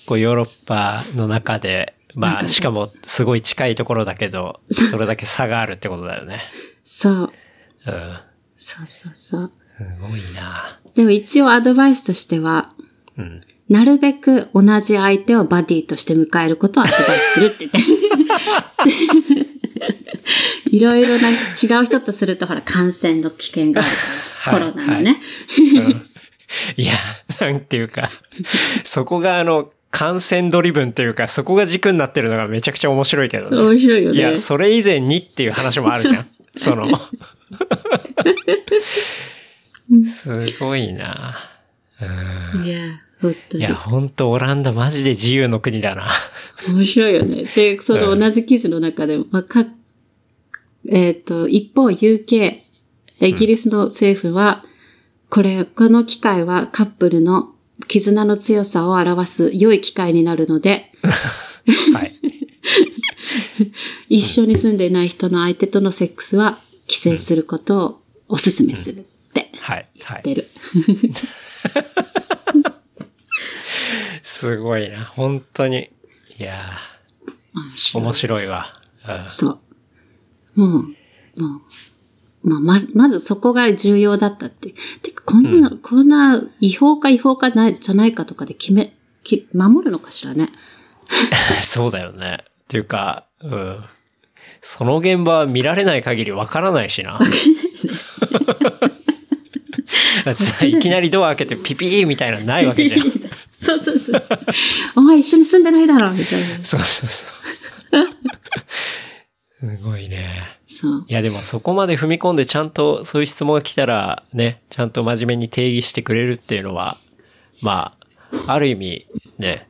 [0.05, 6.41] こうヨーロッパの中で、まあ、しかもすごい近いところだけど、それだけ差があるってことだよね。
[6.83, 7.13] そう。
[7.85, 8.19] うん。
[8.57, 9.51] そうそうそう。
[9.77, 10.79] すごいな。
[10.95, 12.73] でも一応アドバイスとしては、
[13.17, 13.41] うん。
[13.69, 17.79] なるべく同じ相手をバディとして迎えることをアドバイスするって言って。
[20.75, 21.35] いろいろな違
[21.81, 23.89] う人とするとほら感染の危険がある
[24.43, 25.19] から、はいコロナのね。
[25.75, 26.09] うん
[26.77, 26.93] いや、
[27.41, 28.09] なんていうか、
[28.83, 33.57] そこがあの、感染ドリブンっていうか、そこが軸になってるのがめちゃくちゃ面白いけどね。
[33.57, 34.17] 面白いよね。
[34.17, 36.27] いや、それ以前にっていう話もあるじゃん。
[36.55, 36.87] その。
[40.05, 41.37] すごいな。
[42.01, 42.79] うんいや、
[43.21, 43.63] 本当に。
[43.63, 46.11] いや、ほんとオランダマジで自由の国だな。
[46.67, 47.45] 面白いよね。
[47.55, 49.65] で、その同じ記事の中でも、まあ、か、
[50.89, 52.59] えっ、と、一方 UK、
[53.19, 54.63] イギリスの政府は、
[55.29, 57.53] これ、この機会はカップルの
[57.87, 60.91] 絆の強さを表す良い機会になるので、
[61.93, 62.19] はい。
[64.09, 69.03] 一緒に住んでいない人の相手とのセックスは規制することをお勧めするっ
[69.33, 69.51] て。
[69.95, 70.47] 言ってる。
[74.23, 75.05] すごいな。
[75.05, 75.89] 本当に。
[76.39, 78.73] いやー、面白いわ。
[79.07, 79.59] うんそ
[80.55, 80.61] う。
[80.61, 81.61] もう、もう、
[82.47, 84.73] まあ、まず、まずそこが重要だったって。
[85.01, 90.49] てか、こんな、こんな違法か違法かない、じゃないかとかで決め、き守るのかしらね。
[91.61, 92.37] そうだよね。
[92.41, 93.83] っていうか、うん。
[94.61, 97.19] その現場は見られない限りわからないしな。
[100.25, 103.11] だってさいきなりドア開けてピピーみたいなのないわけじゃん。
[103.57, 104.27] そうそうそう。
[104.95, 106.63] お前一緒に住んでないだろみたいな。
[106.63, 107.29] そうそうそう。
[109.59, 110.59] すごいね。
[110.67, 111.05] そう。
[111.07, 116.97] いやでもそこまで踏み込んでちゃんとそういう質問が来たらね、ちゃんと真面目に定義してくれるっていうのは、
[117.61, 117.97] ま
[118.45, 119.07] あ、ある意味
[119.39, 119.67] ね、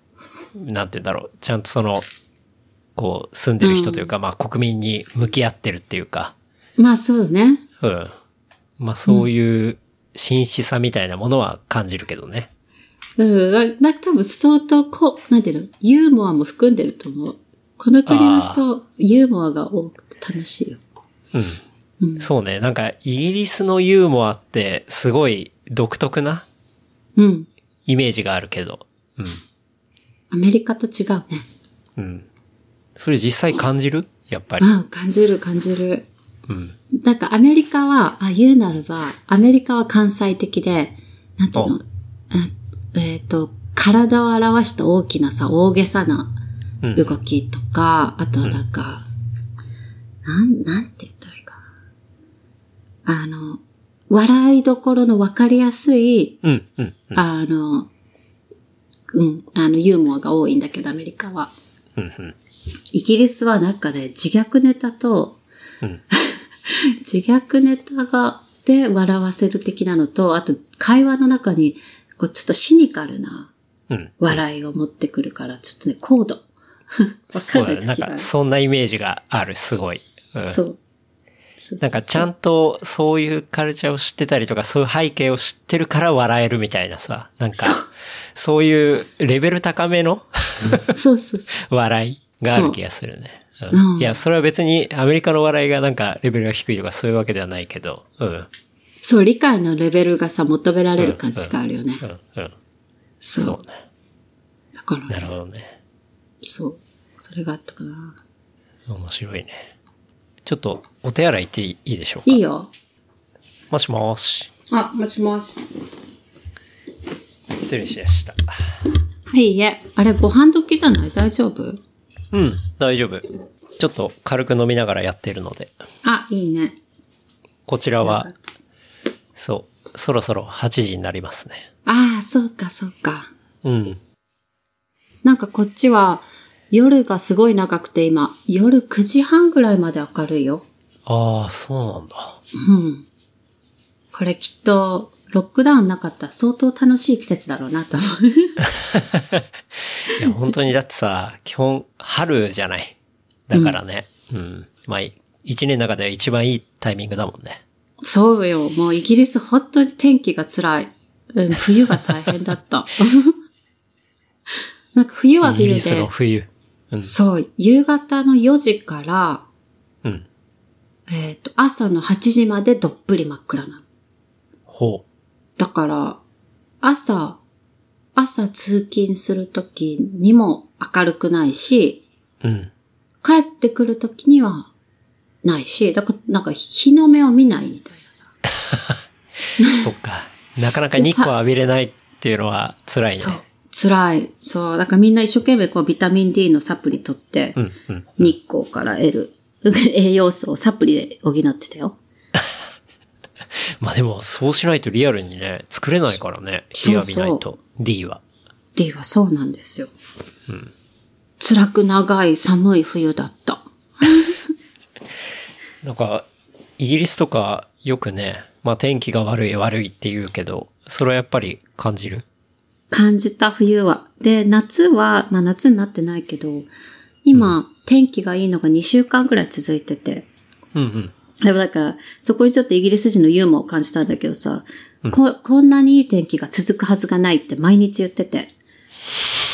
[0.55, 2.01] なんて言うんだろう、ちゃんとその、
[2.95, 6.35] こう住んでる人というか、まあ国民に向き合ってるっていうか、
[6.75, 7.59] まあそうね。
[7.81, 8.11] うん。
[8.79, 9.77] まあそういう
[10.15, 12.49] 真摯さみたいなものは感じるけどね。
[13.17, 13.77] うん。
[13.79, 17.37] な多分相当こう、なんていうの、ユーモアも含んでると思う。
[17.77, 20.77] この国の人、ユーモアが多くて楽しいよ。
[22.01, 22.09] うん。
[22.13, 22.21] うん。
[22.21, 22.59] そうね。
[22.59, 26.45] なんかイギリスのユーモアってすごい独特な
[27.15, 27.47] うん。
[27.85, 28.87] イメージがあるけど。
[29.17, 29.27] うん。
[30.29, 31.41] アメリカと違うね。
[31.97, 32.25] うん。
[32.95, 34.07] それ実際感じる？
[34.29, 34.65] やっぱり。
[34.65, 36.05] うん、感じる感じる。
[36.49, 36.75] うん。
[37.03, 40.97] なんかアメリカは、あ、言うならば、アメリカは関西的で、
[41.37, 41.81] なんていうの、
[42.29, 42.49] あ
[42.99, 46.46] えっ、と、体を表した大きなさ、大げさなうん。
[46.81, 49.05] 動きとか、あとはなんか、
[50.25, 51.55] なん、なんて言ったらいいか
[53.05, 53.21] な。
[53.23, 53.59] あの、
[54.09, 56.67] 笑いどころのわかりやすい、うん。
[56.77, 56.95] うん。
[57.09, 57.19] うん。
[57.19, 57.89] あの、
[59.13, 61.51] うん、あの、ユーモアが多いんだけど、アメリカは。
[61.95, 62.03] うん。
[62.03, 62.35] うん。
[62.91, 65.39] イギリスはなんかね、自虐ネタと、
[65.81, 66.01] うん。
[66.99, 71.77] 自虐ネタが、で笑わせる的なのと、あと会話の中に、
[72.17, 73.51] こうちょっとシニカルな
[73.89, 74.11] うん。
[74.19, 76.41] 笑いを持ってくるから、ちょっとね、高度。
[77.33, 77.79] わかそうだね。
[77.81, 78.15] なんんない時がある。
[78.15, 79.97] か、そんなイメージがある、すごい。
[80.35, 80.45] うん。
[80.45, 80.77] そう。
[81.81, 87.57] なんか、ちゃんと、そういうカルチャーを知ってたりとか、そういう背景を知ってるから笑えるみたいなさ、なんか、
[88.35, 90.23] そういうレベル高めの
[90.95, 91.41] そうそう。
[91.75, 93.29] 笑いがある気がするね。
[93.61, 98.47] ううんんいや、それは別にアメリカの笑いがなんかレベルが低いとかそういうわけではないけど、うん。
[99.01, 102.05] そう、理解のレベルがさ、求められる感じがあるよねう。
[102.05, 102.53] ん、うん。
[103.19, 103.45] そう。
[103.45, 103.73] そうね。
[104.75, 105.76] だから、なるほどね。
[106.41, 106.77] そう。
[107.19, 108.15] それがあったかな。
[108.87, 109.77] 面白いね。
[110.45, 112.31] ちょっと、お手洗い行っていいでしょうか？
[112.31, 112.69] いいよ。
[113.69, 114.51] もしもし。
[114.71, 115.53] あ、もしもし。
[117.61, 118.33] 失礼しました。
[119.25, 119.83] はい、いえ。
[119.95, 121.11] あれ、ご飯時じゃない？
[121.11, 121.77] 大丈夫？
[122.31, 123.21] うん、大丈夫。
[123.79, 125.71] ちょっと軽く飲みながらやってるので。
[126.03, 126.75] あ、いいね。
[127.65, 128.27] こちらは、
[129.35, 131.73] そう、そろそろ8時になりますね。
[131.85, 133.31] ああ、そうか、そうか。
[133.63, 133.99] うん。
[135.23, 136.21] なんかこっちは、
[136.69, 140.65] 夜がすごい長くて今、夜9時半ぐらいまで明るいよ。
[141.05, 142.41] ああ、そうなんだ。
[142.69, 143.07] うん。
[144.11, 148.27] これきっと、ロックダウンなかったら相当楽しい季節だろうなと思う。
[150.19, 152.97] いや、本当にだってさ、基本、春じゃない。
[153.47, 154.07] だからね。
[154.33, 154.67] うん。
[154.87, 154.99] まあ、
[155.43, 157.65] 一年の中では一番いいタイミングだもんね。
[158.03, 158.69] そうよ。
[158.69, 160.91] もうイギリス本当に天気が辛い。
[161.33, 162.85] うん冬が大変だった。
[164.97, 166.43] なんか冬は冬イギリスので、冬。
[166.91, 167.03] うん。
[167.03, 169.43] そう、夕方の4時から、
[170.03, 170.25] うん。
[171.11, 173.81] えっ、と、朝の8時までどっぷり真っ暗なの。
[174.63, 175.05] ほ
[175.59, 176.17] だから、
[176.81, 177.37] 朝、
[178.15, 182.09] 朝通勤するときにも明るくないし、
[182.43, 182.47] う。
[182.47, 182.71] うん。
[183.23, 184.71] 帰ってくるときには
[185.43, 188.25] ないし、だからなんか日の目を見ないみたいなさ。
[189.83, 190.27] そっか。
[190.57, 193.46] なかなか日光浴びれないっていうのは辛いそうね。。
[193.79, 194.31] 辛い。
[194.41, 194.77] そう。
[194.77, 198.07] だからみんな一生懸命こうビタミン D のサプリ取って、うん、うん。
[198.17, 199.33] 日光から得る
[199.93, 201.95] 栄養素をサプリで補ってたよ。
[203.79, 206.65] まあでも、そうしないとリアルにね、作れないからね。
[206.71, 207.59] 日浴びないと。
[207.79, 208.21] D は。
[208.75, 209.89] D はそうなんですよ。
[210.49, 210.73] うん。
[211.39, 213.61] 辛く長い寒い冬だった。
[215.83, 216.25] なんか、
[216.79, 222.23] イギリスとかよくね、まあ天気が悪い悪いって言うけど、それはやっぱり感じる？
[222.89, 224.07] 感じた冬は。
[224.21, 226.63] で、夏は、まあ夏になってないけど、
[227.23, 230.25] 今、天気がいいのが2週間ぐらい続いてて。
[230.73, 231.11] うんうん。
[231.43, 234.63] でもだから、そこにちょっとイギリス人のユーモアを感じたんだけどさ、
[235.11, 238.49] こ、こんなにいい天気が続くはずがないって毎日言ってて、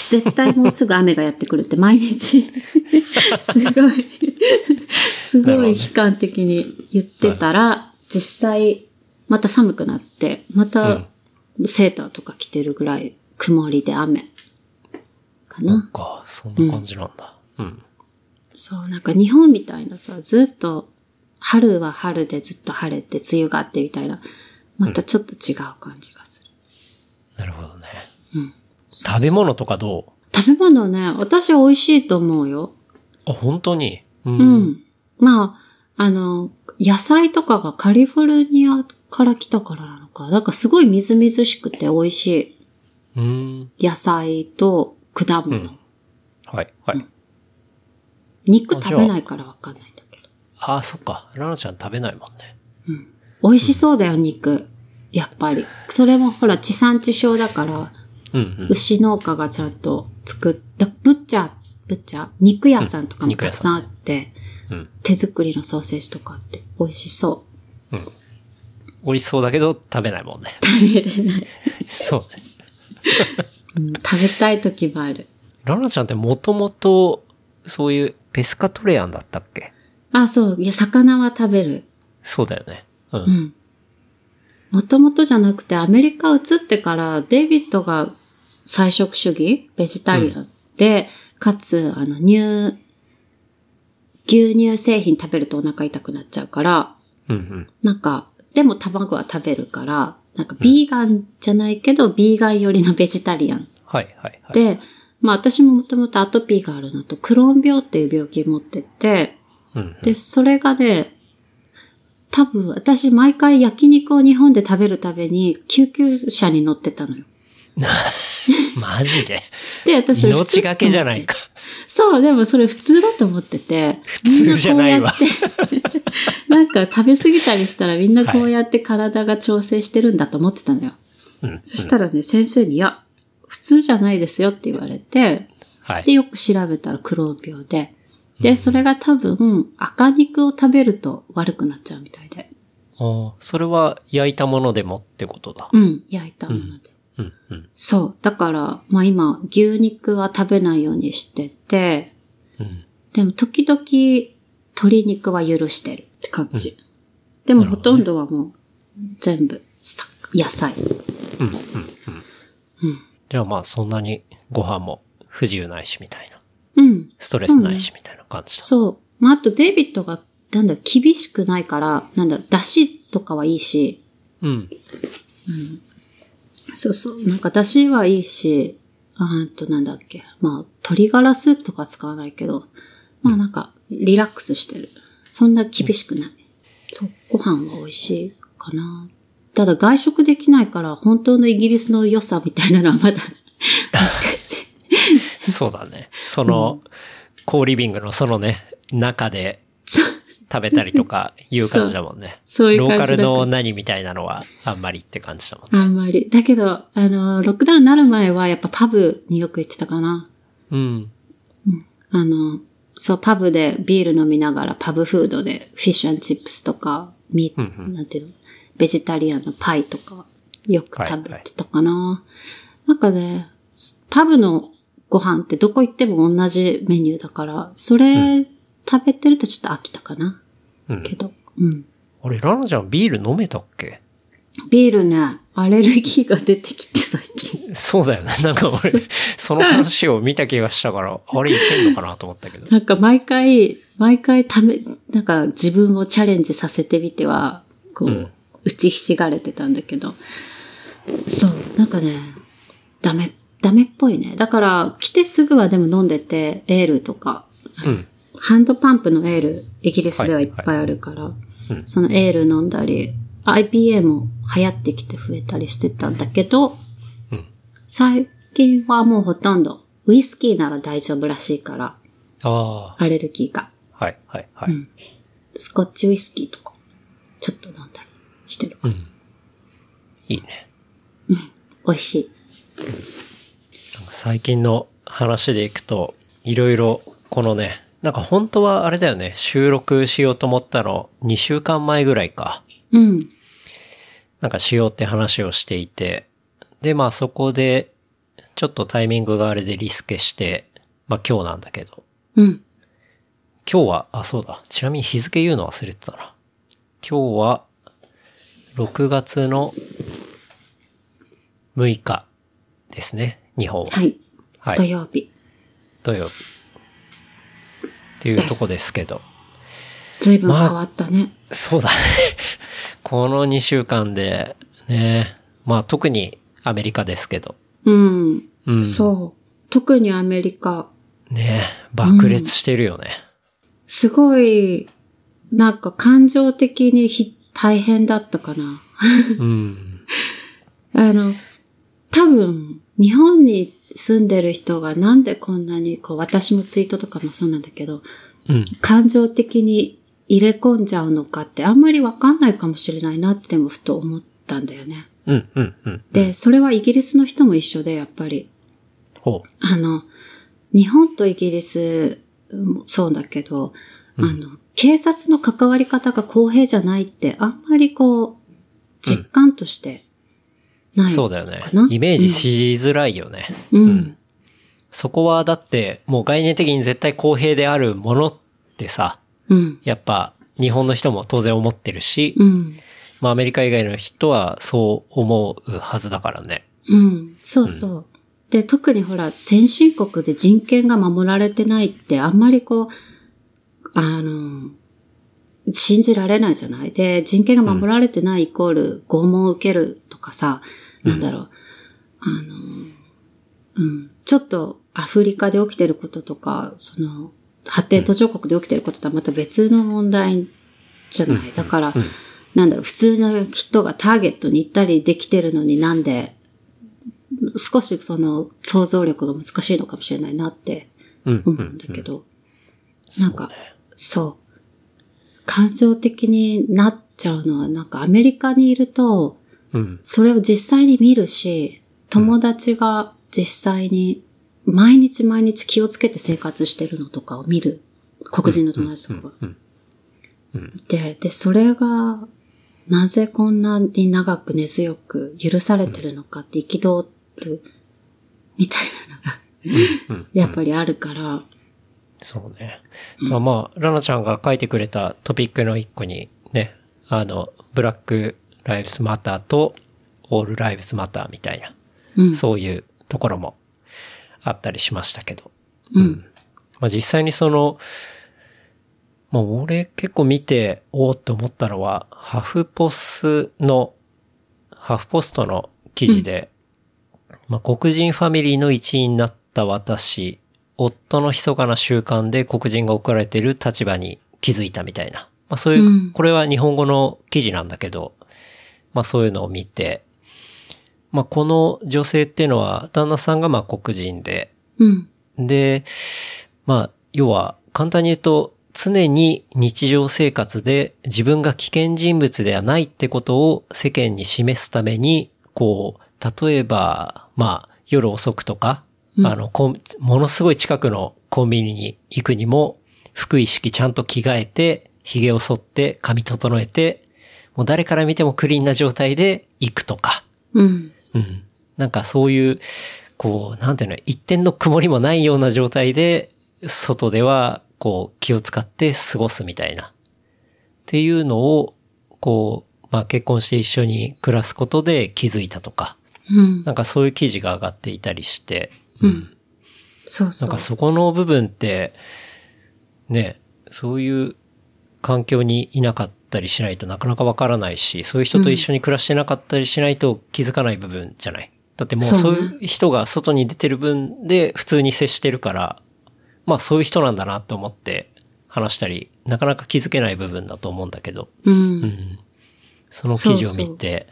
[0.08, 2.48] 絶対もうすぐ雨がやってくるって毎日、
[3.42, 4.06] すごい、
[5.26, 8.86] すごい悲観的に言ってたら、実際、
[9.28, 11.08] また寒くなって、また
[11.66, 13.16] セーターとか着てるぐらい
[13.46, 14.22] 曇りで雨。
[15.50, 15.90] かそっな。
[15.92, 17.36] か、そんな感じなんだ。
[17.58, 17.84] うん。
[18.54, 20.90] そう、なんか日本みたいなさ、ずっと、
[21.40, 24.22] 春は春でずっと晴れて、梅雨があってみたいな、
[24.78, 26.50] またちょっと違う感じがする。
[27.38, 27.88] なるほどね。
[28.34, 28.54] うん。
[28.88, 32.74] 食べ物とかど食べ物ね、私は美味しいと思うよ。
[33.28, 34.04] うあ、本当に？
[34.24, 34.32] う。
[34.32, 34.84] うんん。
[35.20, 35.60] ま
[35.98, 36.50] あ、あの、
[36.80, 40.30] 野菜とかがカリフォルニアから来たからなのか。
[40.30, 42.53] なんかすごいみずみずしくて美味しいうん。
[43.16, 45.58] 野菜と果物。
[45.58, 45.80] うん
[46.46, 47.06] はい、はい。
[48.46, 50.30] 肉食べないからわかんないんだけど。
[50.60, 51.32] ああ、そっか。
[51.34, 52.56] ラナちゃん食べないもんね。
[53.42, 54.68] 美味しそうだよ、肉。
[55.12, 55.66] やっぱり。
[55.90, 57.94] それもほら、地産地消だから、
[58.34, 58.68] うん、うん。
[58.70, 61.52] 牛農家がちゃんと作った、ブッチャー、
[61.88, 62.30] ブッチャー？
[62.40, 64.34] 肉屋さんとかもたくさんあって、
[64.70, 64.90] うん。
[65.02, 67.46] 手作りのソーセージとかあって美味しそ
[67.92, 67.98] う。
[69.04, 70.52] 美味しそうだけど食べないもんね。
[70.64, 71.48] 食べれない。
[71.90, 72.44] そうね。
[73.76, 75.28] うん食べたい時もある。
[75.66, 77.24] ラナちゃんってもともと、
[77.66, 79.74] そういうペスカトレアンだったっけ？
[80.12, 80.58] あ、そう。
[80.60, 81.84] いや、魚は食べる。
[82.22, 82.86] そうだよね。
[83.12, 83.18] う。
[83.18, 83.54] うんん。
[84.72, 88.14] もともとじゃなくて、アメリカ移ってから、デイビッドが
[88.66, 89.70] 菜食主義？
[89.76, 91.10] ベジタリアンで、
[91.40, 92.78] かつ、あの、乳、
[94.26, 96.96] 牛乳製品食べるとお腹痛くなっちゃうから、
[97.30, 97.68] うん、うん。
[97.82, 103.68] なんか、でも卵は食べるから、なんか、ビーガンじゃないけど、ビーガン寄りのベジタリアン。
[103.86, 104.54] はい、はい、はい。
[104.54, 104.80] で、
[105.22, 109.38] まあ私ももともとアトピーがあるのと、クローン病っていう病気持ってて、
[109.76, 109.96] うん。
[110.04, 111.16] で、それがね、
[112.32, 117.26] 多分私毎回焼肉を日本で食べるたびに救急車に乗ってたのよ。
[118.76, 119.42] マジで？
[119.86, 121.36] で、私命がけじゃないか。
[121.88, 124.00] そう、でもそれ普通だと思ってて。
[124.06, 125.93] 普通じゃないわみんなこうやって
[126.48, 130.94] なんか食べ過ぎたりしたらみんなこうやって体が調整してるんだと思ってたのよ。
[131.42, 131.60] うん。
[131.64, 133.04] そしたらね、先生に、いや、
[133.48, 135.48] 普通じゃないですよって言われて、で、
[135.82, 136.14] はい。
[136.14, 137.94] よく調べたらクローン病で。
[138.40, 142.50] で、それが多分、赤肉を食べると悪くなっちゃうみたいで。
[142.98, 145.70] あーそれは焼いたものでもってことだ。
[145.72, 146.90] うん、焼いたもので。
[147.18, 147.70] うん、うん。
[147.74, 148.16] そう。
[148.22, 152.14] だから、まあ今、牛肉は食べないようにしてて、
[152.60, 152.86] うん。
[153.14, 153.82] でも時々、
[154.76, 156.78] 鶏肉は許してるって感じ。
[157.46, 158.54] でもほとんどはもう、
[159.20, 160.74] 全部、スタ野菜。
[160.74, 163.00] うん、うん、うん。
[163.30, 166.42] じゃあまあそんなにご飯も不自由ないしみたいな。
[166.76, 167.10] うん。
[167.20, 168.64] ストレスないしみたいな感じだ。
[168.64, 168.98] そう。
[169.20, 170.22] まああとデイビッドが、
[170.52, 174.04] なんだ厳しくないから、なんだ出汁とかはいいし、
[174.42, 174.70] うん。
[176.74, 177.28] そうそう。
[177.28, 178.80] なんか、出汁はいいし、
[179.16, 180.24] あーと、なんだっけ。
[180.42, 182.66] まあ、鶏ガラスープとか使わないけど、
[183.22, 184.90] まあなんか、リラックスしてる。
[185.32, 186.32] そんな厳しくない。
[186.92, 189.10] そう、ご飯は美味しいかな。
[189.54, 193.22] ただ、外食できないから、本当のイギリスの良さみたいなのはまだ、もし
[193.94, 195.52] かして。
[195.52, 196.10] そうだね。
[196.26, 196.82] その、
[197.46, 200.06] コーリビングのそのね、中でそう、
[200.52, 202.40] 食べたりとかいう感じだもんね。
[202.46, 205.80] そういうローカ感じだからルの何みたいなのはあんまりって感じだもんね。
[205.80, 206.30] あんまり。
[206.30, 210.30] だけど、あの、ロックダウンになる前は、やっぱパブによく行ってたかな。
[210.72, 211.12] うん。
[212.12, 212.60] あの、
[213.04, 218.34] そう、パブでビール飲みながら、パブフードで、フィッシュチップスとか、ミうんうんなんていうの、
[218.78, 220.26] ベジタリアンのパイとか、
[220.68, 222.24] よく食べてたかな。
[222.88, 223.50] なんかね、
[224.10, 224.72] パブの
[225.10, 228.46] ご飯ってどこ行っても同じメニューだから、それ
[228.90, 230.42] 食べてるとちょっと飽きたかな。
[230.88, 231.18] うんけ。
[231.18, 231.84] ど、うん。
[232.24, 234.00] あれ、ラナちゃんビール飲めたっけ？
[234.70, 237.74] ビールね、アレルギーが出てきて最近。
[237.76, 238.32] そうだよね。
[238.44, 239.04] なんか俺、
[239.38, 242.68] その話を見た気がしたから、あれいけんのかなと思ったけど。
[242.70, 244.80] なんか毎回、毎回ため、
[245.12, 247.64] なんか自分をチャレンジさせてみては、
[247.94, 248.28] こう、うん
[248.66, 250.16] 打ちひしがれてたんだけど、
[251.28, 252.16] そう、なんかね、
[253.02, 254.36] ダメ、ダメっぽいね。
[254.38, 257.46] だから、来てすぐはでも飲んでて、エールとか、
[257.86, 258.08] うん。
[258.40, 261.36] ハンドパンプのエール、イギリスではいっぱいあるから、うん
[261.86, 263.14] そのエール飲んだり、
[263.46, 266.78] IPA も流行ってきて増えたりしてたんだけど、
[267.32, 267.46] うん
[267.88, 271.96] 最近はもうほとんど、ウイスキーなら大丈夫らしいから、
[272.44, 273.70] あアレルギーが。
[273.94, 274.74] あ、はい、はい、はい。
[274.74, 274.90] うん
[275.56, 276.74] スコッチウイスキーとか、
[277.40, 278.10] ちょっと飲んだり
[278.48, 278.78] してる。
[278.84, 279.08] うん。
[280.28, 280.68] いいね。
[281.86, 282.32] 美味しい。
[283.96, 292.64] なんか最近の話でいくと、いろいろ、このね、なんか本当はあれだよね、収録しようと思ったの2週間前ぐらいか。
[292.92, 293.30] うん。
[294.44, 296.28] なんかしようって話をしていて、
[296.82, 297.94] で、まあそこで、
[298.56, 300.70] ちょっとタイミングがあれでリスケして、
[301.08, 302.04] まあ今日なんだけど、
[302.36, 302.62] うん。
[303.72, 304.62] 今日は、あ、そうだ。
[304.68, 306.36] ちなみに日付言うの忘れてたな。
[307.10, 307.64] 今日は、
[308.76, 309.74] 6月の
[311.78, 312.26] 6日
[312.92, 313.40] ですね。
[313.58, 313.92] 日本は。
[313.92, 314.18] はい。
[314.60, 315.32] はい土曜日。
[316.04, 316.34] 土曜日。
[316.34, 317.90] っ
[318.20, 319.22] ていうとこですけど。
[320.20, 321.32] ずいぶん変わったね。
[321.54, 321.96] そうだね。
[323.04, 324.56] この2週間で、
[324.88, 325.38] ね。
[325.66, 327.56] まあ特にアメリカですけど。
[327.86, 328.44] うん。
[328.66, 328.86] うん。
[328.86, 329.40] そう。
[329.70, 330.90] 特にアメリカ。
[331.32, 331.64] ね
[331.94, 333.10] 爆裂してるよね。
[333.88, 334.88] すごい、
[335.52, 338.82] なんか感情的にひ大変だったかな。
[339.40, 340.02] うん。
[340.94, 341.34] あの、
[342.12, 348.04] 多分、日本に住んでる人がなんでこんなに、こう、私もツイートとかもそうなんだけど、
[348.50, 348.66] うん。
[348.82, 355.08] 感情的に入れ込んじゃうのかってあんまりわかんないかもしれないなってもふと思ったんだよね。
[355.26, 356.04] うん、うん、うん。
[356.12, 358.50] で、それはイギリスの人も一緒で、やっぱり。
[359.20, 360.04] ほあの、
[360.74, 362.20] 日本とイギリス
[362.52, 363.74] もそうだけど、
[364.18, 368.36] うんあの、警察の関わり方が公平じゃないって、あんまりこう、
[369.02, 370.06] 実感として
[370.96, 371.08] なう。
[371.08, 371.10] い。
[371.10, 371.62] そうだよね。
[371.90, 373.48] イメージしづらいよね。
[373.72, 373.84] うん。
[373.84, 374.18] うん
[374.94, 378.36] そこはだって、もう概念的に絶対公平であるものっ
[378.78, 379.23] てさ、うん。
[379.84, 382.78] やっぱ日本の人も当然思ってるし、うん。
[383.22, 386.66] まあアメリカ以外の人はそう思うはずだからね。
[386.90, 387.36] うん。
[387.40, 388.06] そうそう。
[388.50, 392.88] で、特にほら、先進国で人権が守られてないって、あんまりこう、
[393.96, 394.70] あの、
[395.72, 396.92] 信じられないじゃない？
[396.92, 400.62] で、人権が守られてないイコール拷問を受けるとかさ、
[401.04, 401.50] なんだろう。
[402.20, 402.56] あの、
[403.76, 404.12] うん。
[404.26, 407.32] ちょっとアフリカで起きてることとか、その、
[407.66, 410.48] 発展途上国で起きてることとはまた別の問題
[411.10, 411.54] じゃない。
[411.56, 412.04] だから、うん
[412.56, 416.36] なんだろう、普通の人がターゲットに行ったりできてるのになんで、
[417.58, 420.88] 少しその想像力が難しいのかもしれないなって
[421.26, 421.44] うん。
[421.46, 422.26] 思うんだけど、
[423.20, 423.50] なんか、
[423.96, 425.42] そう。
[425.46, 429.38] 感情的になっちゃうのは、なんかアメリカにいると、
[429.74, 430.00] うん。
[430.04, 434.24] それを実際に見るし、友達が実際に
[434.66, 437.82] 毎日毎日気をつけて生活してるのとかを見る。
[438.32, 439.34] 黒人の友達とか。
[440.88, 442.28] で、で、それが、
[442.88, 447.06] なぜこんなに長く根強く許されてるのかって憤
[447.38, 447.64] る、
[448.58, 450.28] みたいなのが、うん。
[450.34, 451.44] やっぱりあるから、
[452.22, 452.82] そうね。
[453.20, 456.76] まあまあ、ラナちゃんが書いてくれたトピックの一個にね、
[457.10, 459.76] あの、ブラックライブスマターと
[460.30, 461.76] オールライブスマターみたいな、
[462.16, 462.36] うん。
[462.36, 463.58] そういうところも
[464.44, 465.52] あったりしましたけど。
[465.94, 466.26] うん。
[466.80, 467.78] まあ実際にその、
[469.32, 473.94] まあ俺結構見て、おーって思ったのは、ハフポスの、
[474.72, 476.50] ハフポストの記事で、
[477.48, 480.40] まあ黒人ファミリーの一員になった私、
[480.78, 485.30] 夫の密かな習慣で黒人が置かれている立場に気づいたみたいな。
[485.50, 488.14] まあそういう、うんこれは日本語の記事なんだけど、
[488.94, 490.04] まあそういうのを見て、
[491.14, 495.10] まあこの女性っていうのは、旦那さんがまあ黒人で、うん。
[495.38, 495.86] で、
[496.66, 508.84] まあ、要は、簡単に言うと、常に日常生活で自分が危険人物ではないってことを世間に示すために、こう、例えば、まあ、夜遅くとか、
[509.18, 509.52] うんあの、
[510.00, 512.78] ものすごい近くのコンビニに行くにも、
[513.14, 517.04] 服意識ちゃんと着替えて、髭を剃って、髪整えて、
[517.56, 520.24] もう誰から見てもクリーンな状態で行くとか、
[520.54, 520.92] うん。
[521.14, 521.44] うん。
[521.78, 522.60] なんかそういう、
[523.18, 526.32] こう、なんていうの、一点の曇りもないような状態で、
[526.66, 529.88] 外では、こう、気を使って過ごすみたいな。
[529.88, 529.92] っ
[530.86, 531.76] ていうのを、
[532.20, 535.98] こう、まあ結婚して一緒に暮らすことで気づいたとか、
[536.30, 536.64] うん。
[536.64, 538.72] なんかそういう記事が上がっていたりして、
[539.02, 539.38] うん。
[540.06, 540.48] そうそう。
[540.48, 541.94] なんかそこの部分って、
[543.10, 543.42] ね、
[543.72, 544.36] そういう
[545.02, 551.52] 環境にいなかったりしないとなかなかわからないし、そういう人と一緒に暮らしてなかったりしないと気づかない部分じゃない？
[551.78, 555.82] だってもうそそういう人が外に出てる分で普通に接してるから、
[556.46, 558.12] まあそういう人なんだなと思って
[558.48, 561.52] 話したり、なかなか気づけない部分だと思うんだけど、う。
[561.52, 562.20] うんん。
[562.90, 564.08] その記事を見て、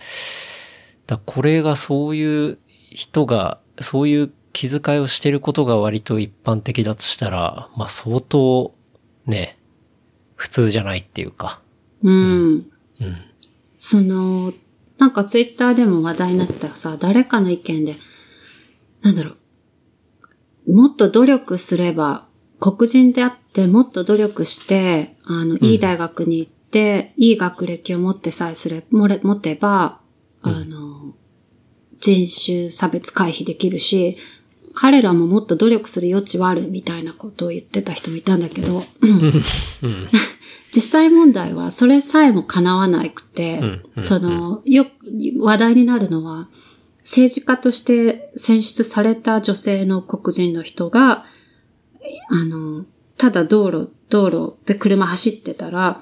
[1.06, 2.58] だこれがそういう
[2.90, 8.74] 人が、そういう気遣いをしてることが割と一般的だとしたら、まあ相当、
[9.28, 9.60] ね、
[10.36, 11.62] 普通じゃないっていうか、
[12.04, 12.14] うん。
[12.14, 13.18] うん。
[13.76, 14.54] その、
[14.98, 17.98] なんかツイッターでも話題になったさ、誰かの意見で、
[19.02, 19.32] なんだろ
[20.68, 22.28] う、もっと努力すれば、
[22.60, 30.00] 黒人であってもっと努力して、あの、いい大学に行って、いい学歴を持ってさえすれ、もれ持てば、
[30.44, 31.16] あの、
[32.00, 34.18] 人種差別回避できるし、
[34.74, 39.34] 彼らももっと努力する余地はあるみたいなことを言ってた人もいたんだけど、うん。
[40.74, 44.92] 実際問題はそれさえも叶わなくて、うんうんその、よく
[45.40, 46.50] 話題になるのは、
[47.00, 51.26] 政治家として選出された女性の黒人の人が、
[52.30, 52.86] あの、
[53.18, 56.02] ただ道路、道路で車走ってたら、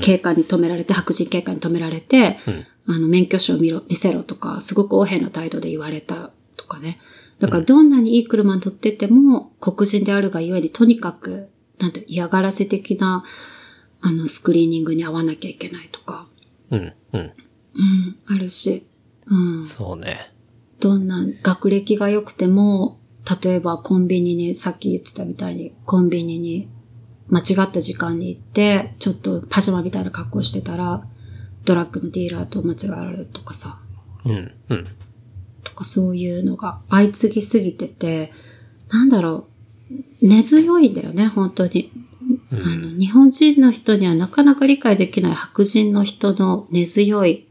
[0.00, 2.66] 警官に止められて、白人警官に止められて、うん。
[2.94, 6.98] あの、免許証を見ろ、見せろとか、すごく横柄な態度で言われたとかね。
[7.38, 13.24] だから、どんなにいい車に乗ってても、黒人であるがゆえに、とにかく、なんて、嫌がらせ的な、
[14.00, 16.26] あの、スクリーニングに合わなきゃいけないとか、
[16.70, 16.92] うん。
[17.12, 17.20] うん。
[17.20, 17.32] うん、
[18.26, 18.86] あるし、
[19.26, 19.66] うん。
[19.66, 20.32] そうね。
[20.80, 22.98] どんな学歴が良くても、
[23.42, 26.68] 例えばコンビニに、さっき言ってたみたいに、コンビニに
[27.28, 31.04] 間違った時間に行って、ちょっとパジャマみたいな格好してたら、
[31.64, 33.78] ドラッグのディーラーと間違われるとかさ、
[34.24, 34.52] うん。
[34.68, 34.86] うん。
[35.64, 38.32] とかそういうのが相次ぎすぎてて、
[38.88, 39.48] なんだろ
[40.22, 41.92] う、根強いんだよね、本当に。
[42.52, 47.48] あの、日本人の人にはなかなか理解できない白人の人の根強い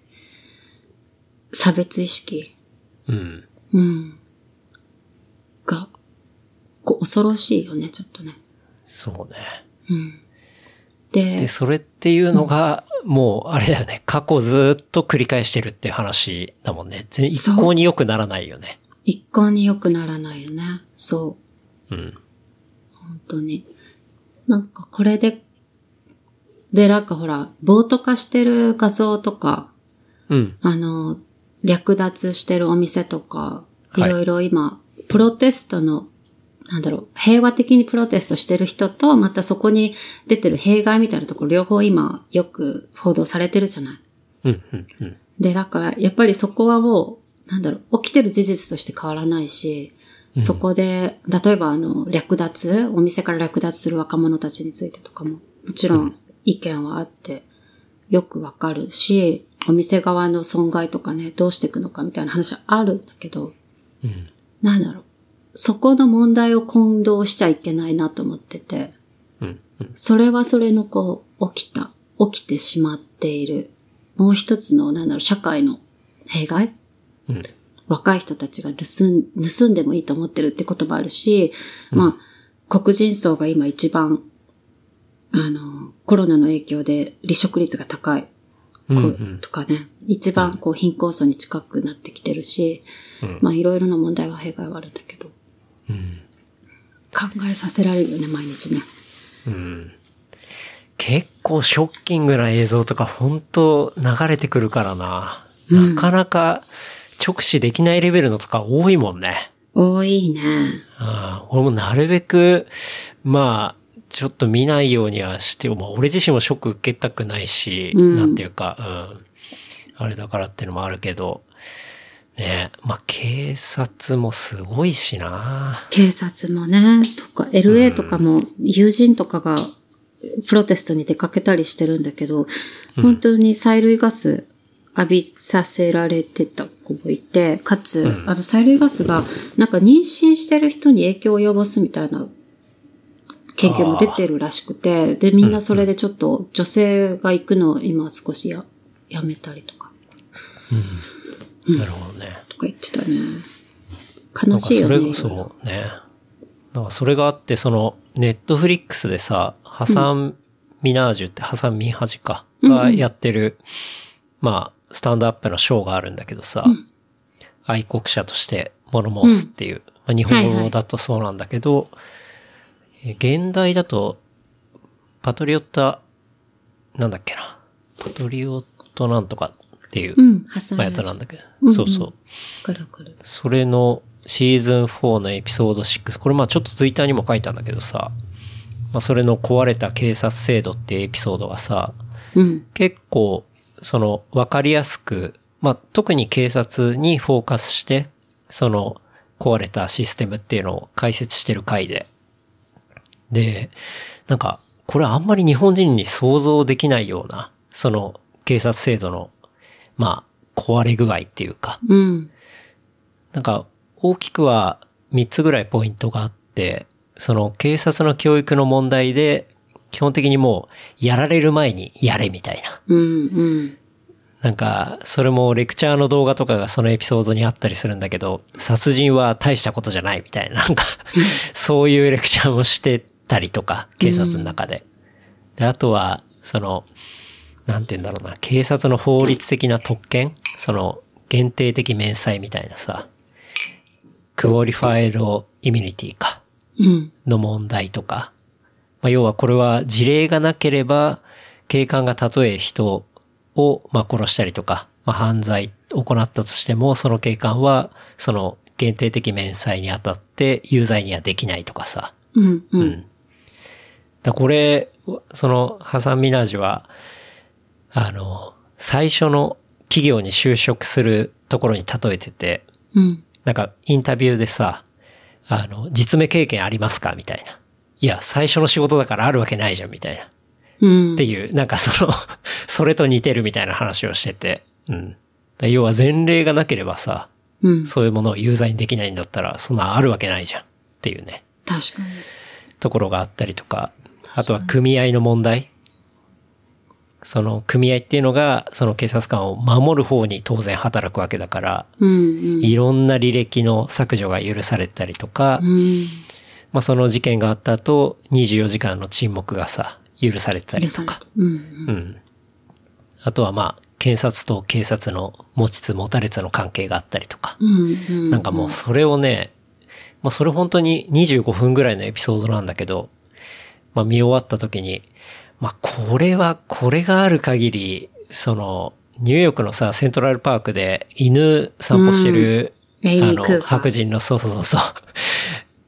[1.51, 2.55] 差別意識。
[3.07, 3.43] うん。
[3.73, 4.19] うん。
[5.65, 5.89] が、
[6.83, 8.37] こう恐ろしいよね、ちょっとね。
[8.85, 9.65] そうね。
[9.89, 10.19] うん。
[11.11, 14.01] で、で、それっていうのが、もう、あれだよね。
[14.05, 17.07] 過去ずっと繰り返してるっていう話だもんね。
[17.09, 18.79] 全一向に良くならないよね。
[19.03, 20.81] 一向に良くならないよね。
[20.95, 21.37] そ
[21.89, 21.95] う。
[21.95, 22.13] うん。
[22.93, 23.65] 本当に。
[24.47, 25.43] なんかこれで、
[26.73, 29.71] で、なんかほら、暴徒化してる画像とか、
[30.29, 30.57] うん。
[30.61, 31.17] あの、
[31.63, 33.65] 略奪してるお店とか、
[33.97, 36.07] いはいろいろ今、プロテストの、
[36.69, 39.95] なんだろう、平和的にプロテストしてる人と、またそこに
[40.27, 43.99] 出てる弊害みたいなところ、両方今、よく報道されてるじゃない？
[44.43, 44.61] うん。
[44.73, 44.87] うん。
[44.99, 45.17] うん。
[45.39, 49.93] で、だから、やっぱりそこはもう、なんだろう、起きてる事実として変わらないし、
[50.41, 55.39] そこで、例えばあの、略奪、お店から略奪する若者たちについてとかも、も
[55.75, 56.15] ちろん
[56.45, 57.43] 意見はあって、
[58.09, 63.53] よくわかるし、お店側の損害とかね、どうしていくのかみたいな話はあるんだけど、
[64.03, 64.29] うん。
[64.61, 65.03] なんだろう、
[65.53, 68.93] そこの問題を混同しちゃいけないなと思ってて、
[69.41, 69.59] うん。
[69.79, 69.91] うん。
[69.95, 71.91] それはそれのこう、起きた、
[72.31, 73.71] 起きてしまっている、
[74.15, 75.79] もう一つの、なんだろう、社会の
[76.27, 76.73] 弊害
[77.29, 77.43] うん。
[77.87, 81.53] 若い人たちが盗ん盗んでもいいと思ってるってこともあるし、
[81.91, 84.23] まあ、黒人層が今一番、
[85.31, 88.27] あの、コロナの影響で離職率が高い、こ
[88.89, 92.83] うんううんとかね、一番こう貧困層に近くなってきてるし、
[93.21, 95.29] うんまあいろいろな問題は弊害はあるんだけど、
[95.89, 96.19] うん。
[97.11, 98.83] 考えさせられるよね、毎日ね。
[99.47, 99.91] うん。
[100.97, 105.43] 結構ショッキングな映像とか本当流れてくるからな。
[105.69, 106.63] うんなかなか
[107.25, 109.51] 直視できないレベルのとか多いもんね。
[109.73, 110.41] 多いね。
[110.97, 112.67] ああ俺もなるべく、
[113.23, 120.05] まあ、ちょっと見ないようにはして、まあ、俺自身もショック受けたくないし、うんなんていうか、うん。
[120.05, 121.43] あれだからっていうのもあるけど、
[122.37, 125.87] ねまあ、警察もすごいしな。
[125.89, 129.55] 警察もね、とか、LA とかも友人とかが
[130.47, 132.47] プロテストに出かけたりしてるんだけど、
[132.95, 134.45] 本当に催涙ガス
[134.97, 139.25] 浴びさせられてた子もいて、かつ、うんあの催涙ガスが
[139.55, 142.27] なんか妊娠してる人に影響を及ぼすみたいな
[143.55, 148.65] 研究も出てるらしくて、で、みんなそれでちょっと女性が行くのを今少しや、
[149.09, 149.91] やめたりとか、
[151.67, 152.37] なるほどね。
[152.49, 153.17] とか言ってたね。
[153.17, 153.41] なん
[154.33, 154.97] か悲しいよね。
[154.97, 155.85] それ、そうね。
[156.73, 160.35] なんかそれがあって、その、ネットフリックスでさ、ハサン・
[160.81, 163.57] ミナージュって、ハサン・ミンハジか、がやってる、
[164.39, 166.65] まあ、スタンドアップのショーがあるんだけどさ、
[167.65, 171.89] 愛国者として物申すっていう、まあ、日本語だとそうなんだけど、
[173.05, 174.17] え現代だと、
[175.21, 175.99] パトリオッタ、
[176.95, 177.59] なんだっけな、
[177.99, 178.65] パトリオッ
[178.95, 179.51] トなんとか
[179.87, 181.73] っていう、まあ、むやつなんだけど、うんうん。
[181.75, 182.13] そうそう。
[183.23, 186.19] それのシーズン4のエピソード6。
[186.19, 188.11] これまあちょっとツイッターにも書いたんだけどさ、
[188.93, 191.93] まあそれの壊れた警察制度っていうエピソードがさ、
[192.35, 192.65] うん。
[192.73, 193.45] 結構、
[193.81, 198.07] その、わかりやすく、まあ特に警察にフォーカスして、
[198.49, 199.01] その、
[199.39, 202.07] 壊れたシステムっていうのを解説してる回で。
[203.31, 203.69] で、
[204.27, 209.29] なんか、これあんまり日本人に想像できないような、その、警察制度の、
[209.97, 210.23] ま
[210.55, 212.31] あ、壊れ具合っていうか、うん。
[213.33, 213.67] なんか、
[213.97, 214.79] 大きくは
[215.13, 216.85] 3つぐらいポイントがあって、
[217.17, 219.47] その警察の教育の問題で、
[219.97, 222.81] 基本的にもう、やられる前にやれみたいな。
[222.87, 222.99] うん。
[222.99, 223.77] うん。
[224.43, 230.85] なんか、それもレクチャーの動画とかがそのエピソードにあったりするんだけど、殺人は大したことじゃないみたいな、なんか、
[231.55, 234.85] そういうレクチャーもしてたりとか、警察の中で。
[235.55, 236.83] で、あとは、その、
[237.65, 240.99] なんて言うんだろうな、警察の法律的な特権その、
[241.29, 243.07] 限定的免罪みたいなさ、
[244.35, 246.43] qualified immunity か。
[246.77, 247.11] うん。
[247.25, 248.31] の問題とか、
[249.01, 251.19] まあ、要はこれは事例がなければ、
[251.67, 253.05] 警官がたとえ人
[253.55, 262.13] を、まあ、殺したりとか、まあ、犯罪を行ったとしても、その警官は、その限定的免罪にあたって有罪にはできないとかさ。
[262.35, 262.45] うん。
[262.45, 262.63] う。
[262.71, 263.05] うん
[264.23, 264.89] だこれ、
[265.33, 266.89] その、ハサン・ミナージュは、
[267.91, 269.57] あの、最初の
[269.89, 273.23] 企業に就職するところに例えてて、うん。
[273.45, 274.83] なんかインタビューでさ、
[275.47, 277.13] あの、実務経験ありますか？
[277.15, 277.59] みたいな。
[277.99, 280.23] いや、最初の仕事だからあるわけないじゃん、みたいな。
[280.23, 280.27] っ
[280.81, 281.15] うん。
[281.15, 282.13] ていう、なんかその、
[282.67, 284.63] それと似てるみたいな話をしてて。
[284.89, 285.15] うん。
[285.57, 287.27] だ要は前例がなければさ、
[287.63, 287.85] うん。
[287.87, 290.61] そういうものを有罪にできないんだったら、そんなあるわけないじゃん。
[290.61, 290.65] っ
[291.01, 292.09] ていうね、確かに。
[292.79, 293.91] ところがあったりとか、
[294.35, 295.69] あとは組合の問題。
[297.23, 302.09] その組合っていうのが、その警察官を守る方に当然働くわけだから、うん。
[302.09, 302.13] う
[302.59, 302.63] ん。
[302.63, 306.07] いろんな履歴の削除が許されたりとか、うん。
[306.71, 311.19] まあその事件があった後、24時間の沈黙がさ、許されたりとか。
[311.37, 311.45] うん。
[311.45, 311.49] う
[311.91, 312.17] ん。
[313.23, 317.57] あとはまあ、検察と警察の持ちつ持たれつの関係があったりとか。
[317.59, 317.97] うん。
[318.09, 318.29] うん。
[318.29, 319.51] なんかもうそれをね、
[320.21, 323.09] まあそれ本当に25分ぐらいのエピソードなんだけど、
[323.93, 325.03] まあ見終わった時に、
[325.59, 332.73] まあこれは、これがある限り、その、ニューヨークのさ、セントラルパークで犬散歩してる、
[333.03, 334.81] うんあの、白人の、そうそうそうそう、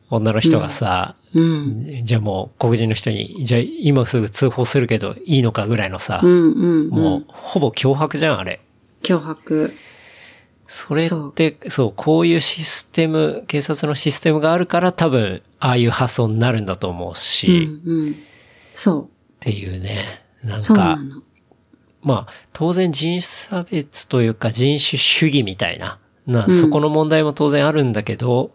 [0.10, 2.02] 女の人がさ、うん。
[2.04, 6.52] じゃあもう黒人の人に、じゃあ今すぐ通報するけどいいのかぐらいのさ、うん。
[6.52, 6.90] うん。
[6.90, 8.60] もうほぼ脅迫じゃん、あれ。
[9.04, 9.74] 脅迫。
[10.68, 17.82] それって、そうこういうシステム、警察のシステムがあるから多分、ああいう発想になるんだと思ううし、ん。
[17.86, 18.16] うん。
[18.74, 20.06] そっていうね、
[20.44, 20.58] なう。
[20.60, 21.00] んか。
[22.02, 28.52] まあ、当然人種差別というか人種主義みたいな、な、うんそこの問題も当然あるんだけど、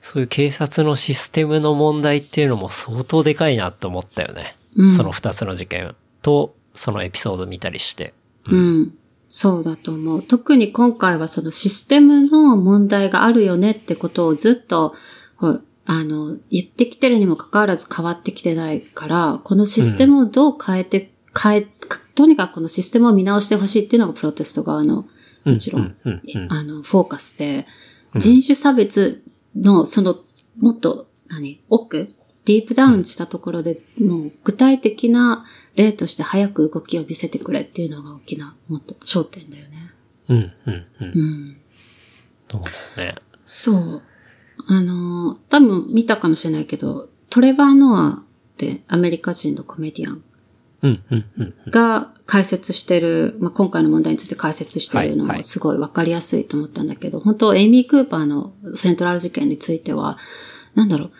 [0.00, 4.56] そういう警察のシステムの問題っていうのも相当でかいなと思ったよね。
[4.76, 8.14] うんその二つの事件と、そのエピソード見たりして。
[8.46, 8.94] うん。
[9.28, 10.22] そうだと思う。
[10.22, 14.94] 特に今回はそのシステムの問題があるよねってことをずっと、
[15.36, 21.66] ほあの、言ってきてるにもかかわらず変わってきてないから、このシステムをどう変えて、変え、
[22.14, 25.06] とにかくこのシステムを見直してほしいっていうのがプロテスト側の、
[25.44, 27.66] もちろん、うんうんうんあの、フォーカスで、
[28.16, 29.22] 人種差別
[29.56, 30.18] の、その、
[30.58, 31.60] もっと、何？
[31.68, 32.14] 奥？
[32.44, 35.44] ディープダウンしたところで、もう具体的な
[35.74, 39.92] 例として早く動きを見せてくれっていうのが大きな、もっと焦点だよね。
[40.28, 41.12] うん、うん、うん。
[41.14, 41.60] うん。
[42.50, 42.62] そう
[42.96, 43.18] だよね。
[43.44, 44.02] そう。
[44.66, 48.22] あの、多分見たかもしれないけど、トレバー・ノアっ
[48.56, 50.24] てアメリカ人のコメディアン。
[51.70, 60.18] が解説してる、まあ、今回の問題について解説してるのはいはいもすごいわかりやすいと思ったんだけど、本当エイミー・クーパーのセントラル事件については、
[60.74, 61.10] なんだろう。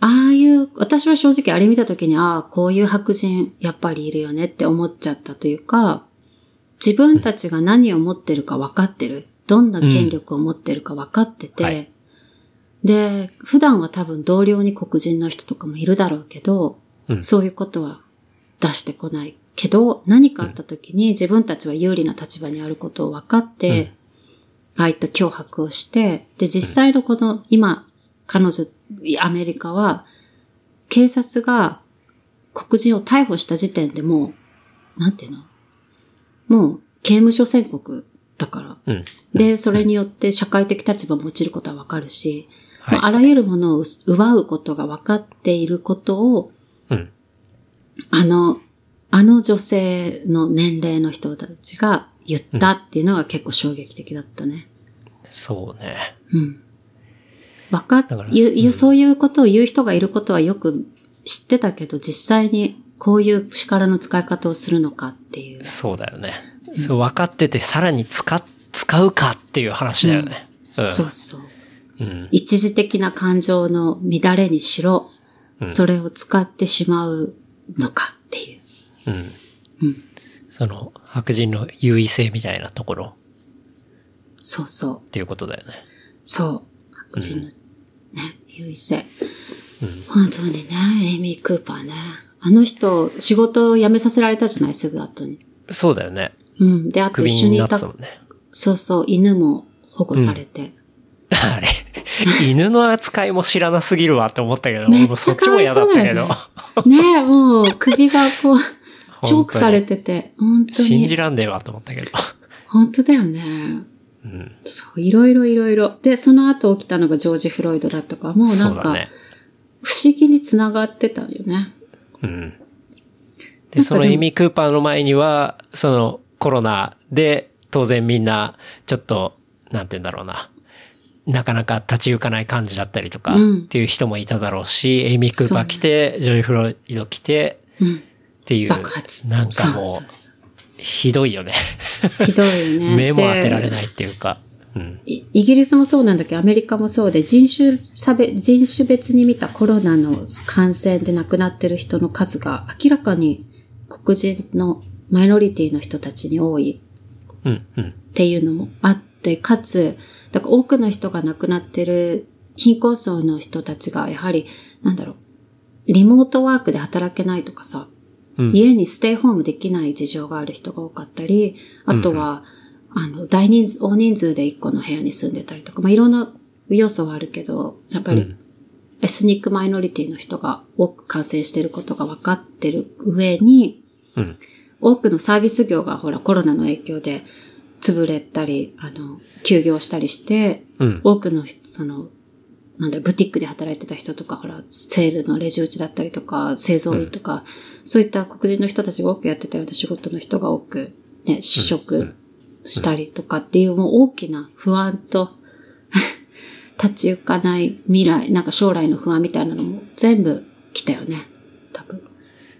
[0.00, 6.04] ああいう、私は正直あれ見たときに、ああ、こういう白人やっぱりいるよねって思っちゃったというか、
[6.84, 9.26] 自分たちが何を持ってるか分かってる。
[9.46, 11.90] どんな権力を持ってるか分かってて、はい
[12.86, 16.78] で、普段は多分同僚に黒人の人とかもいるだろうけど、
[17.08, 18.00] うんそういうことは
[18.60, 23.92] 出してこないけど、何かあった時に自分たちは有利な立場にあることを分かって、
[24.76, 27.86] ああいった脅迫をして、で、実際のこの、今、
[28.26, 28.66] 彼女、
[29.20, 30.04] アメリカは、
[30.90, 31.80] 警察が
[32.52, 34.34] 黒人を逮捕した時点でも
[34.96, 35.44] う、なんていうの？
[36.48, 38.04] もう、刑務所宣告
[38.36, 38.76] だから。
[38.86, 39.04] うん。
[39.32, 42.48] で、それによって社会的立場も落ちることはわかるし、
[42.80, 46.55] はいまああらゆるものを奪うことが分かっていることを、うん。
[48.10, 48.60] あの、
[49.10, 54.68] あの女性の年齢の人たちが言ったっていうのが結構衝撃的だったね。
[55.22, 56.16] そうね。
[56.32, 56.62] うん。
[57.70, 60.86] わかっだから、言う言ううんそういうことを言う人がいることはよく
[61.24, 65.64] 知ってたけど、実際にこういう力の使い方をするのかっていう。
[65.64, 66.34] そうだよね。
[66.78, 68.42] そう、分かっててさらに使っ、
[68.72, 70.48] 使うかっていう話だよね。
[70.76, 70.86] うん。
[70.86, 71.40] そうそう。
[72.00, 72.28] うん。
[72.30, 75.16] 一時的な感情の乱れにしろ、うん
[75.70, 77.34] それを使ってしまう
[77.76, 78.60] のかっていう。
[79.06, 79.32] うん。
[79.82, 80.04] うん。
[80.48, 83.16] その、白人の優位性みたいなところ
[84.40, 84.98] そうそう。
[84.98, 85.74] っていうことだよね。
[86.24, 86.96] そう。
[87.10, 87.52] 白人のね、
[88.48, 89.06] 優位性。
[89.82, 90.04] うん。
[90.08, 90.68] 本当にね、
[91.02, 91.92] エイミー・クーパーね。
[92.40, 95.40] あの人、仕事を辞めさせられたじゃない、すぐ後に。
[95.68, 96.32] そうだよね。
[96.60, 96.88] うん。
[96.88, 98.20] で、あと一緒にいたた、ね。
[98.50, 100.72] そうそう、犬も保護されて。
[101.30, 101.68] あれ、
[102.46, 106.28] 犬の扱いも知らなすぎるわって思ったけど、そっちも嫌だったけど、
[106.86, 108.58] ねえ、もう首がこう、
[109.26, 111.16] チョークされてて、本当信じに。
[111.16, 112.10] らんねえわと思ったけど。
[112.68, 113.42] 本当だよね。
[114.24, 114.52] うん。
[114.64, 115.96] そう、いろいろいろいろ。
[116.02, 119.08] で、その後起きたのがジョージ・フロイドだとか、もうなんか、ね。
[119.82, 121.72] 不思議に繋がってたよね。
[122.22, 122.54] うん。
[123.70, 129.38] で、かそのエイミー・クーパーの前には、そのコロナで当然みんな、ちょっと、
[129.70, 130.50] なんて言うんだろうな。
[131.26, 137.96] なかなか立ち行かない感じだったりとか、うんっていう人もいただろうし、エイミー・クーパー来て、ジョイ・フロイド来て、うん。
[137.96, 137.98] っ
[138.44, 139.28] ていう、爆発。
[139.28, 140.04] なんかもそう
[140.78, 141.52] ひどいよね。
[142.20, 142.94] うひどいよね。
[142.96, 143.70] 目も当てられい。
[143.70, 144.40] ないっていうか。
[144.76, 145.00] うん。
[145.06, 146.32] イイギリスもそうなんだけ？
[146.36, 153.44] ど、アメリカもそうで、人種差別、人種別に見たコロナの感染で亡くなってる人の数が明らかに
[153.88, 156.80] 黒人のマイノリティの人たちに多い
[157.44, 157.84] うん、うん。
[157.84, 159.96] っていうのもあって、かつ、
[160.32, 162.26] だから多くの人が亡くなってる
[162.56, 164.46] 貧困層の人たちが、やはり、
[164.82, 167.88] なんだろう、リモートワークで働けないとかさ、
[168.38, 168.52] うん。
[168.52, 172.44] 家にステイホームできない事情がある人が多かったり、あとは、
[172.90, 176.32] あの、大人数、大人数で一個の部屋に住んでたりとか、まあ、いろんな
[176.68, 178.38] 要素はあるけど、やっぱりうん、
[179.02, 183.82] エスニックマイノリティの人が多く感染していることが分かってる上に、
[184.16, 184.38] うん。
[184.80, 187.24] 多くのサービス業がほらコロナの影響で
[187.80, 191.00] 潰れたり、あの、休業したりして、うん。
[191.04, 192.08] 多くの人、その、
[192.78, 197.44] なんだブティックで働いてた人とか、ほら、セールのレジ打ちだったりとか、製造員とか、
[197.84, 200.96] そういった黒人の人たちが多くやってたような仕事の人が多く、
[201.26, 202.16] ね、失職
[202.64, 205.30] したりとかっていう、もう大きな不安と、
[206.82, 210.42] 立ち行かない未来、なんか将来の不安みたいなのも全部
[210.72, 211.28] 来たよね。
[211.72, 212.02] 多分。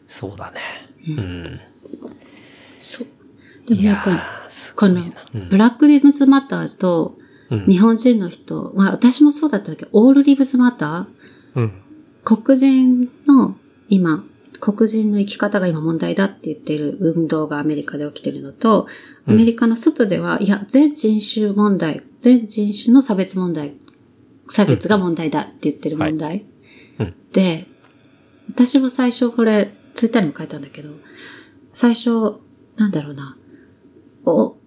[0.06, 0.60] そうだね。
[1.08, 1.60] うん。
[2.78, 3.08] そう。
[3.66, 5.12] でもなんか、この
[5.48, 7.18] ブラックリブズマターと、
[7.50, 7.66] うん。
[7.66, 9.84] 日本人の人、まあ私もそうだったけ。
[9.84, 11.06] ど、オールリブズマタ
[11.54, 11.64] うん。
[11.64, 11.70] ー
[12.24, 13.56] 黒人の
[13.88, 14.24] 今、
[14.58, 18.88] 黒人の生き方が今問題だって言っている運動がアメリカで起きてるのと、
[19.26, 23.76] アメリカの外では、いや、全人種問題、全人種の差別問題、
[24.48, 26.46] 差別が問題だって言ってる問題。
[26.98, 27.14] うん。
[27.32, 27.68] で、
[28.48, 30.90] 私も最初これ、ツイッターにも書いたんだけど、
[31.72, 32.40] 最初、
[32.76, 33.45] なんだろうな、お、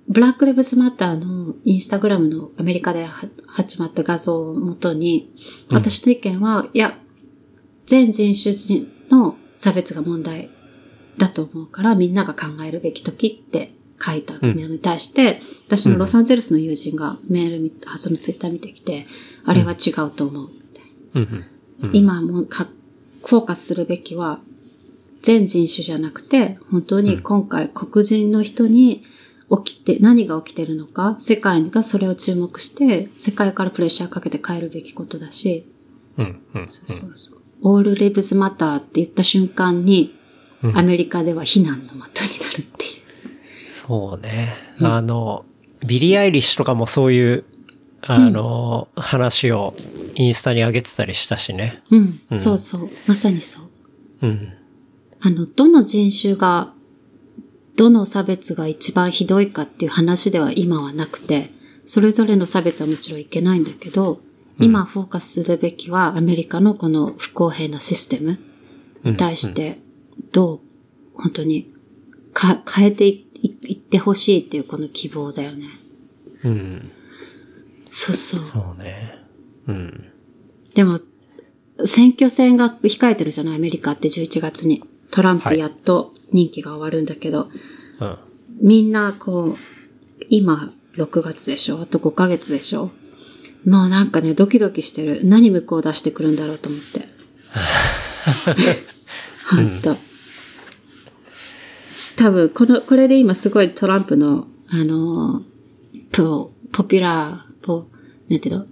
[0.07, 5.31] ブラックレブスマッターのインスタグラムのアメリカでは始まった画像をもとに、
[5.69, 6.97] うん私の意見は、いや、
[7.85, 10.49] 全人種人の差別が問題
[11.17, 13.73] だと思うから、みんなが考えるべき時って
[14.03, 19.05] 書いたのに対して、私のロサンゼルスの友人がメール見、あ、そのツイッター見てきて、
[19.45, 20.49] あれは違うと思う。
[21.15, 21.21] うん。
[21.81, 21.89] うん。
[21.89, 22.67] うん、今もうか
[23.25, 24.39] フォーカスするべきは、
[25.21, 29.03] 全人種じゃなくて、本当に今回黒人の人に
[29.63, 35.71] 起きて、何が起きてるのか、世界がそれを注目して、世界からプレッシャーかけて変えるべきことだし、
[36.17, 36.41] うん。
[36.53, 36.67] うん。
[36.67, 37.39] そうそうそう。
[37.61, 40.15] All Lives Matter って言った瞬間に、
[40.61, 43.69] うんアメリカでは非難の的になるっていう。
[43.69, 44.53] そうね。
[44.81, 45.45] あの、
[45.85, 47.45] ビリー・アイリッシュとかもそういう、
[48.01, 49.73] あの、話を
[50.15, 51.81] インスタに上げてたりしたしね。
[51.91, 52.89] うん、うんそうそう。
[53.07, 53.63] まさにそう。
[54.21, 54.53] うん。
[55.21, 56.73] あの、どの人種が、
[57.79, 61.53] どの差別が一番ひどいかっていう話では今はなくて、
[61.85, 64.19] それぞれの差別はもちろんいけないんだけど、
[64.59, 68.37] 今フォーカスするべきはアメリカのこの不公平なシステム
[69.05, 69.79] に対して、
[70.33, 70.59] どう、
[71.13, 71.73] 本当に、
[72.33, 75.69] か、変えていいいってほしいっていうこの希望だよね。
[76.43, 76.91] うん。
[77.89, 78.43] そうそう。
[78.43, 79.15] そうね。
[79.67, 80.11] うん。
[80.73, 80.99] でも、
[81.85, 83.55] 選挙戦が控えてるじゃない？
[83.55, 84.83] アメリカって11月に。
[85.11, 87.49] トランプやっと任期が終わるんだけど、
[87.99, 88.17] うん。
[88.61, 89.57] みんなこう、
[90.29, 91.81] 今6月でしょ？
[91.81, 92.91] あと5ヶ月でしょ？
[93.65, 95.21] もうなんかね、ドキドキしてる。
[95.23, 97.07] 何向こう出してくるんだろうと思って。
[99.49, 99.97] ほんと。
[102.15, 105.43] 多分、この、これで今すごいトランプの、あの、
[106.11, 107.87] ポ、ポピュラー、ポ、
[108.29, 108.65] なんていうの？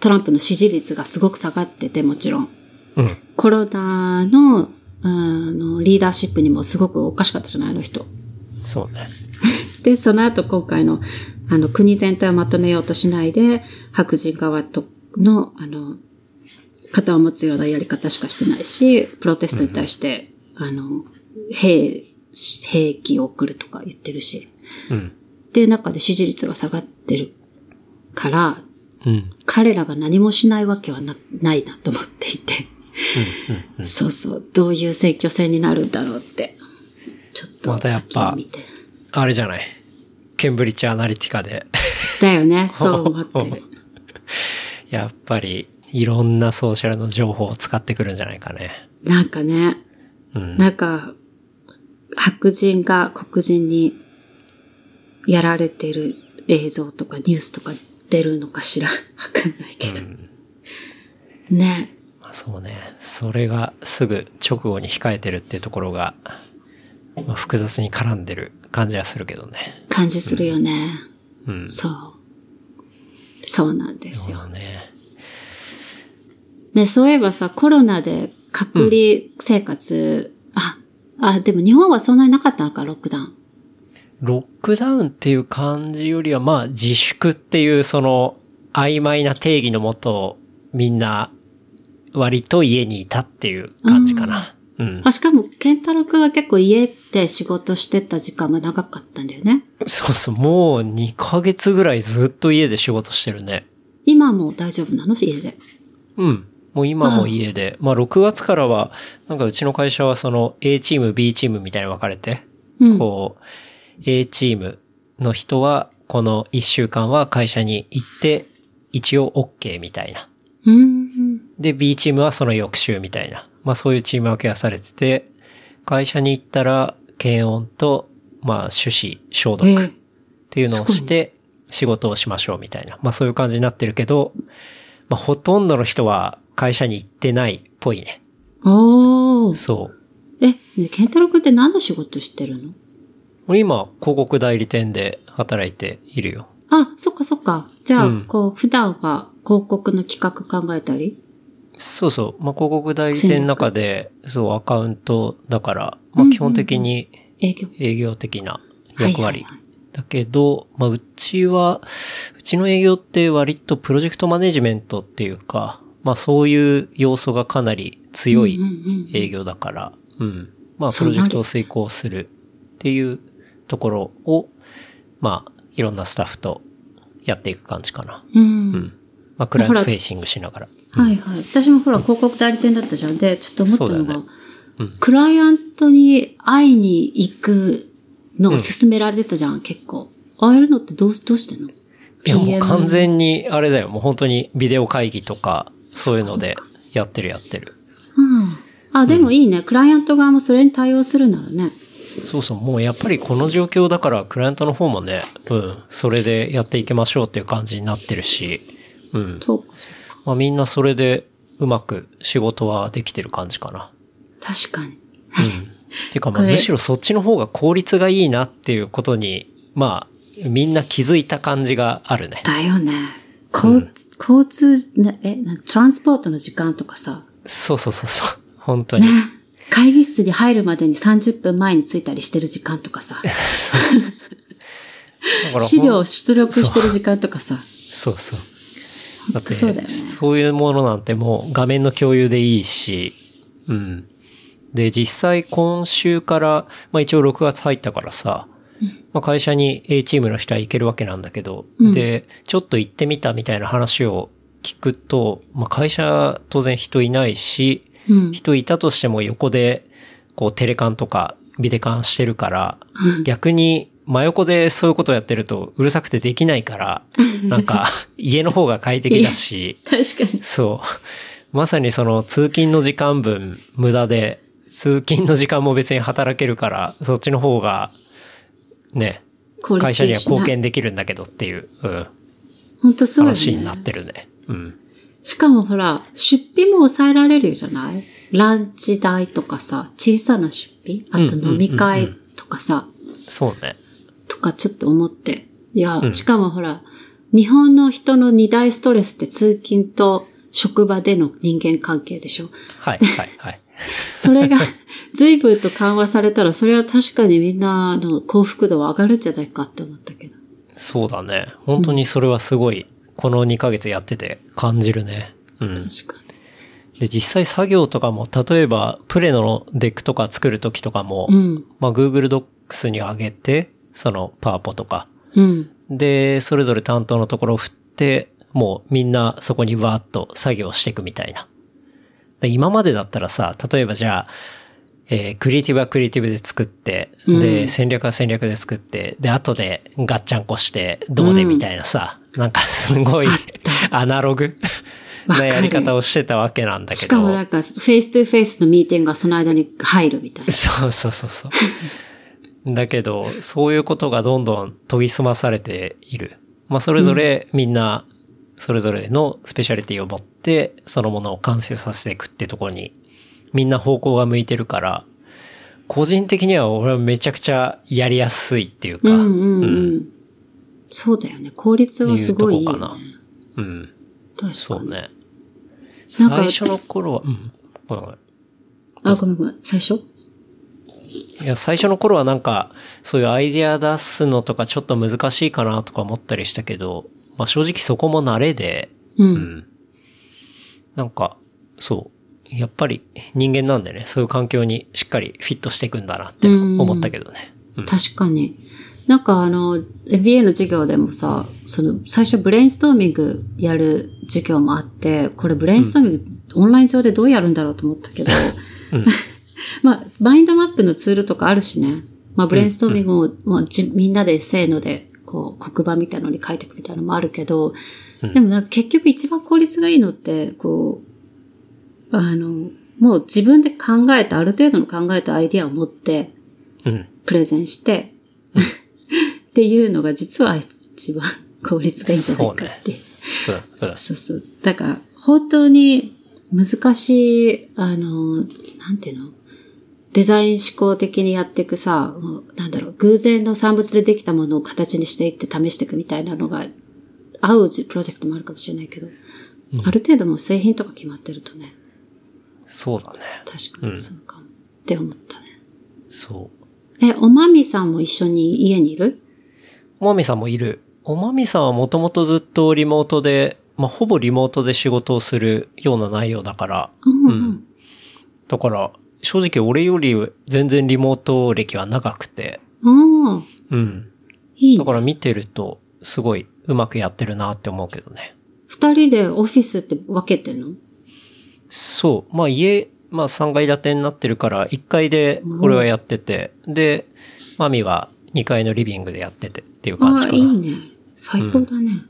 [0.00, 2.48] トランプの支持率がすごく下がってて、もちろん。
[2.96, 3.16] うん。
[3.36, 4.70] コロナの、
[5.02, 8.06] あの、リーダーシップにもすごくおかしかったじゃないあの人。
[8.64, 9.08] そうね。
[9.82, 11.00] で、その後今回の、
[11.48, 13.62] あの、国全体をまとめようとしないで、
[13.92, 14.84] 白人側と
[15.16, 15.96] の、あの、
[16.92, 21.04] 肩を持つようなやり方しかしてないし、プロテストに対して、あの、
[21.50, 22.04] 兵、
[22.66, 24.48] 兵器を送るとか言ってるし。
[24.90, 25.12] うん。
[25.48, 27.32] っていう中で支持率が下がってる
[28.14, 28.62] から、
[29.06, 29.30] うん。
[29.46, 32.66] 彼らが何もしないわけはなないなと思っていて。
[33.48, 33.64] うん。
[33.78, 33.84] うん。
[33.86, 36.56] そうそう、どういう選挙戦になるんだろうって、
[37.34, 38.36] ちょっととまたやっぱ。
[39.12, 39.60] あれじゃない？
[40.36, 41.66] ケンブリッジアナリティカで。
[42.20, 42.68] だよね。
[42.72, 43.62] そう思ってる。
[44.90, 48.70] やっぱり、いろんなソーシャルの情報を使ってくるんじゃないかね。
[49.02, 49.76] なんかね、
[50.34, 50.56] うん。
[50.56, 51.14] なんか、
[52.16, 53.96] 白人が黒人に
[55.26, 56.16] やられてる
[56.48, 57.72] 映像とかニュースとか
[58.10, 58.88] 出るのかしら？
[58.88, 58.94] わ
[59.32, 60.06] かんないけど。
[61.50, 61.90] ね。
[61.90, 61.97] まあ
[62.38, 62.94] そうね。
[63.00, 66.14] それがすぐ直後に控えてるっていうところが、
[67.26, 69.84] まあ、複雑に絡んでる感じはするけどね。
[69.88, 70.92] 感じするよね。
[71.48, 71.68] うん。
[71.68, 72.12] そう。
[73.42, 74.46] そうなんですよ。
[74.46, 74.92] ね。
[76.74, 80.78] ね、そういえばさ、コロナで隔離生活、あ、
[81.20, 83.34] あ、でも日本はそんなになかったのか、ロックダウン。
[84.20, 88.36] ロックダウンっていう感じよりは、まあ自粛っていうその
[88.72, 90.38] 曖昧な定義のもと、
[90.72, 91.32] みんな
[92.18, 94.54] 割と家にいたっていう感じかな。
[94.78, 95.02] うん。
[95.04, 99.64] あ、しかも、ケンタロウ君は結構家で仕事してた時間が長かったんだよね。
[99.86, 103.66] そうそう、もう2ヶ月ぐらいずっと家で仕事してるね。
[104.04, 105.14] 今も大丈夫なの？
[105.20, 105.58] 家で。
[106.16, 106.46] うん。
[106.74, 107.76] もう今も家で。
[107.80, 108.92] まあ6月からは、
[109.26, 112.42] なんかうちの会社はその A チーム、B チームみたいに分かれて、
[112.78, 112.98] うん。
[112.98, 113.44] こう、
[114.06, 114.78] A チーム
[115.18, 118.46] の人は、この1週間は会社に行って、
[118.92, 120.27] 一応 OK みたいな。
[120.70, 121.40] うん。
[121.58, 123.48] で、B チームはその翌週みたいな。
[123.64, 125.26] まあそういうチーム分けがされてて、
[125.84, 128.08] 会社に行ったら、検温と、
[128.42, 129.92] まあ手指消毒っええ
[130.50, 131.34] ていうのをして、
[131.70, 132.98] 仕事をしましょうみたいな。
[133.02, 134.32] まあそういう感じになってるけど、
[135.08, 138.22] まあほとんどの人は会社に行ってないっぽいね。
[138.64, 139.54] おー。
[139.54, 139.98] そう。
[140.40, 142.72] え、ね、ケンタロウ君って何の仕事してるの？
[143.48, 146.46] 俺今、広告代理店で働いているよ。
[146.70, 147.70] あ、そっかそっか。
[147.84, 151.18] じゃあ、うんこう、普段は広告の企画考えたり？
[151.78, 152.42] そうそう。
[152.42, 157.08] まあ広告代理店の中で、そう、アカウントだから、まあ基本的に
[157.40, 158.60] 営業的な
[158.98, 159.46] 役割。
[159.92, 161.80] だけど、まあ、うちは、
[162.36, 168.72] うちの営業って割とプロジェクトマネジメントっていうか、まあそういう要素がかなり強いうんうんう
[169.12, 170.52] ん営業だから、うん。
[170.76, 173.18] まあプそうなるロジェクトを遂行するっていう
[173.66, 174.48] ところを、
[175.20, 176.60] まあいろんなスタッフと
[177.24, 178.24] やっていく感じかな。
[178.34, 178.42] うん。
[178.42, 178.46] う
[178.76, 178.97] ん。
[179.38, 180.68] まあクライアントフェイシングしながら。
[180.90, 181.46] はいはい。
[181.50, 183.16] 私もほら、広告代理店だったじゃん。
[183.16, 184.24] で、ちょっと思ったのが、ね
[184.78, 187.90] うんクライアントに会いに行く
[188.38, 190.12] のを勧められてたじゃん、結構。
[190.38, 191.70] 会えるのってどうし、どうしてんの？
[191.70, 191.72] い
[192.24, 193.88] やもう完全にあれだよ。
[193.88, 196.56] もう本当にビデオ会議とか、そういうので
[196.92, 197.74] やってるやってる。
[198.16, 198.58] うん。
[198.92, 199.62] あ、でもいいね。
[199.62, 201.72] クライアント側もそれに対応するならね。
[202.22, 208.77] そうそう、もうやっぱりこの状況だから、クライアントの方もね、うん、それでやっていきましょうっていう感じになってるし、
[209.12, 209.40] うん。
[209.42, 210.20] そうか、そうか。
[210.24, 211.26] まあみんなそれで
[211.58, 213.90] うまく仕事はできてる感じかな。
[214.40, 214.88] 確かに。
[214.88, 214.94] うん。
[214.94, 214.98] っ
[216.12, 222.42] ていうかまあむしろそっちの方が効率がいいなっていうことに、まあ、みんな気づいた感じがあるね。
[222.44, 222.92] だよね。
[223.52, 228.38] 交通、交通、なえ、なトランスポートの時間とかさ、そうそうそうそう。
[228.58, 229.06] 本当に。
[229.06, 229.12] ね。
[229.70, 233.20] 会議室に入るまでに30分前に着いたりしてる時間とかさ、
[235.60, 237.60] 資料を出力してる時間とかさ、
[237.90, 238.38] そうそう。
[239.32, 243.14] だって、そうねそういうものなんてもう画面の共有でいいし、
[243.68, 244.08] うん。
[244.74, 248.48] で、実際今週から、まあ一応6月入ったからさ、
[249.12, 254.30] まあ会社に A チームの人は行けるわけなんだけど、うんで、ちょっと行ってみたみたいな話を
[254.62, 258.32] 聞くと、まあ会社当然人いないし、うん。
[258.32, 259.86] 人いたとしても横で、
[260.34, 262.78] こうテレカンとかビデカンしてるから、
[263.24, 267.02] 逆に真横でそういうことをやってるとうるさくてできないから、
[267.44, 270.42] なんか 家の方が快適だし、確かに。
[270.42, 271.56] そう。
[271.56, 277.90] まさにその通勤の時間分無駄で、通勤の時間も別に働けるから、そっちの方が、
[278.94, 279.22] ね、
[279.62, 282.06] 会社には貢献できるんだけどっていう、うん、
[282.80, 283.36] 本当そうよね。
[283.36, 284.26] 話になってるね。
[284.46, 284.74] うん。
[285.22, 288.04] しかもほら、出費も抑えられるじゃない？
[288.32, 291.04] ランチ代とかさ、小さな出費？
[291.10, 292.86] あと飲み会とかさ、
[293.26, 293.76] そうね。
[294.28, 295.46] とかちょっと思って。
[295.74, 296.82] いや、うんしかもほら、
[297.32, 303.60] 日本の人の二大ストレスって通勤と職場での人間関係でしょはい、はい、はい。
[304.18, 304.58] それが
[305.14, 310.34] 随分と緩和されたら、それは確かにみんなの幸福度は上がるんじゃないかって思ったけど。
[310.76, 311.46] そうだね。
[311.60, 312.86] 本当にそれはすごい、
[313.16, 315.34] この2ヶ月やってて感じるね。
[315.60, 315.68] うん。
[315.74, 316.18] 確か
[316.98, 321.36] で、実際作業とかも、例えば、プレの deck とか作るときとかも、に。
[321.36, 321.64] うん。
[321.78, 325.08] まあ、Google Docs に上げて、その、パワポとか。
[325.34, 325.70] うん。
[325.90, 331.48] で、それぞれ担当のところを振って、もうみんなそこにわーっと作業していくみたいな。
[332.40, 334.28] で今までだったらさ、例えばじゃあ、
[335.10, 343.28] えークリエイティブはクリエイティブで作って、うんで、戦略は戦略で作って、で、後でガッチャンコして、どうでみたいなさ、なんかすごい
[343.90, 344.56] アナログ
[345.26, 347.00] なやり方をしてたわけなんだけど。
[347.00, 350.52] しかもなんか、 face to face のミーティングがその間に入るみたいな。
[350.52, 351.50] そうそうそうそう。
[352.74, 356.36] だけど、そういうことがどんどん研ぎ澄まされている。
[356.68, 358.04] まあ、それぞれみんな、
[358.56, 362.94] それぞれのスペシャリティを持って、そのものを完成させていくってところに、
[363.52, 365.04] みんな方向が向いてるから、
[365.86, 370.08] 個人的には俺はめちゃくちゃやりやすいっていうか、うんうんうん。
[370.90, 371.50] そうだよね。
[371.50, 372.96] 効率はすごいいいよ、ねいうとこか。
[373.56, 373.88] うん。
[374.36, 374.54] 確かに。
[374.54, 375.10] そうね。
[376.08, 377.52] 最初の頃は、うん。
[377.86, 378.18] ごめんごめん
[379.04, 379.58] あ、ごめんごめん。
[379.62, 380.00] 最初？
[381.08, 382.70] いや、最初の頃はなんか、
[383.02, 387.06] そういうアイデア出すのとかちょっと難しいかなとか思ったりしたけど、
[387.36, 389.24] まあ正直そこも慣れで、う。
[389.24, 389.66] うんん。
[390.96, 391.36] なんか、
[391.78, 392.10] そ
[392.50, 392.54] う。
[392.54, 393.02] やっぱり
[393.34, 397.52] 人間なんでね、そういう環境にしっかりフィットしていくんだなって思ったけどね。
[397.76, 397.84] うん。
[397.84, 398.58] 確かに。
[399.06, 406.24] なんかあの、MBA の授業でもさ、その、最初ブレインストーミングやる授業もあって、これブレインストーミング、
[406.60, 408.32] オンライン上でどうやるんだろうと思ったけど、
[408.92, 409.04] うん
[409.82, 412.04] まあ、マインドマップのツールとかあるしね。
[412.36, 421.00] まあ、ブレインストーミングを、まあ、じみんなでせーので、こう、黒板みたいなのに書いていくみたいなのもあるけど、うんでもなんか結局一番効率がいいのって、こ
[422.10, 426.32] う、あの、もう自分で考えた、ある程度の考えたアイディアを持って、
[426.84, 427.06] うん。
[427.26, 428.14] プレゼンして、
[429.50, 430.56] っていうのが実は
[430.96, 431.24] 一番
[431.62, 432.98] 効率がいいんじゃないかっていう。
[433.48, 433.54] うん。
[433.54, 434.44] うんそうそうそう。
[434.62, 436.16] だから、本当に
[436.52, 439.30] 難しい、あの、なんていうの？
[440.18, 442.12] デザイン思考的にやっていくさ、
[442.56, 446.66] なんだろう、偶然の産物でできたものを形にしていって試していくみたいなのが
[447.40, 449.06] 合うプロジェクトもあるかもしれないけど、
[449.84, 451.72] ある程度もう製品とか決まってるとね、
[452.66, 453.18] そうだね。
[453.46, 454.42] 確かうんにそうかも。
[454.42, 454.46] っ
[454.86, 455.60] て思ったね。
[456.08, 456.50] そ
[457.00, 457.04] う。
[457.04, 459.22] え、おまみさんも一緒に家にいる？
[460.00, 460.82] おまみさんもいる。
[461.04, 467.64] おまみさんはもともとずっとリモートで、まあ、ほぼリモートで仕事をするような内容だから、うんううんん。
[468.48, 468.90] だから、
[469.22, 470.16] 正直俺より
[470.46, 473.26] 全然リモート歴は長くて、うん。
[473.26, 474.10] ああ、うん。
[474.56, 474.78] いいね。
[474.78, 478.34] だから見てると、すごいうまくやってるなって思うけどね。
[478.66, 480.68] 二人でオフィスって分けてんの？
[481.68, 482.36] そう。
[482.36, 487.06] まあ家、まあ3階建てになってるから、1階で俺はやってて、で、
[487.56, 490.38] マミは2階のリビングでやっててっていう感ああ、じかな。
[490.38, 490.76] いいね。
[491.14, 492.02] 最高だね。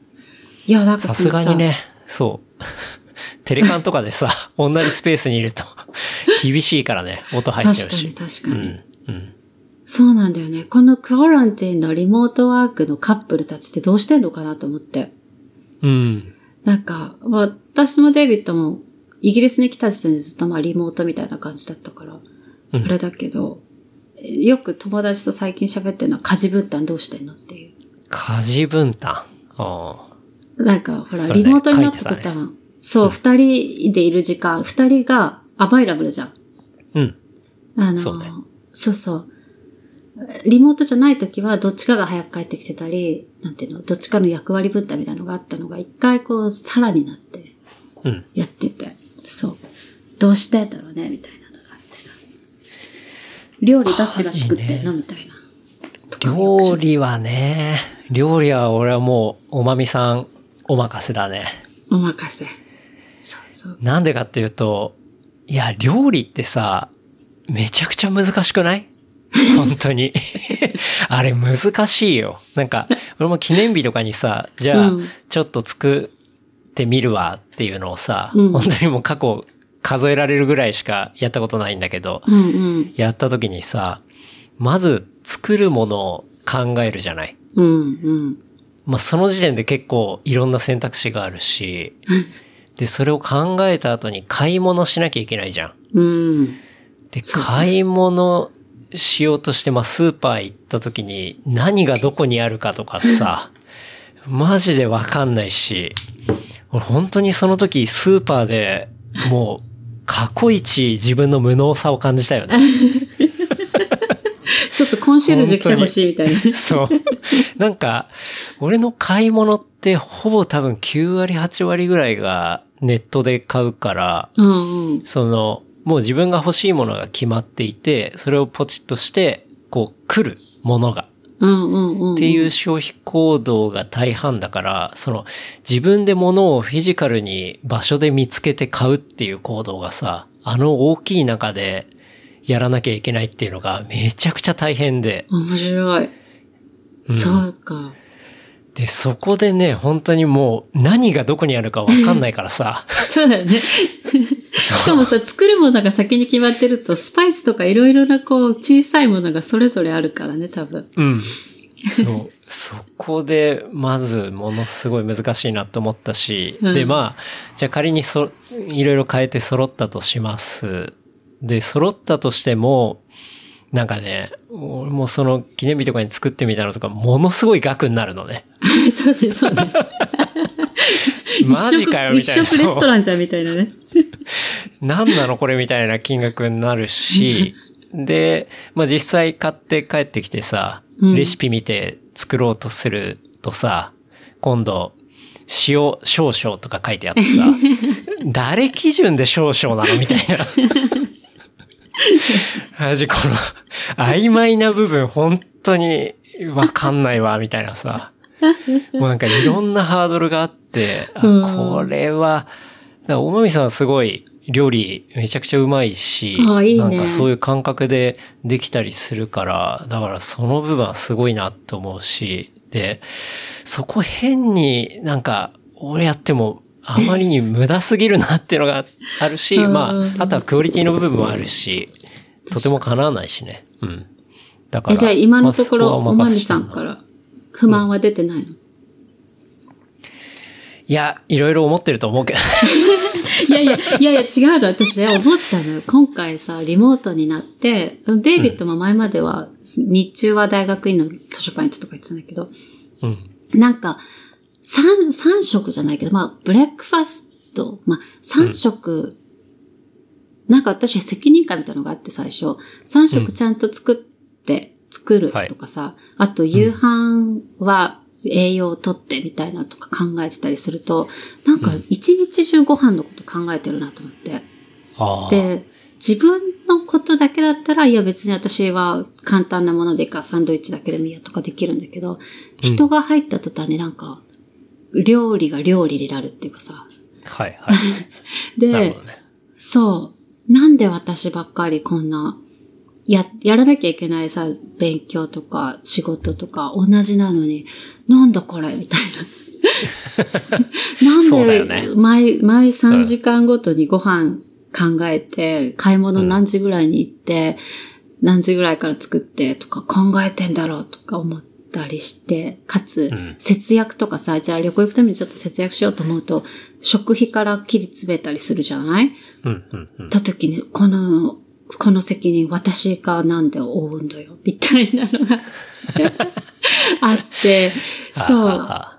[0.67, 1.77] いや、なんかさすがにね、
[2.07, 2.63] そう。
[3.45, 5.65] テレカンとかでさ、 同じスペースにいると、
[6.43, 8.13] 厳しいからね、音入っちゃうし。
[8.13, 9.15] 確かに確かにうん。
[9.15, 9.33] うん。
[9.87, 10.65] そうなんだよね。
[10.65, 15.13] このクオランティンのリモートワークのカップルたちってどうしてんのかなと思って。
[15.83, 16.35] うん。
[16.65, 18.81] なんか、まあ、私もデイビッドも
[19.23, 23.63] イギリスに来た時点でずっとまあリモートみたいな感じだったから、うんあれだけど、
[24.23, 27.73] よく友達と最近喋ってるのは家事分担どうしてんのっていう。
[28.11, 29.25] 家事分担。
[29.57, 30.09] あ
[30.57, 32.51] なんか、ほら、リモートになった途端、
[32.81, 36.35] そう、二、人でいる時間、二人がアバイラブルじゃん。
[36.95, 37.15] うん。
[37.77, 38.31] あの、そうね
[38.73, 39.31] そうそう。
[40.45, 47.55] リモートじゃない時はどっちかが早く帰ってきてたり、なんていうの、どっちかの役割分担みたいなのがあったのが、一回こう、さらになって
[48.05, 48.25] うん。
[48.35, 49.57] やってて、そう。
[50.19, 52.13] どうしてんだろうね、みたいなのがあってさ。
[53.61, 55.35] 料理どっちが作ってんの、みたいな。
[56.21, 57.79] 料理はね、
[58.11, 60.27] 料理は俺はもう、おまみさん、
[60.69, 61.45] お任せだね。
[61.91, 62.47] お任せ。
[63.59, 63.85] そうそう。
[63.85, 64.95] なんでかっていうと、
[65.47, 66.89] いや、料理ってさ、
[67.49, 68.87] めちゃくちゃ難しくない？
[69.57, 70.13] 本当に。
[71.09, 72.41] あれ難しいよ。
[72.55, 76.11] なんか、俺も記念日とかにさ、じゃあうん、ちょっと作
[76.71, 79.45] ってみるわっていうのをさ、うん本当にもう過去
[79.83, 82.43] 数えられるぐらいしかやったことないんだけど、うんう
[82.81, 82.93] ん。
[82.97, 84.01] やった時にさ、
[84.59, 87.37] まず作るものを考えるじゃない？
[87.55, 87.71] うんう
[88.31, 88.37] ん。
[88.87, 91.93] まあ、その時点で結構いろんな選択肢があるし、
[92.79, 95.73] で、それを考えた後に買い物しなきゃいけないじゃん。
[95.93, 96.47] うん。
[97.11, 98.51] で、買い物
[98.95, 103.51] しようとして、まあ、スーパー行った時に何がどこにあるかとかさ、
[104.27, 105.93] マジでわかんないし、
[106.71, 108.89] 俺本当にその時スーパーで
[109.31, 109.69] もう
[110.07, 112.59] 過去一自分の無能さを感じたよね。
[114.75, 116.53] ちょっとコンシェルジュ来てほしいみたいなね。
[116.53, 116.89] そう。
[117.59, 118.07] なんか、
[118.61, 125.07] 俺の買い物ってほぼ多分9割8割ぐらいがネットで買うから、うんうん。
[125.07, 131.09] その、もう自分が欲しいものが決まっていて、それをポチッとして、こう来るものが。
[131.41, 132.15] うんうんうん。
[132.15, 135.25] っていう消費行動が大半だから、その
[135.69, 141.87] 自分で物をフィジカルに場所で見つけて買うっていう行動がさ、あの大きい中で
[142.45, 145.27] やらなきゃいけないっていうのがめちゃくちゃ大変で。
[145.31, 146.11] 面白い。
[147.11, 147.93] そうか。
[148.89, 152.87] で、そこでね、本当にもう何がどこにあるかわかんないからさ。
[153.11, 153.61] そうだよね。
[154.59, 160.87] しかもさ、作るものが先に決まってると、スパイスとかいろいろなこう、小さいものがそれぞれあるからね、多分。
[160.97, 161.21] うん。
[161.21, 162.31] そう。
[162.49, 167.23] そこで、まず、ものすごい難しいなと思ったし、うんで、まあ、
[167.57, 168.31] じゃあ仮にそ、
[168.69, 170.95] いろいろ変えて揃ったとします。
[171.43, 173.03] で、揃ったとしても、
[173.73, 178.47] なんかね、俺もその記念日とかに作ってみたのとか、ものすごい額になるのね。
[178.95, 179.73] そうね、そうね。
[181.45, 182.43] マジかよ、みたいな。
[182.43, 183.73] 一食レストランじゃん、みたいなね。
[184.81, 187.55] 何なのこれみたいな金額になるし、
[187.93, 193.93] で、まあ実際買って帰ってきてさ、うんレシピ見て作ろうとするとさ、
[194.41, 194.95] 今度、
[195.69, 197.45] 塩少々とか書いてあってさ、
[198.27, 200.45] 誰基準で少々なのみたいな。
[202.79, 203.15] マジこ
[203.97, 206.15] の、曖昧な部分本当に
[206.55, 208.13] わかんないわ、みたいなさ。
[208.95, 212.47] もうなんかいろんなハードルがあって、あうんこれは、
[213.03, 223.01] だからおまみさんはすごい料理めちゃくちゃうまいし、あいいねなんかそういう感覚でできたりするから、だからその部分はすごいなと思うし、で、
[223.65, 228.85] そこ変になんか、俺やってもあまりに無駄すぎるなっていうのが
[229.21, 231.91] あるし、うんまあ、あとはクオリティの部分もあるし、
[232.51, 233.67] とても叶わないしね。
[233.83, 234.07] うん。
[234.71, 234.95] だから。
[234.95, 237.03] え、じゃあ今のところ、おまみさんから
[237.53, 238.55] 不満は出てないの、
[240.87, 242.41] いや、いろいろ思ってると思うけど。
[243.49, 244.69] いやいや、いやいや、違うの。
[244.69, 245.83] 私ね、思ったのよ。
[245.87, 252.49] 今回さ、リモートになって、デイビッドも前までは、日中は大学院の図書館行ってとか言ってたんだけど、
[253.03, 253.19] うん。
[253.53, 253.99] なんか、
[254.63, 259.17] 三、三食じゃないけど、まあ、ブレックファスト、まあ、三食、
[260.49, 271.09] なんか私責任感みたいなのがあって最初、三食ちゃんと作って、作るとかさ、あと夕飯は栄養をとってみたいなとか考えてたりすると、
[271.47, 274.43] なんか一日中ご飯のこと考えてるなと思って。
[274.97, 275.31] ああ。
[275.31, 275.67] で、
[275.97, 282.19] 自分のことだけだったら、いや別に私は簡単なものでいいからサンドイッチだけでもいいやとかできるんだけど、
[282.61, 284.23] 人が入った途端になんか、
[285.05, 286.87] 料理が料理になるっていうかさ。
[287.25, 287.77] はいはい。
[288.59, 288.97] でね。
[289.57, 290.15] そ
[290.49, 290.53] う。
[290.53, 292.39] なんで私ばっかりこんな、
[293.07, 294.47] や、やらなきゃいけないさ、
[294.79, 297.67] 勉強とか仕事とか同じなのに、
[298.07, 299.27] なんだこれみたいな。
[301.03, 304.39] なんで、毎、毎3時間ごとにご飯
[304.73, 307.57] 考えて、買い物何時ぐらいに行って、
[308.21, 311.43] 何時ぐらいから作ってとか考えてんだろうとか思っ
[311.73, 316.45] たりして、かつうん、節約とかさ、じゃあ旅行行くためにちょっと節約しようと思うと、
[316.81, 319.13] 食費から切り詰めたりするじゃない？
[319.45, 320.11] うんうんうん。
[320.11, 321.39] た時に、この、
[321.79, 325.41] この責任私がなんで負うんだよ、みたいなのが
[327.03, 327.73] あって、
[328.15, 328.49] そう。
[328.49, 328.99] あ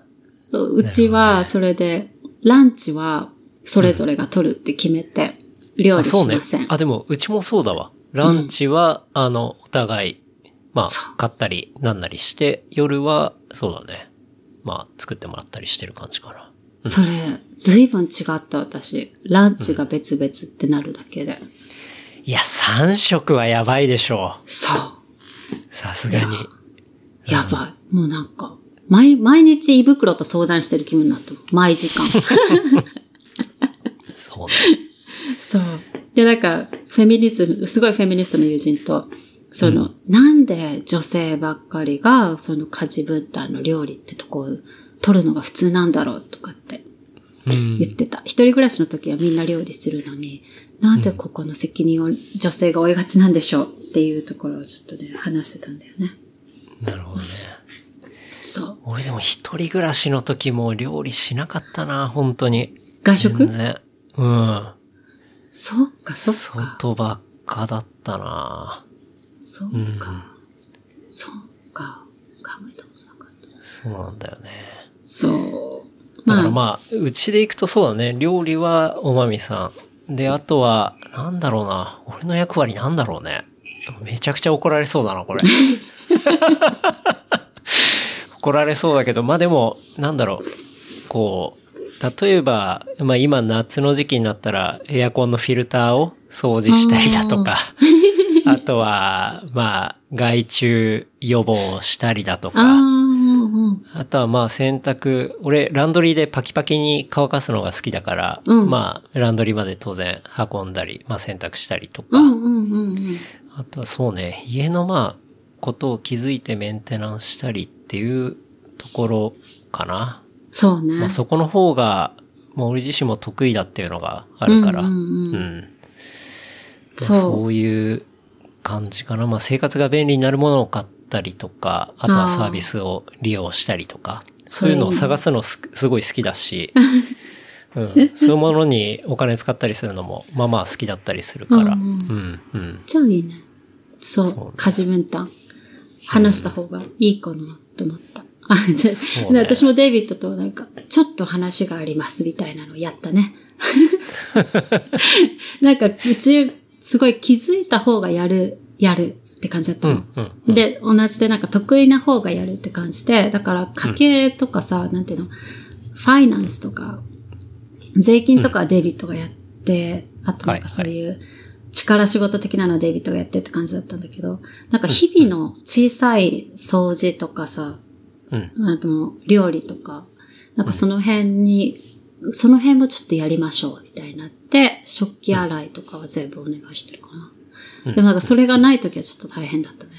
[0.51, 2.11] うちは、それで、
[2.43, 3.31] ランチは、
[3.65, 5.35] それぞれが取るって決めて、
[5.77, 6.65] 料理しません。。
[6.69, 7.91] あ、でも、うちもそうだわ。
[8.13, 10.17] ランチは、あの、お互い、
[10.73, 10.87] まあ、
[11.17, 14.11] 買ったり、なんなりして、夜は、そうだね。
[14.63, 16.51] まあ、作ってもらったりしてる感じかな。
[16.89, 19.13] それ、ずいぶん違った私。
[19.23, 21.41] ランチが別々ってなるだけで。
[22.23, 24.77] いや、3食はやばいでしょそう。
[24.77, 25.73] う。
[25.73, 26.37] さすがに。
[27.25, 27.95] やばい。
[27.95, 31.43] もうなんか、毎、毎日胃袋と相談してる気分になったもん。
[31.51, 32.05] 毎時間。
[34.17, 34.53] そうね。
[35.37, 35.63] そう。
[36.15, 39.07] で、なんか、フェミニズム、すごいフェミニストの友人と、
[39.51, 44.57] その、なんで女性ばっかりが、その家事分担の料理ってとこを
[45.01, 46.83] 取るのが普通なんだろうとかって
[47.45, 47.77] うん。
[47.77, 48.21] 言ってた。
[48.25, 50.43] 一人暮らしの時はみんな料理するのに、
[50.81, 56.17] なんでここの責任を女性が負いがちなんでしょうっていうところをちょっとね、話してたんだよね。
[56.81, 57.27] なるほどね。
[58.43, 58.77] そう。
[58.83, 62.77] 俺でも一人暮らしの時も料理しなかったな、本当に。
[63.03, 63.37] 外食？
[63.39, 63.81] 全然。
[64.17, 64.67] うん。
[65.53, 66.77] そっか、そっか。
[66.79, 68.85] 外ばっかだったな。
[69.51, 69.97] そっうん。
[69.97, 70.25] か。
[71.09, 71.33] そっ
[71.73, 72.03] か。
[72.43, 73.61] 考えたことなかった。
[73.65, 74.49] そうなんだよね。
[75.07, 75.83] そ
[76.25, 76.29] う。
[76.29, 78.15] だからまあ、うちで行くとそうだね。
[78.19, 79.71] 料理はおまみさ
[80.09, 80.15] ん。
[80.15, 81.99] で、あとは、なんだろうな。
[82.05, 83.45] 俺の役割なんだろうね。
[84.03, 85.41] めちゃくちゃ怒られそうだな、これ。
[88.41, 90.45] 怒られそうだけど、まあでも、なんだろう。
[91.09, 97.57] こう、例えば、まあ今夏の時期になったらエアコンのフィルターを掃除したりだとか、
[98.51, 102.61] あとは、まあ、害虫予防をしたりだとあか、
[103.93, 108.69] あ、とはまあ洗濯、俺ランドリーでパキパキに乾かすのが好きだから、うん。
[108.69, 110.21] まあランドリーまで当然
[110.51, 112.09] 運んだり、まあ洗濯したりとか。
[113.55, 118.37] あとはそうね、家のまあ、ことを気づいてメンテナンスしたりっていう
[118.77, 119.33] ところ
[119.71, 120.23] かな。
[120.51, 120.95] そうね。
[120.95, 122.13] まあそこの方が、
[122.55, 125.35] まあ俺自身も得意だっていうのがあるから、うんうんうん。
[125.35, 125.69] うん。
[126.95, 127.15] そう。
[127.15, 128.03] まあそういう
[128.69, 129.25] 感じかな。
[129.25, 136.71] まあ生活が便利になるものを買ったりとか、あとはサービスを利用したりとか、そういうのを探すのすすごい好きだし、
[137.75, 142.79] うん、そういうものにお金使ったりするのも、まあまあ好きだったりするから、うんうん、うん。
[142.85, 143.41] じゃあいいね。
[143.99, 145.31] そう、そうね家事分担。
[146.05, 148.23] 話した方がいいかなと思った。
[148.47, 153.35] あ、じゃそうねで私もデイビッドとなんか、ちょっと話がありますみたいなのやったね。
[155.61, 156.51] なんか、うち、
[156.81, 159.93] すごい気づいた方がやる、やるって感じだったの。
[159.93, 160.31] うん、うん。
[160.47, 165.25] うんで、同じでなんか得意な方がやるって感じで、だから家計とかさ、なんていうの、
[165.93, 167.01] ファイナンスとか、
[167.95, 171.19] 税金とかはデイビッドがやって、あとなんかそういう
[171.71, 174.39] 力仕事的なのはデイビッドがやってって感じだったんだけど、
[174.71, 177.79] なんか日々の小さい掃除とかさ、
[178.31, 178.69] うん。
[178.69, 180.05] あと料理とか、
[180.55, 181.88] なんかその辺に、
[182.31, 187.31] その辺もちょっとやりましょうみたいになって、食器洗いとかは全部お願いしてるかな。
[187.33, 189.91] うんでもなんかそれがない時はちょっと大変だったね。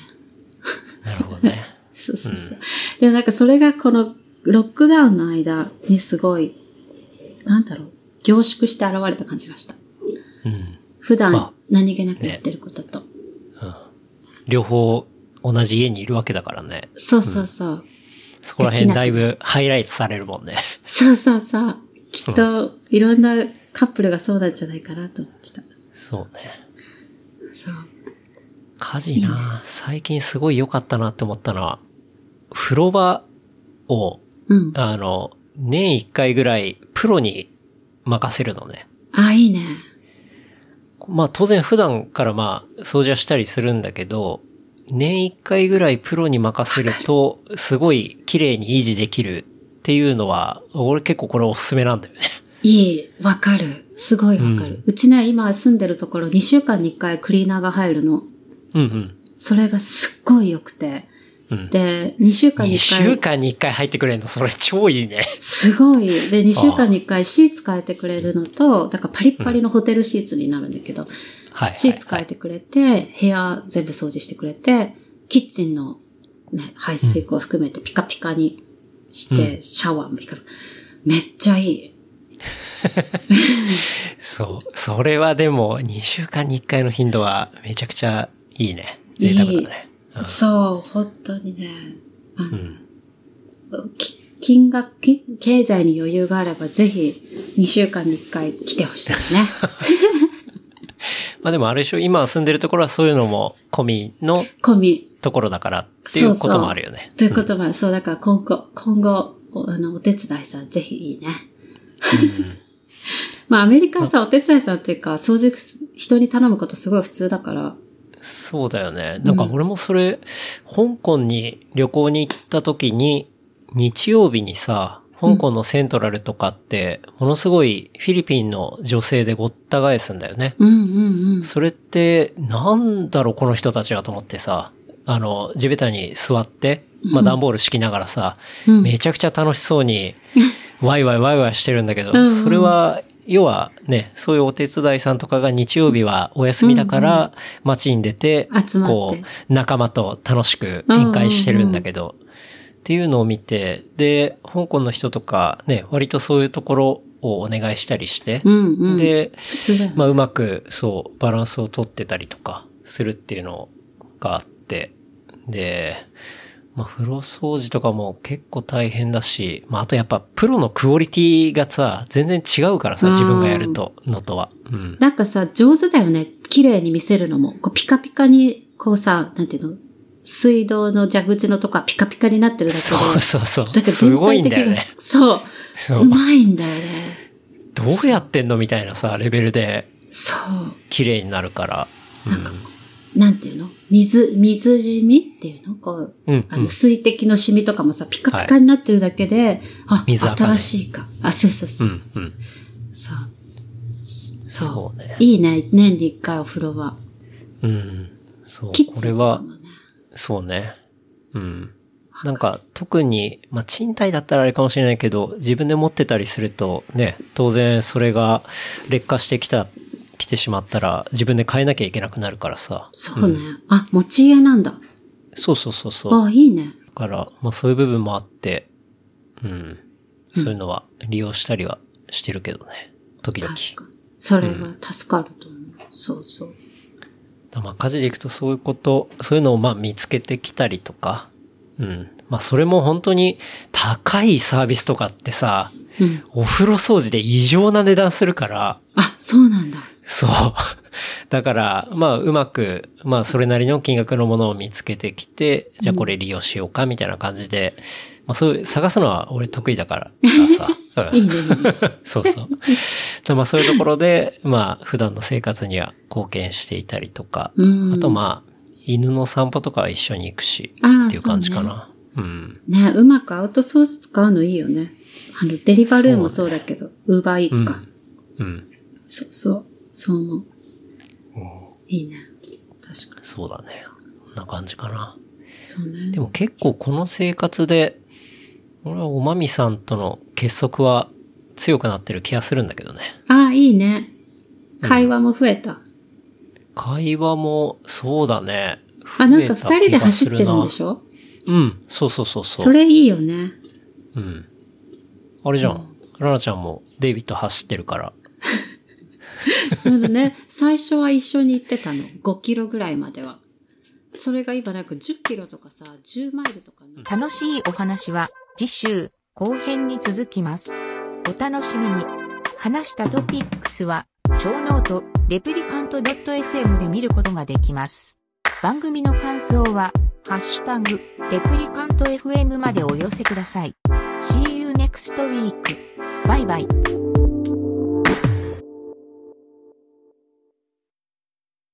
[1.02, 1.64] なるほどね。
[1.96, 2.58] そうそうそう。
[3.00, 6.54] で、なんかそれがこのロックダウンの間にすごい、
[7.44, 7.92] なんだろう、
[8.22, 9.74] 凝縮して現れた感じがした。
[10.44, 10.78] うん。
[10.98, 13.02] 普段まあ何気なくやってることと。
[14.46, 15.06] 両方
[15.42, 16.82] 同じ家にいるわけだからね。
[16.94, 17.84] そうそうそう。
[18.42, 20.54] そこら辺だいぶハイライトされるもんね。
[20.86, 21.76] そうそうそう。
[22.12, 23.36] きっと、いろんな
[23.72, 25.62] カップルがそうなんじゃないかなと思ってた。
[25.94, 26.50] そうね。
[27.52, 27.74] そう。
[28.78, 31.78] 家事な、最近すごい良かったなって思ったのは、
[32.50, 33.24] 風呂場
[33.88, 34.72] を、うん。
[34.74, 37.54] あの、年一回ぐらいプロに
[38.04, 38.88] 任せるのね。
[39.12, 39.60] あ、いいね。
[41.08, 44.40] まあ当然普段からまあ掃除はしたりするんだけど、
[44.90, 49.44] 年一回ぐらいプロに任せると、すごい綺麗に維持できる
[49.90, 52.20] っていうのは、俺結構これおすすめなんだよね。
[52.62, 53.86] いい、わかる。
[53.96, 54.84] すごいわかる。
[54.86, 58.22] うちね、今住んでるところ2週間に1回クリーナーが入るの。
[58.74, 59.14] うんうん。
[59.36, 61.08] それがすっごい良くて。
[61.50, 61.70] うん。
[61.70, 63.06] で、2週間に2 1回。
[63.08, 65.24] 週間に1回入ってくれるの、それ超いいね。
[65.40, 66.06] すごい。
[66.06, 71.08] で、2週間に1回シーツ変えてくれるのと、だからパリッパリのホテルシーツになるんだけど、
[71.50, 71.76] はい。
[71.76, 74.94] シーツ変えてくれて、部屋全部掃除してくれて、
[75.28, 75.98] キッチンの
[76.52, 78.62] ね、排水口を含めてピカピカに
[79.10, 80.46] して、うシャワーもピカピカ。
[81.04, 81.94] めっちゃいい。
[84.20, 84.70] そう。
[84.74, 88.98] それはでも、2週間に1回の頻度はめちゃくちゃいいね。
[89.18, 89.86] 贅沢だね。
[89.86, 89.90] うん
[90.24, 91.70] そう、本当にね。
[92.36, 92.80] うん。
[93.96, 99.16] き金額、き経済に余裕があれば、ぜひ2週間に1回来てほしいね。
[101.42, 104.44] まあでもあれでしょ、今住んでるところはそういうのも込みの？
[104.62, 105.09] 込み。
[105.20, 107.10] ところだからっていうこともあるよね。
[107.16, 107.74] ということもある。
[107.74, 111.28] そう、だから今後、今後、おあの、お手伝いさん、ぜひいいね。
[112.22, 112.56] うん
[113.48, 115.52] まあ、アメリカさ、お手伝いさんっていうか、掃除、
[115.94, 117.74] 人に頼むことすごい普通だから、
[118.20, 119.18] そうだよね。
[119.24, 120.20] なんか俺もそれ、
[120.68, 123.30] 香港に旅行に行った時に、
[123.74, 130.54] 日曜日にさ、香港のセントラルとかって、ものすごいフィリピンの女性でごった返すんだよね。
[130.58, 131.42] うんうんうん。
[131.44, 134.72] それって、なんだろう、この人たちはと思ってさ、
[135.12, 138.36] あの、地べたに座って、まあ段ボール敷きながらさ、
[138.68, 138.82] うん。
[138.82, 140.14] めちゃくちゃ楽しそうに、
[140.80, 142.16] ワイワイワイワイしてるんだけど、うん。
[142.16, 147.32] うんそれは、要はね、そういうお手伝いさんとかが日曜日はお休みだから、
[147.64, 148.94] 街に出て、集まって。
[148.94, 158.96] こう、仲間と楽しく宴会してるんだけど、っていうのを見て、で、香港の人とかね、割とそういうところをお願いしたりして、うんうん。
[158.96, 159.32] で。
[159.96, 163.68] まあうまく、そう、バランスを取ってたりとかするっていうの
[164.20, 164.92] があって、
[165.50, 165.96] で、
[166.74, 174.50] まあ風呂掃除とかも結構大変だし、まああとやっぱプロのクオリティがさ、全然違うからさ、うん自分がやると、のとは。
[174.70, 174.96] うん。
[175.00, 176.28] なんかさ、上手だよね。
[176.48, 177.54] 綺麗に見せるのも。
[177.60, 179.76] こうピカピカに、こうさ、なんていうの？
[180.22, 182.80] 水道の蛇口のとこはピカピカになってるだけで。
[182.80, 183.64] そうそうそう。
[183.66, 184.86] だからすごいんだよね。
[184.98, 185.40] そう。
[185.76, 187.30] そううまいんだよね。
[187.74, 190.38] どうやってんのみたいなさ、レベルでそう。
[190.90, 191.88] 綺麗になるから。
[192.26, 192.44] うん。
[192.44, 192.54] なん
[193.12, 193.68] ていうの？
[193.90, 195.74] 水、水染みっていうの？
[195.74, 196.68] こう、うん、あの、うん。
[196.68, 201.08] 水滴の染みとかもさ、ピカピカになってるだけで、あ、水垢ね新しいか。
[201.22, 201.90] あ、そうそうそうう。
[201.90, 202.34] ん、うん。
[202.94, 203.16] そう。
[204.44, 204.68] そう。
[204.68, 205.16] そうね。
[205.18, 205.68] いいね。
[205.72, 206.96] 年に一回お風呂は。
[207.62, 208.10] うん。
[208.44, 208.72] そう。
[208.72, 209.42] キッチンとかこれは。
[210.14, 210.74] そうね。
[211.34, 211.70] うん。
[212.22, 218.42] なんか特に、まあ賃貸だったらあれかもしれないけど、自分で持ってたりするとね、当然それが
[218.90, 219.68] 劣化してきた、
[220.20, 222.90] 来てしまったら自分で買えなきゃいけなくなるからさ。
[222.92, 223.38] そうね。
[223.68, 224.78] あ、持ち家なんだ。
[225.32, 226.14] そうそうそうそう。
[226.14, 226.74] あ、いいね。
[226.88, 228.68] だから、まあそういう部分もあって、
[229.42, 229.78] うん。
[230.34, 231.78] そういうのは利用したりは
[232.10, 232.94] してるけどね。
[233.22, 233.54] 時々。
[233.56, 233.96] 確かに。
[234.18, 235.60] それは助かると思う。
[235.88, 236.54] そうそう。
[237.54, 241.30] まあ家事でいくとそういうこと、そういうのをまあ見つけてきたりとか、
[241.78, 242.10] うん。
[242.28, 243.38] まあそれも本当に
[243.72, 246.22] 高いサービスとかってさ、うん。
[246.32, 249.78] お風呂掃除で異常な値段するから、あ、そうなんだ。
[250.10, 250.30] そう。
[251.30, 257.76] だから、まあ、うまく、まあ、それなりの金額のものを見つけてきて、じゃあこれ利用しようか、みたいな感じで、
[258.26, 260.10] まあ、そういう、探すのは俺得意だから
[261.14, 261.30] いいね。
[262.02, 262.48] そうそう。
[263.24, 268.50] でまあ、そういうところで、まあ、普段の生活には貢献していたりとか、うんあとまあ、
[268.84, 270.74] 犬の散歩とかは一緒に行くし、
[271.06, 271.88] っていう感じかな。
[272.16, 272.60] うん。
[272.66, 274.92] ね、うまくアウトソース使うのいいよね。
[275.40, 277.80] あの、デリバルーもそうだけど、ウーバーイーツか。
[278.38, 278.64] うん。
[279.06, 279.69] そうそう。
[279.92, 280.44] そう
[281.34, 281.84] 思う。
[281.88, 282.16] いいね。
[282.82, 283.24] 確かに。
[283.26, 283.84] そうだね。
[284.24, 285.16] こんな感じかな。
[285.60, 286.20] そうねで。
[286.20, 288.00] も結構この生活で、
[288.84, 291.08] 俺はおまみさんとの結束は
[291.56, 293.00] 強くなってる気がするんだけどね。
[293.28, 294.08] ああ、いいね。
[294.80, 295.80] 会話も増えた。
[296.74, 298.78] 会話も、そうだね。
[299.18, 300.88] あ、なんか二人で走ってるんでしょ？
[300.90, 301.02] ょ
[301.46, 302.64] うん、そうそうそうそう。
[302.64, 303.52] それいいよね。
[304.14, 304.46] うん。
[305.44, 305.86] あれじゃん。
[306.18, 308.12] ラナちゃんもデイビッド走ってるから。
[309.84, 312.04] なんだね、最初は一緒に行ってたの。
[312.04, 313.38] 5キロぐらいまでは。
[314.14, 317.02] それが今なんか10キロとかさ、10マイルとかな。
[317.18, 320.72] 楽しいお話は次週後編に続きます。
[321.28, 322.04] お楽しみに。
[322.60, 324.06] 話したトピックスは、
[324.42, 328.18] show note、レプリカント .fm で見ることができます。
[328.62, 329.92] 番組の感想は、
[330.28, 331.00] ハッシュタグ、
[331.32, 333.74] レプリカント FM までお寄せください。
[334.20, 335.78] See you next week.
[336.28, 336.89] バイバイ。